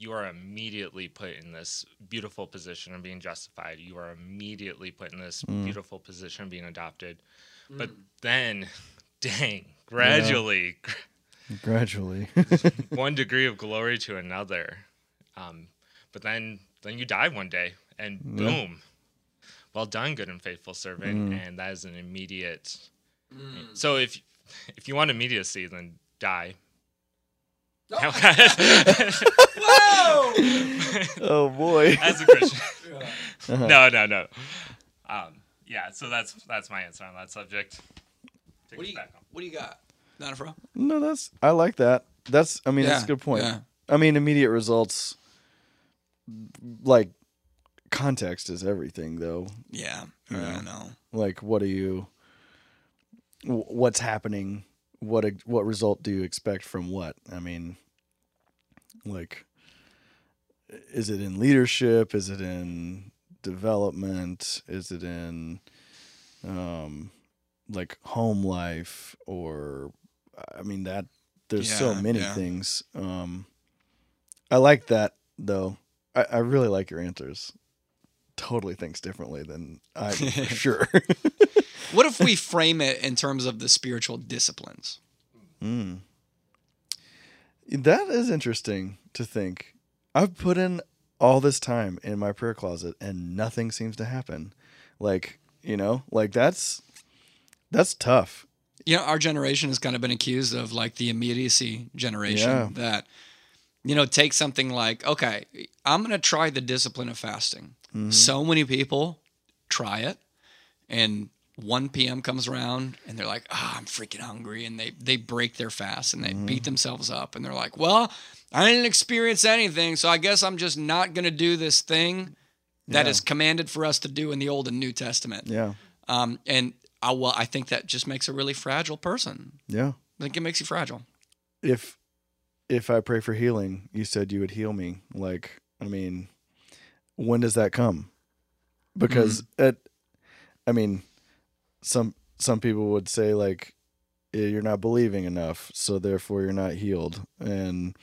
you 0.00 0.12
are 0.12 0.26
immediately 0.26 1.06
put 1.06 1.36
in 1.36 1.52
this 1.52 1.84
beautiful 2.08 2.46
position 2.46 2.94
of 2.94 3.02
being 3.02 3.20
justified. 3.20 3.78
You 3.78 3.98
are 3.98 4.10
immediately 4.10 4.90
put 4.90 5.12
in 5.12 5.20
this 5.20 5.42
mm. 5.42 5.64
beautiful 5.64 5.98
position 5.98 6.44
of 6.44 6.50
being 6.50 6.64
adopted. 6.64 7.18
Mm. 7.70 7.78
But 7.78 7.90
then, 8.22 8.66
dang, 9.20 9.66
gradually, 9.86 10.78
Gradually. 11.62 12.28
one 12.90 13.14
degree 13.14 13.46
of 13.46 13.58
glory 13.58 13.98
to 13.98 14.16
another. 14.16 14.78
Um, 15.36 15.68
but 16.12 16.22
then, 16.22 16.60
then 16.82 16.98
you 16.98 17.04
die 17.04 17.28
one 17.28 17.48
day, 17.48 17.74
and 17.98 18.20
boom, 18.22 18.82
well 19.74 19.86
done, 19.86 20.14
good 20.14 20.28
and 20.28 20.40
faithful 20.40 20.74
servant. 20.74 21.32
Mm. 21.32 21.46
And 21.46 21.58
that 21.58 21.72
is 21.72 21.84
an 21.84 21.96
immediate. 21.96 22.76
So 23.74 23.96
if 23.96 24.20
if 24.76 24.88
you 24.88 24.96
want 24.96 25.10
immediacy, 25.10 25.66
then 25.66 25.94
die. 26.18 26.54
oh 31.20 31.52
boy. 31.56 31.96
As 32.00 32.20
a 32.20 32.26
Christian. 32.26 32.60
no, 33.68 33.88
no, 33.88 34.06
no. 34.06 34.26
Um, 35.08 35.34
yeah, 35.66 35.90
so 35.90 36.08
that's 36.08 36.34
that's 36.48 36.70
my 36.70 36.82
answer 36.82 37.04
on 37.04 37.14
that 37.14 37.30
subject. 37.30 37.80
Take 38.68 38.78
What 38.78 38.84
do 38.84 38.90
you, 38.90 38.96
back 38.96 39.12
home. 39.12 39.22
what 39.32 39.40
do 39.40 39.46
you 39.46 39.52
got? 39.52 39.78
Not 40.18 40.32
a 40.32 40.36
fro? 40.36 40.54
No, 40.74 41.00
that's 41.00 41.30
I 41.42 41.50
like 41.50 41.76
that. 41.76 42.04
That's 42.28 42.60
I 42.66 42.70
mean 42.70 42.86
that's 42.86 43.04
a 43.04 43.06
good 43.06 43.20
point. 43.20 43.42
yeah. 43.44 43.58
I 43.88 43.96
mean 43.96 44.16
immediate 44.16 44.50
results 44.50 45.16
like 46.84 47.10
context 47.90 48.50
is 48.50 48.64
everything 48.64 49.16
though. 49.16 49.48
Yeah, 49.70 50.04
I 50.30 50.60
know. 50.62 50.90
Like 51.12 51.42
what 51.42 51.62
are 51.62 51.66
you 51.66 52.06
what's 53.44 53.98
happening? 54.00 54.64
What 55.00 55.24
what 55.44 55.66
result 55.66 56.02
do 56.02 56.10
you 56.10 56.22
expect 56.22 56.64
from 56.64 56.90
what? 56.90 57.16
I 57.32 57.40
mean 57.40 57.76
like 59.04 59.44
is 60.92 61.10
it 61.10 61.20
in 61.20 61.40
leadership? 61.40 62.14
Is 62.14 62.28
it 62.30 62.40
in 62.40 63.10
development? 63.42 64.62
Is 64.68 64.90
it 64.90 65.02
in 65.02 65.60
um 66.46 67.10
like 67.68 67.98
home 68.02 68.44
life 68.44 69.16
or 69.26 69.92
I 70.54 70.62
mean 70.62 70.84
that 70.84 71.06
there's 71.48 71.72
so 71.72 71.94
many 71.94 72.20
yeah. 72.20 72.34
things. 72.34 72.82
Um 72.94 73.46
I 74.50 74.56
like 74.56 74.86
that 74.86 75.14
though. 75.38 75.76
I, 76.14 76.26
I 76.32 76.38
really 76.38 76.68
like 76.68 76.90
your 76.90 77.00
answers. 77.00 77.52
Totally 78.36 78.74
thinks 78.74 79.00
differently 79.00 79.42
than 79.42 79.80
I 79.94 80.14
do 80.14 80.30
for 80.30 80.44
sure. 80.54 80.88
What 81.92 82.06
if 82.06 82.20
we 82.20 82.36
frame 82.36 82.80
it 82.80 83.02
in 83.04 83.16
terms 83.16 83.46
of 83.46 83.58
the 83.58 83.68
spiritual 83.68 84.16
disciplines? 84.16 85.00
That 87.68 88.08
is 88.08 88.30
interesting 88.30 88.98
to 89.14 89.24
think. 89.24 89.74
I've 90.14 90.36
put 90.36 90.58
in 90.58 90.80
all 91.20 91.40
this 91.40 91.60
time 91.60 91.98
in 92.02 92.18
my 92.18 92.32
prayer 92.32 92.54
closet 92.54 92.94
and 93.00 93.36
nothing 93.36 93.70
seems 93.70 93.94
to 93.96 94.04
happen. 94.04 94.52
Like, 94.98 95.38
you 95.62 95.76
know, 95.76 96.02
like 96.10 96.32
that's 96.32 96.82
that's 97.70 97.94
tough. 97.94 98.46
You 98.86 98.96
know, 98.96 99.02
our 99.04 99.18
generation 99.18 99.68
has 99.68 99.78
kind 99.78 99.94
of 99.94 100.00
been 100.02 100.10
accused 100.10 100.54
of 100.54 100.72
like 100.72 100.96
the 100.96 101.10
immediacy 101.10 101.90
generation 101.94 102.48
Yeah. 102.48 102.68
that, 102.72 103.06
you 103.84 103.94
know, 103.94 104.06
take 104.06 104.32
something 104.32 104.70
like, 104.70 105.06
okay, 105.06 105.44
I'm 105.84 106.00
going 106.00 106.10
to 106.12 106.18
try 106.18 106.50
the 106.50 106.60
discipline 106.62 107.08
of 107.08 107.18
fasting. 107.18 107.74
Mm-hmm. 107.94 108.10
So 108.10 108.44
many 108.44 108.64
people 108.64 109.20
try 109.68 110.00
it 110.00 110.18
and 110.88 111.28
1 111.56 111.88
p.m. 111.90 112.22
comes 112.22 112.48
around 112.48 112.96
and 113.06 113.18
they're 113.18 113.26
like, 113.26 113.44
ah, 113.50 113.76
I'm 113.78 113.84
freaking 113.84 114.20
hungry. 114.20 114.64
And 114.64 114.78
they, 114.80 114.92
they 114.98 115.16
break 115.16 115.56
their 115.56 115.70
fast 115.70 116.14
and 116.14 116.24
they 116.24 116.30
Mm-hmm. 116.30 116.46
beat 116.46 116.64
themselves 116.64 117.10
up. 117.10 117.36
And 117.36 117.44
they're 117.44 117.52
like, 117.52 117.76
well, 117.76 118.12
I 118.52 118.66
didn't 118.70 118.86
experience 118.86 119.44
anything. 119.44 119.96
So 119.96 120.08
I 120.08 120.16
guess 120.18 120.42
I'm 120.42 120.56
just 120.56 120.78
not 120.78 121.12
going 121.14 121.24
to 121.24 121.30
do 121.30 121.56
this 121.56 121.82
thing 121.82 122.34
that 122.88 123.04
Yeah. 123.06 123.10
is 123.10 123.20
commanded 123.20 123.68
for 123.70 123.84
us 123.84 123.98
to 124.00 124.08
do 124.08 124.32
in 124.32 124.38
the 124.38 124.48
Old 124.48 124.68
and 124.68 124.80
New 124.80 124.92
Testament. 124.92 125.46
Yeah. 125.48 125.74
Um, 126.08 126.38
and 126.46 126.72
I, 127.02 127.12
well, 127.12 127.34
I 127.36 127.44
think 127.44 127.68
that 127.68 127.86
just 127.86 128.06
makes 128.06 128.28
a 128.28 128.32
really 128.32 128.52
fragile 128.54 128.96
person. 128.96 129.60
Yeah. 129.68 129.92
I 130.18 130.22
think 130.22 130.36
it 130.36 130.40
makes 130.40 130.60
you 130.60 130.66
fragile. 130.66 131.02
If 131.62 131.96
if 132.68 132.88
I 132.90 133.00
pray 133.00 133.20
for 133.20 133.34
healing, 133.34 133.88
you 133.92 134.04
said 134.04 134.30
you 134.32 134.40
would 134.40 134.52
heal 134.52 134.72
me. 134.72 135.02
Like, 135.12 135.60
I 135.80 135.84
mean, 135.86 136.28
when 137.16 137.40
does 137.40 137.54
that 137.54 137.72
come? 137.72 138.10
Because 138.96 139.42
it 139.58 139.76
I 140.66 140.72
mean, 140.72 141.02
some 141.82 142.14
some 142.38 142.60
people 142.60 142.90
would 142.90 143.08
say 143.08 143.34
like 143.34 143.74
"Eh, 144.34 144.46
you're 144.46 144.62
not 144.62 144.80
believing 144.80 145.24
enough, 145.24 145.70
so 145.74 145.98
therefore 145.98 146.42
you're 146.42 146.52
not 146.52 146.74
healed. 146.74 147.22
And 147.38 147.96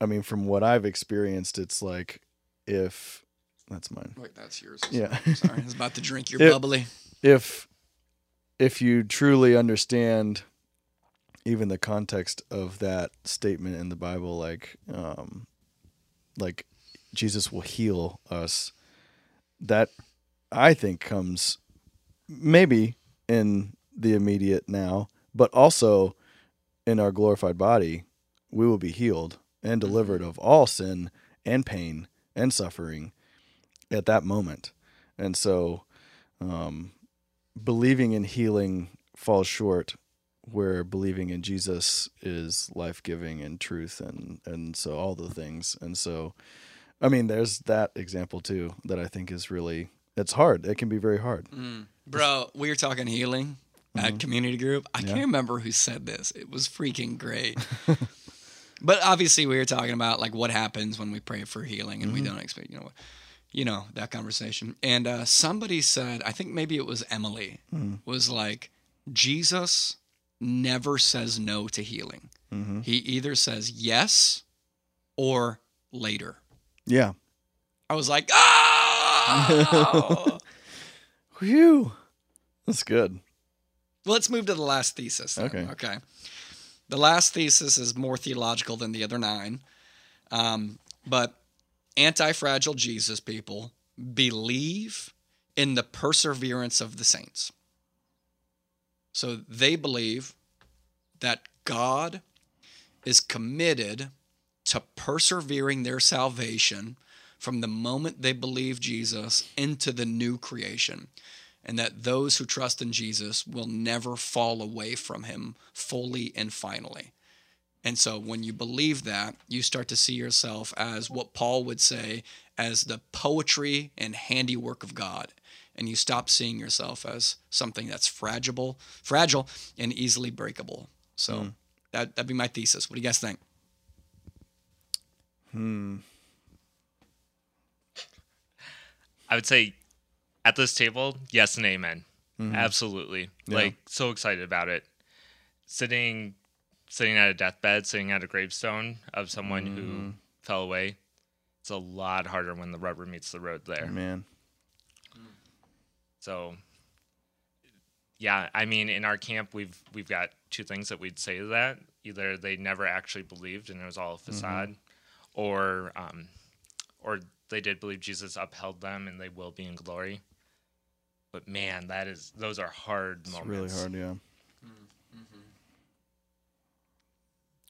I 0.00 0.06
mean, 0.06 0.22
from 0.22 0.46
what 0.46 0.62
I've 0.62 0.84
experienced, 0.84 1.58
it's 1.58 1.80
like 1.82 2.20
if 2.66 3.24
that's 3.70 3.90
mine. 3.90 4.14
Wait, 4.18 4.34
that's 4.34 4.62
yours. 4.62 4.80
Yeah. 4.90 5.16
Sorry, 5.34 5.60
I 5.60 5.64
was 5.64 5.74
about 5.74 5.94
to 5.94 6.00
drink 6.00 6.30
your 6.30 6.40
It- 6.42 6.50
bubbly. 6.52 6.86
if 7.22 7.66
if 8.58 8.80
you 8.80 9.02
truly 9.02 9.56
understand 9.56 10.42
even 11.44 11.68
the 11.68 11.78
context 11.78 12.42
of 12.50 12.78
that 12.80 13.10
statement 13.24 13.76
in 13.76 13.88
the 13.88 13.96
Bible, 13.96 14.36
like 14.38 14.76
um, 14.92 15.46
like 16.38 16.66
Jesus 17.14 17.52
will 17.52 17.60
heal 17.62 18.20
us, 18.30 18.72
that 19.60 19.88
I 20.50 20.74
think 20.74 21.00
comes 21.00 21.58
maybe 22.28 22.96
in 23.28 23.74
the 23.96 24.14
immediate 24.14 24.68
now, 24.68 25.08
but 25.34 25.52
also 25.52 26.14
in 26.86 27.00
our 27.00 27.12
glorified 27.12 27.58
body, 27.58 28.04
we 28.50 28.66
will 28.66 28.78
be 28.78 28.92
healed 28.92 29.38
and 29.62 29.80
delivered 29.80 30.22
of 30.22 30.38
all 30.38 30.66
sin 30.66 31.10
and 31.44 31.66
pain 31.66 32.08
and 32.34 32.52
suffering 32.52 33.12
at 33.90 34.06
that 34.06 34.24
moment. 34.24 34.72
And 35.18 35.36
so, 35.36 35.84
um, 36.40 36.92
believing 37.62 38.12
in 38.12 38.24
healing 38.24 38.90
falls 39.16 39.46
short 39.46 39.94
where 40.42 40.84
believing 40.84 41.30
in 41.30 41.42
Jesus 41.42 42.08
is 42.22 42.70
life-giving 42.74 43.40
and 43.40 43.58
truth 43.58 44.00
and 44.00 44.40
and 44.46 44.76
so 44.76 44.96
all 44.96 45.14
the 45.14 45.30
things 45.30 45.76
and 45.80 45.98
so 45.98 46.34
I 47.00 47.08
mean 47.08 47.26
there's 47.26 47.60
that 47.60 47.90
example 47.96 48.40
too 48.40 48.74
that 48.84 48.98
I 48.98 49.06
think 49.06 49.32
is 49.32 49.50
really 49.50 49.88
it's 50.16 50.32
hard 50.32 50.66
it 50.66 50.76
can 50.76 50.88
be 50.88 50.98
very 50.98 51.18
hard 51.18 51.48
mm. 51.50 51.86
Bro, 52.06 52.50
we 52.54 52.68
were 52.68 52.76
talking 52.76 53.06
healing 53.06 53.56
at 53.96 54.04
mm-hmm. 54.04 54.16
community 54.18 54.56
group. 54.56 54.86
I 54.94 55.00
Yeah. 55.00 55.08
can't 55.08 55.20
remember 55.22 55.58
who 55.58 55.72
said 55.72 56.06
this. 56.06 56.30
It 56.32 56.48
was 56.48 56.68
freaking 56.68 57.18
great. 57.18 57.58
but 58.80 59.02
obviously, 59.02 59.46
we 59.46 59.56
were 59.56 59.64
talking 59.64 59.92
about 59.92 60.20
like 60.20 60.34
what 60.34 60.50
happens 60.50 60.98
when 60.98 61.10
we 61.10 61.18
pray 61.18 61.44
for 61.44 61.64
healing 61.64 62.02
and 62.02 62.12
we 62.12 62.20
mm-hmm. 62.20 62.34
don't 62.34 62.42
expect, 62.42 62.70
you 62.70 62.78
know, 62.78 62.92
you 63.50 63.64
know 63.64 63.86
that 63.94 64.10
conversation. 64.12 64.76
And 64.82 65.06
uh, 65.06 65.24
somebody 65.24 65.80
said, 65.80 66.22
I 66.24 66.30
think 66.30 66.50
maybe 66.50 66.76
it 66.76 66.86
was 66.86 67.02
Emily, 67.10 67.60
mm. 67.74 67.98
was 68.04 68.30
like, 68.30 68.70
Jesus 69.12 69.96
never 70.40 70.98
says 70.98 71.40
no 71.40 71.66
to 71.68 71.82
healing. 71.82 72.30
Mm-hmm. 72.52 72.82
He 72.82 72.96
either 72.98 73.34
says 73.34 73.70
yes 73.70 74.44
or 75.16 75.58
later. 75.90 76.36
yeah 76.84 77.12
I 77.88 77.94
was 77.94 78.08
like, 78.08 78.30
ah! 78.32 78.75
Oh. 79.28 80.38
Whew. 81.38 81.92
that's 82.66 82.82
good 82.82 83.20
Let's 84.06 84.30
move 84.30 84.46
to 84.46 84.54
the 84.54 84.62
last 84.62 84.96
thesis. 84.96 85.34
then. 85.34 85.46
Okay. 85.46 85.66
Okay. 85.72 85.96
The 86.88 86.96
last 86.96 87.34
thesis 87.34 87.76
is 87.76 87.96
more 87.96 88.16
theological 88.16 88.76
than 88.76 88.92
the 88.92 89.02
other 89.02 89.18
nine. 89.18 89.60
Um, 90.30 90.78
but 91.04 91.34
anti 91.96 92.32
fragile 92.32 92.74
Jesus 92.74 93.18
people 93.20 93.72
believe 94.14 95.12
in 95.56 95.74
the 95.74 95.82
perseverance 95.82 96.80
of 96.80 96.96
the 96.96 97.04
saints. 97.04 97.52
So 99.12 99.36
they 99.48 99.74
believe 99.74 100.34
that 101.20 101.40
God 101.64 102.20
is 103.04 103.20
committed 103.20 104.10
to 104.66 104.82
persevering 104.94 105.82
their 105.82 106.00
salvation 106.00 106.96
from 107.38 107.60
the 107.60 107.68
moment 107.68 108.22
they 108.22 108.32
believe 108.32 108.80
Jesus 108.80 109.48
into 109.56 109.92
the 109.92 110.06
new 110.06 110.38
creation, 110.38 111.08
and 111.64 111.78
that 111.78 112.04
those 112.04 112.36
who 112.36 112.44
trust 112.44 112.80
in 112.80 112.92
Jesus 112.92 113.46
will 113.46 113.66
never 113.66 114.16
fall 114.16 114.62
away 114.62 114.94
from 114.94 115.24
him 115.24 115.56
fully 115.72 116.32
and 116.36 116.52
finally. 116.52 117.12
And 117.86 117.98
so 117.98 118.18
when 118.18 118.42
you 118.42 118.52
believe 118.52 119.04
that, 119.04 119.36
you 119.46 119.62
start 119.62 119.86
to 119.88 119.96
see 119.96 120.14
yourself 120.14 120.74
as 120.76 121.08
what 121.08 121.34
Paul 121.34 121.62
would 121.64 121.80
say 121.80 122.24
as 122.58 122.82
the 122.82 123.00
poetry 123.12 123.92
and 123.96 124.16
handiwork 124.16 124.82
of 124.82 124.94
God. 124.94 125.32
And 125.76 125.88
you 125.88 125.94
stop 125.94 126.28
seeing 126.28 126.58
yourself 126.58 127.06
as 127.06 127.36
something 127.50 127.86
that's 127.86 128.08
fragile, 128.08 128.78
fragile 129.04 129.48
and 129.78 129.92
easily 129.92 130.30
breakable. 130.30 130.88
So 131.14 131.34
hmm. 131.36 131.48
that 131.92 132.16
that'd 132.16 132.26
be 132.26 132.34
my 132.34 132.48
thesis. 132.48 132.90
What 132.90 132.94
do 132.94 133.00
you 133.00 133.06
guys 133.06 133.18
think? 133.18 133.38
Hmm. 135.52 135.98
I 139.28 139.34
would 139.34 139.46
say 139.46 139.74
at 140.44 140.56
this 140.56 140.74
table, 140.74 141.16
yes 141.30 141.56
and 141.56 141.66
amen. 141.66 142.04
Mm-hmm. 142.40 142.54
Absolutely. 142.54 143.30
Yeah. 143.46 143.56
Like 143.56 143.74
so 143.86 144.10
excited 144.10 144.44
about 144.44 144.68
it. 144.68 144.84
Sitting 145.66 146.34
sitting 146.88 147.16
at 147.16 147.30
a 147.30 147.34
deathbed, 147.34 147.86
sitting 147.86 148.12
at 148.12 148.22
a 148.22 148.26
gravestone 148.26 148.96
of 149.12 149.30
someone 149.30 149.66
who 149.66 149.82
mm-hmm. 149.82 150.10
fell 150.42 150.62
away. 150.62 150.96
It's 151.60 151.70
a 151.70 151.76
lot 151.76 152.28
harder 152.28 152.54
when 152.54 152.70
the 152.70 152.78
rubber 152.78 153.06
meets 153.06 153.32
the 153.32 153.40
road 153.40 153.62
there. 153.66 153.86
Man. 153.86 154.24
So 156.20 156.54
yeah, 158.18 158.48
I 158.54 158.64
mean 158.64 158.88
in 158.88 159.04
our 159.04 159.16
camp 159.16 159.52
we've 159.52 159.76
we've 159.92 160.08
got 160.08 160.30
two 160.50 160.64
things 160.64 160.88
that 160.88 161.00
we'd 161.00 161.18
say 161.18 161.38
to 161.38 161.46
that. 161.46 161.78
Either 162.04 162.36
they 162.36 162.56
never 162.56 162.86
actually 162.86 163.22
believed 163.22 163.70
and 163.70 163.80
it 163.80 163.84
was 163.84 163.98
all 163.98 164.14
a 164.14 164.16
mm-hmm. 164.16 164.32
facade, 164.32 164.76
or 165.34 165.92
um, 165.96 166.28
or 167.00 167.20
they 167.48 167.60
did 167.60 167.80
believe 167.80 168.00
Jesus 168.00 168.36
upheld 168.36 168.80
them 168.80 169.08
and 169.08 169.20
they 169.20 169.28
will 169.28 169.50
be 169.50 169.64
in 169.64 169.74
glory. 169.74 170.20
But 171.32 171.46
man, 171.48 171.88
that 171.88 172.08
is 172.08 172.32
those 172.36 172.58
are 172.58 172.68
hard 172.68 173.20
It's 173.24 173.32
moments. 173.32 173.48
really 173.50 173.70
hard, 173.70 173.94
yeah. 173.94 174.14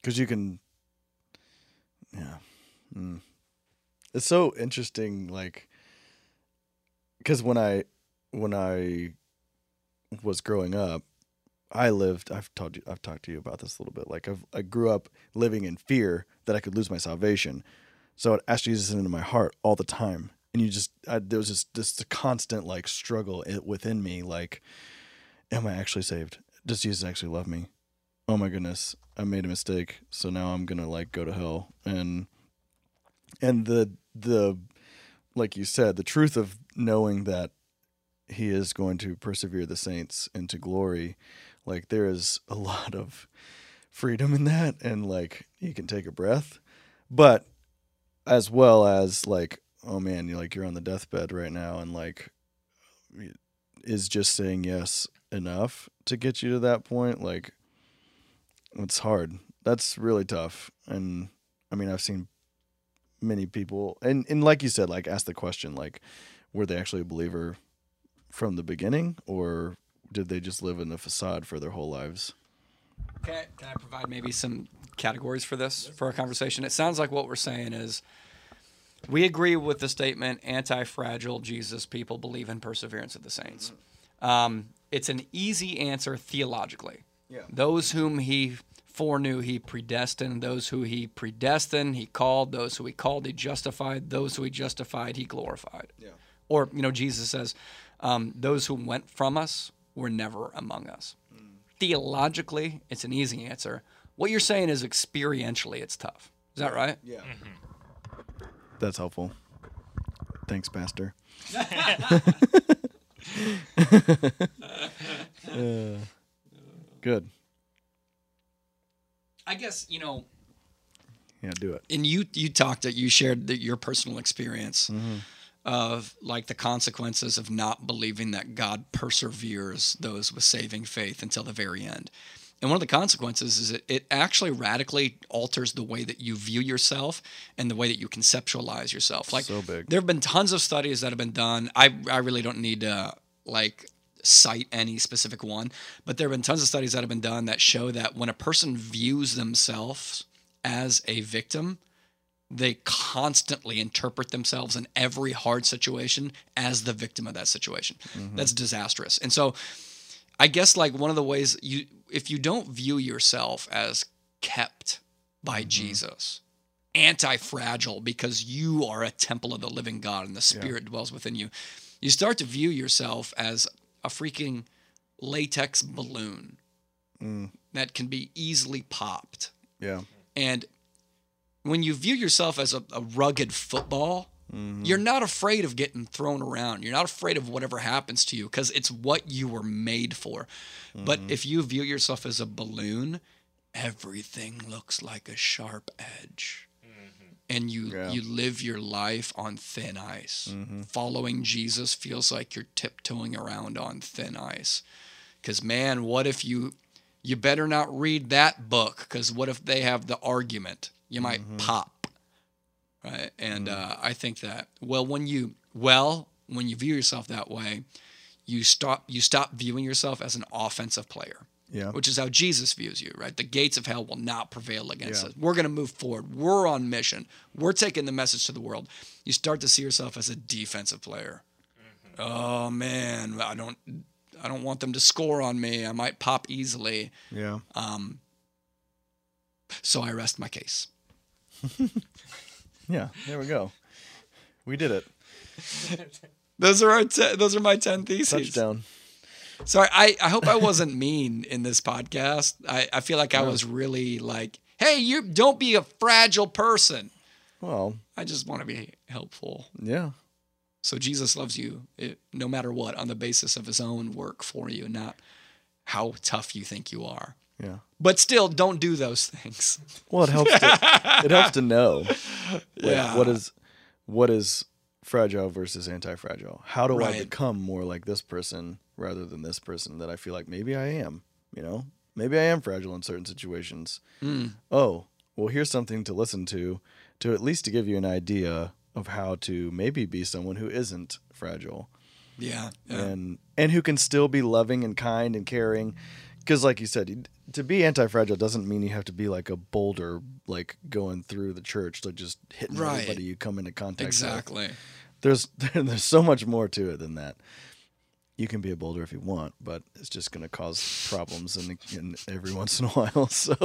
Because 0.01 0.17
you 0.17 0.25
can, 0.27 0.59
yeah. 2.13 2.35
Mm. 2.95 3.19
It's 4.13 4.25
so 4.25 4.53
interesting, 4.57 5.27
like, 5.27 5.67
because 7.17 7.43
when 7.43 7.57
I 7.57 7.83
when 8.31 8.53
I 8.53 9.13
was 10.23 10.39
growing 10.39 10.73
up, 10.73 11.03
I 11.71 11.89
lived. 11.89 12.31
I've 12.31 12.53
told 12.55 12.77
you. 12.77 12.83
I've 12.87 13.01
talked 13.01 13.23
to 13.25 13.31
you 13.31 13.37
about 13.37 13.59
this 13.59 13.77
a 13.77 13.81
little 13.81 13.93
bit. 13.93 14.09
Like, 14.09 14.29
I've, 14.29 14.45
I 14.53 14.61
grew 14.61 14.89
up 14.89 15.09
living 15.33 15.65
in 15.65 15.75
fear 15.75 16.25
that 16.45 16.55
I 16.55 16.61
could 16.61 16.75
lose 16.75 16.89
my 16.89 16.97
salvation, 16.97 17.63
so 18.17 18.33
I'd 18.33 18.41
ask 18.47 18.65
Jesus 18.65 18.91
into 18.91 19.09
my 19.09 19.21
heart 19.21 19.55
all 19.63 19.75
the 19.75 19.85
time, 19.85 20.31
and 20.53 20.61
you 20.61 20.69
just 20.69 20.91
I, 21.07 21.19
there 21.19 21.39
was 21.39 21.47
just 21.47 21.73
this 21.73 22.03
constant 22.09 22.65
like 22.65 22.87
struggle 22.87 23.43
within 23.63 24.03
me, 24.03 24.23
like 24.23 24.61
am 25.51 25.65
I 25.65 25.73
actually 25.73 26.01
saved? 26.01 26.39
Does 26.65 26.81
Jesus 26.81 27.07
actually 27.07 27.31
love 27.31 27.47
me? 27.47 27.67
Oh 28.27 28.35
my 28.35 28.49
goodness, 28.49 28.95
I 29.15 29.23
made 29.23 29.45
a 29.45 29.47
mistake, 29.47 29.99
so 30.09 30.29
now 30.29 30.47
I'm 30.47 30.65
gonna 30.65 30.89
like 30.89 31.11
go 31.11 31.23
to 31.23 31.31
hell. 31.31 31.69
And 31.85 32.27
and 33.41 33.65
the 33.65 33.91
the 34.13 34.57
like 35.35 35.55
you 35.55 35.63
said, 35.63 35.95
the 35.95 36.03
truth 36.03 36.35
of 36.35 36.57
knowing 36.75 37.25
that 37.25 37.51
he 38.27 38.49
is 38.49 38.73
going 38.73 38.97
to 38.97 39.15
persevere 39.15 39.65
the 39.65 39.77
saints 39.77 40.27
into 40.33 40.57
glory, 40.57 41.15
like 41.65 41.89
there 41.89 42.07
is 42.07 42.39
a 42.49 42.55
lot 42.55 42.95
of 42.95 43.27
freedom 43.89 44.33
in 44.33 44.43
that 44.43 44.75
and 44.81 45.05
like 45.05 45.47
you 45.59 45.73
can 45.73 45.87
take 45.87 46.07
a 46.07 46.11
breath. 46.11 46.59
But 47.09 47.45
as 48.27 48.49
well 48.51 48.85
as 48.85 49.25
like, 49.25 49.59
oh 49.85 49.99
man, 49.99 50.27
you're 50.27 50.37
like 50.37 50.55
you're 50.55 50.65
on 50.65 50.73
the 50.73 50.81
deathbed 50.81 51.31
right 51.31 51.51
now 51.51 51.79
and 51.79 51.93
like 51.93 52.29
is 53.83 54.07
just 54.09 54.35
saying 54.35 54.63
yes 54.63 55.07
enough 55.31 55.89
to 56.05 56.17
get 56.17 56.41
you 56.41 56.51
to 56.51 56.59
that 56.59 56.83
point 56.83 57.21
like 57.21 57.51
it's 58.73 58.99
hard. 58.99 59.39
That's 59.63 59.97
really 59.97 60.25
tough. 60.25 60.71
And 60.87 61.29
i 61.69 61.75
mean 61.75 61.89
i've 61.89 61.99
seen 61.99 62.29
many 63.19 63.45
people 63.45 63.97
and 64.01 64.25
and 64.29 64.41
like 64.41 64.63
you 64.63 64.69
said 64.69 64.89
like 64.89 65.05
ask 65.05 65.25
the 65.25 65.33
question 65.33 65.75
like 65.75 65.99
were 66.53 66.65
they 66.65 66.77
actually 66.77 67.01
a 67.01 67.05
believer 67.05 67.57
from 68.31 68.55
the 68.55 68.63
beginning 68.63 69.17
or 69.25 69.75
did 70.11 70.29
they 70.29 70.39
just 70.39 70.61
live 70.61 70.79
in 70.79 70.91
a 70.91 70.97
facade 70.97 71.45
for 71.45 71.59
their 71.59 71.71
whole 71.71 71.89
lives? 71.89 72.33
Can 73.23 73.35
I, 73.35 73.45
can 73.57 73.69
I 73.69 73.73
provide 73.73 74.09
maybe 74.09 74.31
some 74.31 74.67
categories 74.97 75.43
for 75.43 75.55
this 75.55 75.87
for 75.95 76.07
our 76.07 76.13
conversation? 76.13 76.63
It 76.63 76.71
sounds 76.71 76.99
like 76.99 77.11
what 77.11 77.27
we're 77.27 77.35
saying 77.35 77.73
is 77.73 78.01
we 79.09 79.23
agree 79.23 79.55
with 79.55 79.79
the 79.79 79.87
statement 79.87 80.41
anti-fragile 80.43 81.39
Jesus 81.39 81.85
people 81.85 82.17
believe 82.17 82.49
in 82.49 82.59
perseverance 82.59 83.15
of 83.15 83.23
the 83.23 83.29
saints. 83.29 83.71
Um, 84.21 84.69
it's 84.91 85.09
an 85.09 85.21
easy 85.31 85.79
answer 85.79 86.17
theologically. 86.17 87.03
Yeah. 87.29 87.41
Those 87.49 87.91
whom 87.91 88.19
he 88.19 88.57
foreknew, 88.87 89.39
he 89.39 89.59
predestined. 89.59 90.41
Those 90.41 90.69
who 90.69 90.81
he 90.83 91.07
predestined, 91.07 91.95
he 91.95 92.07
called. 92.07 92.51
Those 92.51 92.77
who 92.77 92.85
he 92.85 92.93
called, 92.93 93.25
he 93.25 93.33
justified. 93.33 94.09
Those 94.09 94.35
who 94.35 94.43
he 94.43 94.49
justified, 94.49 95.17
he 95.17 95.25
glorified. 95.25 95.93
Yeah. 95.99 96.09
Or, 96.49 96.69
you 96.73 96.81
know, 96.81 96.91
Jesus 96.91 97.29
says, 97.29 97.53
um, 97.99 98.33
those 98.35 98.65
who 98.67 98.73
went 98.73 99.09
from 99.09 99.37
us 99.37 99.71
were 99.93 100.09
never 100.09 100.51
among 100.55 100.87
us. 100.87 101.15
Theologically, 101.79 102.81
it's 102.89 103.03
an 103.03 103.13
easy 103.13 103.45
answer. 103.45 103.83
What 104.17 104.29
you're 104.29 104.39
saying 104.41 104.67
is 104.69 104.83
experientially, 104.83 105.81
it's 105.81 105.95
tough. 105.95 106.31
Is 106.55 106.59
that 106.59 106.73
right? 106.73 106.97
yeah. 107.03 107.21
That's 108.79 108.97
helpful. 108.97 109.31
Thanks 110.47 110.67
pastor. 110.69 111.13
Uh, 115.49 115.97
good. 117.01 117.29
I 119.47 119.55
guess, 119.55 119.85
you 119.89 119.99
know, 119.99 120.25
yeah 121.41 121.51
do 121.59 121.73
it. 121.73 121.83
and 121.89 122.05
you 122.05 122.25
you 122.33 122.49
talked 122.49 122.81
that 122.81 122.95
you 122.95 123.09
shared 123.09 123.47
the, 123.47 123.55
your 123.57 123.77
personal 123.77 124.17
experience 124.17 124.89
of 125.63 126.15
like 126.21 126.47
the 126.47 126.53
consequences 126.53 127.37
of 127.37 127.49
not 127.49 127.87
believing 127.87 128.31
that 128.31 128.55
God 128.55 128.91
perseveres 128.91 129.93
those 130.01 130.33
with 130.33 130.43
saving 130.43 130.83
faith 130.85 131.23
until 131.23 131.43
the 131.43 131.53
very 131.53 131.83
end. 131.85 132.11
And 132.61 132.71
one 132.71 132.75
of 132.75 132.79
the 132.79 132.87
consequences 132.87 133.59
is 133.59 133.71
it, 133.71 133.83
it 133.87 134.05
actually 134.09 134.49
radically 134.51 135.17
alters 135.29 135.73
the 135.73 135.83
way 135.83 136.03
that 136.03 136.19
you 136.19 136.35
view 136.35 136.59
yourself 136.59 137.21
and 137.57 137.69
the 137.69 137.75
way 137.75 137.87
that 137.87 137.99
you 137.99 138.09
conceptualize 138.09 138.91
yourself. 138.91 139.31
Like 139.31 139.45
So 139.45 139.61
big. 139.61 139.87
there 139.87 139.99
have 139.99 140.07
been 140.07 140.19
tons 140.19 140.51
of 140.51 140.61
studies 140.61 141.01
that 141.01 141.09
have 141.09 141.17
been 141.17 141.31
done. 141.31 141.69
I 141.75 141.93
I 142.09 142.17
really 142.17 142.41
don't 142.41 142.57
need 142.59 142.81
to 142.81 143.13
like 143.45 143.85
cite 144.23 144.67
any 144.71 144.97
specific 144.97 145.43
one, 145.43 145.71
but 146.03 146.17
there 146.17 146.27
have 146.27 146.33
been 146.33 146.41
tons 146.41 146.61
of 146.61 146.67
studies 146.67 146.93
that 146.93 146.99
have 147.01 147.09
been 147.09 147.21
done 147.21 147.45
that 147.45 147.61
show 147.61 147.91
that 147.91 148.15
when 148.15 148.27
a 148.29 148.33
person 148.33 148.75
views 148.75 149.35
themselves 149.35 150.25
as 150.65 151.01
a 151.07 151.21
victim, 151.21 151.77
they 152.49 152.75
constantly 152.85 153.79
interpret 153.79 154.31
themselves 154.31 154.75
in 154.75 154.87
every 154.95 155.31
hard 155.31 155.65
situation 155.65 156.31
as 156.55 156.83
the 156.83 156.93
victim 156.93 157.27
of 157.27 157.33
that 157.35 157.47
situation. 157.47 157.97
Mm-hmm. 158.17 158.35
That's 158.35 158.53
disastrous. 158.53 159.17
And 159.17 159.31
so 159.31 159.53
I 160.39 160.47
guess 160.47 160.75
like 160.75 160.93
one 160.93 161.09
of 161.09 161.15
the 161.15 161.23
ways 161.23 161.57
you 161.61 161.85
if 162.11 162.29
you 162.29 162.37
don't 162.37 162.67
view 162.67 162.97
yourself 162.97 163.67
as 163.71 164.05
kept 164.41 164.99
by 165.43 165.61
mm-hmm. 165.61 165.69
Jesus, 165.69 166.41
anti-fragile 166.95 168.01
because 168.01 168.43
you 168.43 168.85
are 168.85 169.03
a 169.03 169.11
temple 169.11 169.53
of 169.53 169.61
the 169.61 169.69
living 169.69 169.99
God 169.99 170.25
and 170.27 170.35
the 170.35 170.41
spirit 170.41 170.85
dwells 170.85 171.11
within 171.11 171.35
you. 171.35 171.49
You 172.01 172.09
start 172.09 172.37
to 172.39 172.43
view 172.43 172.69
yourself 172.69 173.33
as 173.37 173.67
a 174.03 174.09
freaking 174.09 174.65
latex 175.21 175.81
balloon 175.81 176.57
mm. 177.21 177.51
that 177.73 177.93
can 177.93 178.07
be 178.07 178.31
easily 178.35 178.83
popped. 178.83 179.51
yeah 179.79 180.01
And 180.35 180.65
when 181.63 181.83
you 181.83 181.93
view 181.93 182.15
yourself 182.15 182.57
as 182.57 182.73
a, 182.73 182.83
a 182.91 183.01
rugged 183.01 183.53
football, 183.53 184.29
Mm-hmm. 184.53 184.85
you're 184.85 184.97
not 184.97 185.23
afraid 185.23 185.65
of 185.65 185.75
getting 185.75 186.05
thrown 186.05 186.41
around. 186.41 186.83
You're 186.83 186.93
not 186.93 187.05
afraid 187.05 187.35
of 187.35 187.49
whatever 187.49 187.79
happens 187.79 188.23
to 188.25 188.37
you 188.37 188.45
because 188.45 188.71
it's 188.71 188.89
what 188.89 189.29
you 189.29 189.47
were 189.47 189.63
made 189.63 190.15
for. 190.15 190.47
But 190.95 191.19
mm-hmm. 191.19 191.31
if 191.31 191.45
you 191.45 191.61
view 191.63 191.83
yourself 191.83 192.25
as 192.25 192.39
a 192.39 192.45
balloon, 192.45 193.19
everything 193.73 194.61
looks 194.67 195.01
like 195.01 195.27
a 195.27 195.35
sharp 195.35 195.91
edge. 195.99 196.67
Mm-hmm. 196.83 197.33
And 197.49 197.69
you, 197.69 197.87
Yeah. 197.87 198.11
you 198.11 198.21
live 198.21 198.61
your 198.61 198.79
life 198.79 199.33
on 199.35 199.57
thin 199.57 199.97
ice. 199.97 200.53
Following 200.87 201.43
Jesus 201.43 201.93
feels 201.93 202.31
like 202.31 202.55
you're 202.55 202.67
tiptoeing 202.75 203.35
around 203.35 203.77
on 203.77 203.99
thin 204.01 204.37
ice. 204.37 204.81
Because, 205.41 205.61
man, 205.63 206.03
what 206.03 206.25
if 206.25 206.43
you 206.45 206.73
you 207.23 207.35
better 207.35 207.67
not 207.67 207.87
read 207.99 208.29
that 208.29 208.69
book 208.69 208.99
because 208.99 209.31
what 209.33 209.49
if 209.49 209.63
they 209.65 209.81
have 209.81 210.07
the 210.07 210.17
argument 210.21 210.91
you 211.09 211.19
might 211.19 211.41
pop 211.57 211.91
right 213.11 213.31
and 213.39 213.67
uh, 213.69 213.95
i 214.01 214.13
think 214.13 214.39
that 214.41 214.67
well 214.81 215.05
when 215.05 215.27
you 215.27 215.53
well 215.73 216.27
when 216.47 216.67
you 216.69 216.75
view 216.77 216.95
yourself 216.95 217.27
that 217.27 217.51
way, 217.51 217.83
you 218.45 218.63
stop 218.63 219.03
you 219.07 219.19
stop 219.19 219.51
viewing 219.53 219.83
yourself 219.83 220.21
as 220.21 220.33
an 220.35 220.45
offensive 220.53 221.09
player. 221.09 221.39
Yeah. 221.69 221.91
Which 221.91 222.07
is 222.07 222.15
how 222.17 222.29
Jesus 222.29 222.71
views 222.71 223.01
you, 223.01 223.11
right? 223.17 223.35
The 223.35 223.43
gates 223.43 223.75
of 223.75 223.85
hell 223.85 224.05
will 224.05 224.15
not 224.33 224.49
prevail 224.51 224.89
against 224.91 225.23
Yeah. 225.23 225.29
us. 225.31 225.35
We're 225.37 225.53
going 225.53 225.65
to 225.65 225.69
move 225.81 225.91
forward. 225.91 226.33
We're 226.33 226.65
on 226.65 226.89
mission. 226.89 227.27
We're 227.53 227.73
taking 227.73 228.05
the 228.05 228.13
message 228.13 228.45
to 228.45 228.53
the 228.53 228.61
world. 228.61 228.87
You 229.25 229.33
start 229.33 229.59
to 229.59 229.67
see 229.67 229.81
yourself 229.81 230.15
as 230.15 230.29
a 230.29 230.35
defensive 230.37 231.01
player. 231.01 231.43
Oh 232.17 232.69
man, 232.69 233.41
I 233.41 233.53
don't 233.53 233.77
I 234.41 234.47
don't 234.47 234.63
want 234.63 234.79
them 234.79 234.93
to 234.93 235.01
score 235.01 235.41
on 235.41 235.59
me. 235.59 235.85
I 235.85 235.91
might 235.91 236.19
pop 236.19 236.45
easily. 236.49 237.11
Yeah. 237.29 237.59
Um 237.75 238.19
So 239.81 240.01
I 240.01 240.11
rest 240.13 240.39
my 240.39 240.47
case. 240.47 240.87
Yeah. 242.87 243.09
There 243.27 243.39
we 243.39 243.45
go. 243.47 243.71
We 244.65 244.77
did 244.77 244.91
it. 244.91 245.05
Those 246.59 246.81
are 246.81 246.89
our 246.89 247.03
te- 247.03 247.35
those 247.35 247.55
are 247.55 247.59
my 247.59 247.75
10 247.75 248.03
theses. 248.05 248.53
Touchdown. 248.53 248.83
Sorry, 249.65 249.87
I, 249.91 250.15
I 250.21 250.29
hope 250.29 250.47
I 250.47 250.55
wasn't 250.55 250.95
mean 251.05 251.43
in 251.43 251.61
this 251.63 251.81
podcast. 251.81 252.55
I, 252.67 252.87
I 252.91 252.99
feel 253.01 253.17
like 253.19 253.35
I 253.35 253.43
was 253.43 253.63
really 253.63 254.17
like, 254.17 254.59
hey, 254.79 254.97
you 254.97 255.21
don't 255.21 255.59
be 255.59 255.75
a 255.75 255.83
fragile 255.83 256.47
person. 256.47 257.11
Well, 257.61 257.95
I 258.15 258.23
just 258.23 258.47
want 258.47 258.61
to 258.61 258.65
be 258.67 258.91
helpful. 259.07 259.67
yeah. 259.79 260.11
So 260.81 260.97
Jesus 260.97 261.35
loves 261.35 261.57
you 261.57 261.83
eh, 261.99 262.13
no 262.33 262.47
matter 262.47 262.71
what 262.71 262.95
on 262.95 263.07
the 263.07 263.15
basis 263.15 263.55
of 263.57 263.65
his 263.65 263.79
own 263.81 264.13
work 264.13 264.41
for 264.41 264.69
you, 264.69 264.87
not 264.87 265.15
how 265.85 266.13
tough 266.21 266.55
you 266.55 266.63
think 266.63 266.91
you 266.91 267.03
are. 267.03 267.35
Yeah. 267.61 267.77
But 267.99 268.19
still, 268.19 268.47
don't 268.47 268.79
do 268.79 268.95
those 268.95 269.27
things. 269.27 269.79
Well, 270.11 270.23
it 270.25 270.29
helps. 270.29 270.51
To, 270.59 271.21
it 271.25 271.31
helps 271.31 271.51
to 271.51 271.61
know. 271.61 272.03
Like, 272.51 272.61
Yeah. 272.95 273.17
What 273.17 273.27
is 273.27 273.51
what 274.05 274.29
is 274.29 274.63
fragile 275.03 275.49
versus 275.49 275.87
anti-fragile? 275.87 276.61
How 276.65 276.87
do 276.87 277.03
I 277.03 277.17
become 277.19 277.59
more 277.59 277.83
like 277.83 278.05
this 278.05 278.21
person 278.21 278.79
rather 278.95 279.25
than 279.25 279.41
this 279.41 279.59
person 279.59 279.97
that 279.99 280.09
I 280.09 280.15
feel 280.15 280.33
like 280.33 280.47
maybe 280.47 280.75
I 280.75 280.87
am? 280.93 281.23
You 281.55 281.63
know, 281.63 281.85
maybe 282.15 282.37
I 282.37 282.43
am 282.43 282.61
fragile 282.61 282.93
in 282.95 283.01
certain 283.01 283.25
situations. 283.25 283.99
Hmm. 284.21 284.47
Oh, 284.71 285.07
well, 285.35 285.47
here's 285.47 285.71
something 285.71 286.03
to 286.05 286.13
listen 286.13 286.45
to, 286.47 286.79
to 287.19 287.33
at 287.33 287.41
least 287.41 287.65
to 287.65 287.71
give 287.71 287.87
you 287.87 287.97
an 287.97 288.05
idea 288.05 288.73
of 288.95 289.07
how 289.07 289.35
to 289.41 289.71
maybe 289.71 290.05
be 290.05 290.23
someone 290.23 290.55
who 290.57 290.69
isn't 290.69 291.19
fragile 291.33 291.89
Yeah. 292.39 292.69
yeah. 292.87 293.01
and 293.01 293.37
and 293.57 293.71
who 293.71 293.81
can 293.81 293.97
still 293.97 294.27
be 294.27 294.41
loving 294.41 294.83
and 294.83 294.95
kind 294.97 295.35
and 295.35 295.45
caring 295.45 295.95
because 296.47 296.63
like 296.63 296.79
you 296.79 296.87
said 296.87 297.27
to 297.51 297.63
be 297.63 297.83
anti-fragile 297.83 298.37
doesn't 298.37 298.65
mean 298.67 298.81
you 298.81 298.89
have 298.89 299.03
to 299.05 299.11
be 299.11 299.27
like 299.27 299.49
a 299.49 299.57
boulder 299.57 300.21
like 300.47 300.77
going 300.89 301.21
through 301.23 301.51
the 301.53 301.61
church 301.61 302.05
like 302.05 302.15
just 302.15 302.37
hitting 302.53 302.77
Right. 302.77 303.01
everybody 303.01 303.23
you 303.23 303.35
come 303.35 303.59
into 303.59 303.71
contact 303.73 303.99
with 303.99 304.07
Exactly. 304.07 304.69
there's 305.21 305.47
there's 305.73 306.03
so 306.03 306.23
much 306.23 306.45
more 306.45 306.67
to 306.69 306.91
it 306.91 306.99
than 306.99 307.15
that 307.15 307.35
you 308.37 308.47
can 308.47 308.61
be 308.61 308.71
a 308.71 308.75
boulder 308.77 309.03
if 309.03 309.11
you 309.11 309.19
want 309.19 309.53
but 309.59 309.83
it's 309.99 310.09
just 310.09 310.31
going 310.31 310.43
to 310.43 310.49
cause 310.49 311.07
problems 311.09 311.57
in, 311.57 311.77
in 311.97 312.15
every 312.31 312.53
once 312.53 312.79
in 312.79 312.85
a 312.85 312.89
while 312.89 313.27
so 313.29 313.55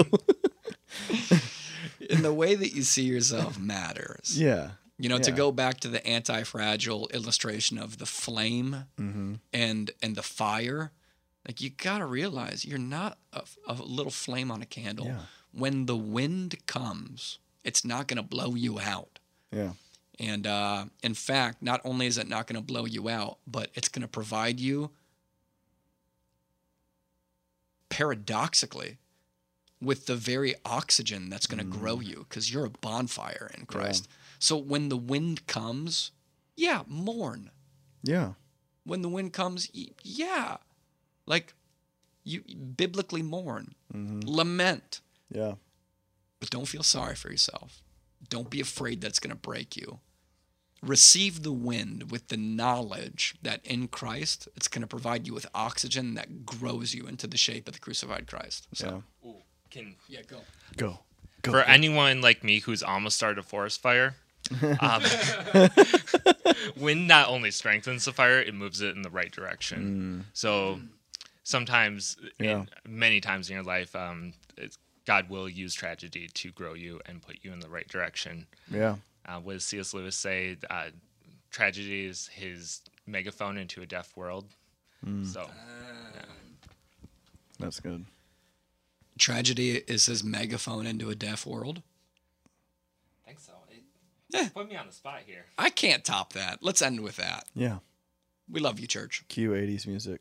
And 2.11 2.25
the 2.25 2.33
way 2.35 2.55
that 2.55 2.75
you 2.75 2.83
see 2.83 3.05
yourself 3.05 3.59
matters. 3.59 4.35
yeah 4.39 4.71
You 4.99 5.09
know, 5.09 5.19
to 5.19 5.33
go 5.33 5.53
back 5.53 5.81
to 5.81 5.89
the 5.89 6.05
anti-fragile 6.07 7.09
illustration 7.13 7.79
of 7.79 7.99
the 7.99 8.07
flame 8.07 8.85
Mm-hmm. 9.01 9.35
and 9.53 9.91
and 10.03 10.17
the 10.17 10.23
fire, 10.23 10.93
like 11.47 11.61
you 11.61 11.71
gotta 11.71 12.07
realize 12.07 12.65
you're 12.65 12.79
not 12.79 13.19
a, 13.33 13.43
a 13.67 13.75
little 13.75 14.13
flame 14.13 14.51
on 14.51 14.63
a 14.63 14.67
candle. 14.67 15.07
Yeah. 15.07 15.21
When 15.53 15.87
the 15.87 15.97
wind 15.97 16.67
comes, 16.67 17.39
it's 17.65 17.85
not 17.85 18.09
gonna 18.09 18.23
blow 18.23 18.55
you 18.55 18.79
out. 18.81 19.19
yeah 19.51 19.73
And 20.19 20.47
uh, 20.47 20.85
in 21.03 21.15
fact, 21.15 21.63
not 21.63 21.81
only 21.85 22.07
is 22.07 22.19
it 22.19 22.29
not 22.29 22.47
gonna 22.47 22.63
blow 22.63 22.87
you 22.87 23.09
out, 23.09 23.39
but 23.47 23.71
it's 23.75 23.89
gonna 23.89 24.09
provide 24.09 24.61
you, 24.61 24.91
paradoxically, 27.89 28.99
with 29.81 30.07
the 30.07 30.17
very 30.17 30.55
oxygen 30.65 31.29
that's 31.29 31.47
going 31.47 31.59
to 31.59 31.79
grow 31.79 31.99
you 32.01 32.25
because 32.29 32.53
you're 32.53 32.65
a 32.65 32.71
bonfire 32.71 33.51
in 33.59 33.67
Christ. 33.67 34.09
So 34.39 34.57
when 34.57 34.89
the 34.89 34.97
wind 34.97 35.47
comes, 35.47 36.13
yeah, 36.57 36.83
mourn. 36.87 37.51
yeah 38.03 38.35
When 38.85 39.03
the 39.03 39.09
wind 39.09 39.33
comes, 39.33 39.69
yeah, 40.03 40.59
like 41.27 41.55
you 42.25 42.43
biblically 42.77 43.23
mourn, 43.23 43.75
lament, 43.93 45.01
yeah 45.31 45.55
but 46.43 46.51
don't 46.51 46.67
feel 46.67 46.83
sorry 46.83 47.15
for 47.15 47.31
yourself. 47.31 47.83
Don't 48.29 48.51
be 48.51 48.61
afraid 48.61 49.01
that's 49.01 49.21
going 49.21 49.31
to 49.31 49.37
break 49.37 49.77
you. 49.77 50.01
Receive 50.83 51.45
the 51.45 51.53
wind 51.53 52.11
with 52.11 52.27
the 52.29 52.37
knowledge 52.37 53.37
that 53.43 53.65
in 53.65 53.87
Christ, 53.87 54.49
it's 54.57 54.67
going 54.67 54.83
to 54.83 54.89
provide 54.89 55.25
you 55.25 55.35
with 55.35 55.47
oxygen 55.55 56.15
that 56.15 56.45
grows 56.45 56.95
you 56.95 57.07
into 57.07 57.29
the 57.29 57.37
shape 57.37 57.69
of 57.69 57.75
the 57.75 57.79
crucified 57.79 58.27
Christ. 58.27 58.67
So, 58.75 59.05
yeah 59.23 59.31
Ooh, 59.31 59.37
can 59.71 59.95
yeah, 60.09 60.23
go. 60.27 60.39
go 60.77 60.99
go 61.43 61.53
for 61.53 61.61
anyone 61.61 62.21
like 62.21 62.43
me 62.43 62.59
who's 62.59 62.83
almost 62.83 63.17
started 63.17 63.39
a 63.39 63.45
forest 63.45 63.81
fire, 63.81 64.17
um, 64.81 65.01
wind 66.77 67.07
not 67.07 67.29
only 67.29 67.53
strengthens 67.53 68.05
the 68.05 68.13
fire, 68.13 68.41
it 68.41 68.53
moves 68.53 68.81
it 68.81 68.97
in 68.97 69.03
the 69.03 69.11
right 69.11 69.31
direction. 69.31 70.27
So 70.33 70.81
sometimes, 71.43 72.17
Yeah. 72.39 72.61
in, 72.63 72.69
many 72.87 73.21
times 73.21 73.49
in 73.51 73.55
your 73.55 73.65
life, 73.65 73.95
um, 73.97 74.33
it's, 74.57 74.79
God 75.05 75.29
will 75.29 75.49
use 75.49 75.75
tragedy 75.75 76.29
to 76.35 76.51
grow 76.53 76.75
you 76.75 77.01
and 77.07 77.21
put 77.23 77.39
you 77.43 77.53
in 77.53 77.61
the 77.61 77.69
right 77.69 77.89
direction. 77.89 78.47
yeah 78.71 78.97
Uh, 79.27 79.39
what 79.41 79.55
does 79.55 79.65
C.S. 79.65 79.93
Lewis 79.95 80.17
say? 80.17 80.57
Uh, 80.71 80.91
tragedy 81.51 82.07
is 82.07 82.29
his 82.29 82.83
megaphone 83.07 83.57
into 83.59 83.83
a 83.83 83.87
deaf 83.87 84.17
world. 84.17 84.47
So 85.25 85.51
that's 87.59 87.81
good 87.81 88.07
Tragedy 89.19 89.77
is 89.87 90.07
his 90.07 90.25
megaphone 90.25 90.87
into 90.87 91.11
a 91.11 91.15
deaf 91.15 91.45
world. 91.47 91.83
I 93.25 93.27
think 93.29 93.41
so. 93.41 93.53
It, 94.33 94.55
Put 94.55 94.69
me 94.69 94.77
on 94.77 94.87
the 94.87 94.93
spot 94.93 95.21
here. 95.27 95.45
I 95.59 95.69
can't 95.71 96.03
top 96.05 96.33
that. 96.33 96.59
Let's 96.63 96.81
end 96.81 97.01
with 97.01 97.17
that. 97.17 97.45
yeah 97.55 97.79
We 98.51 98.61
love 98.61 98.81
you, 98.81 98.87
church. 98.87 99.25
cue 99.29 99.51
80s 99.51 99.87
music 99.87 100.21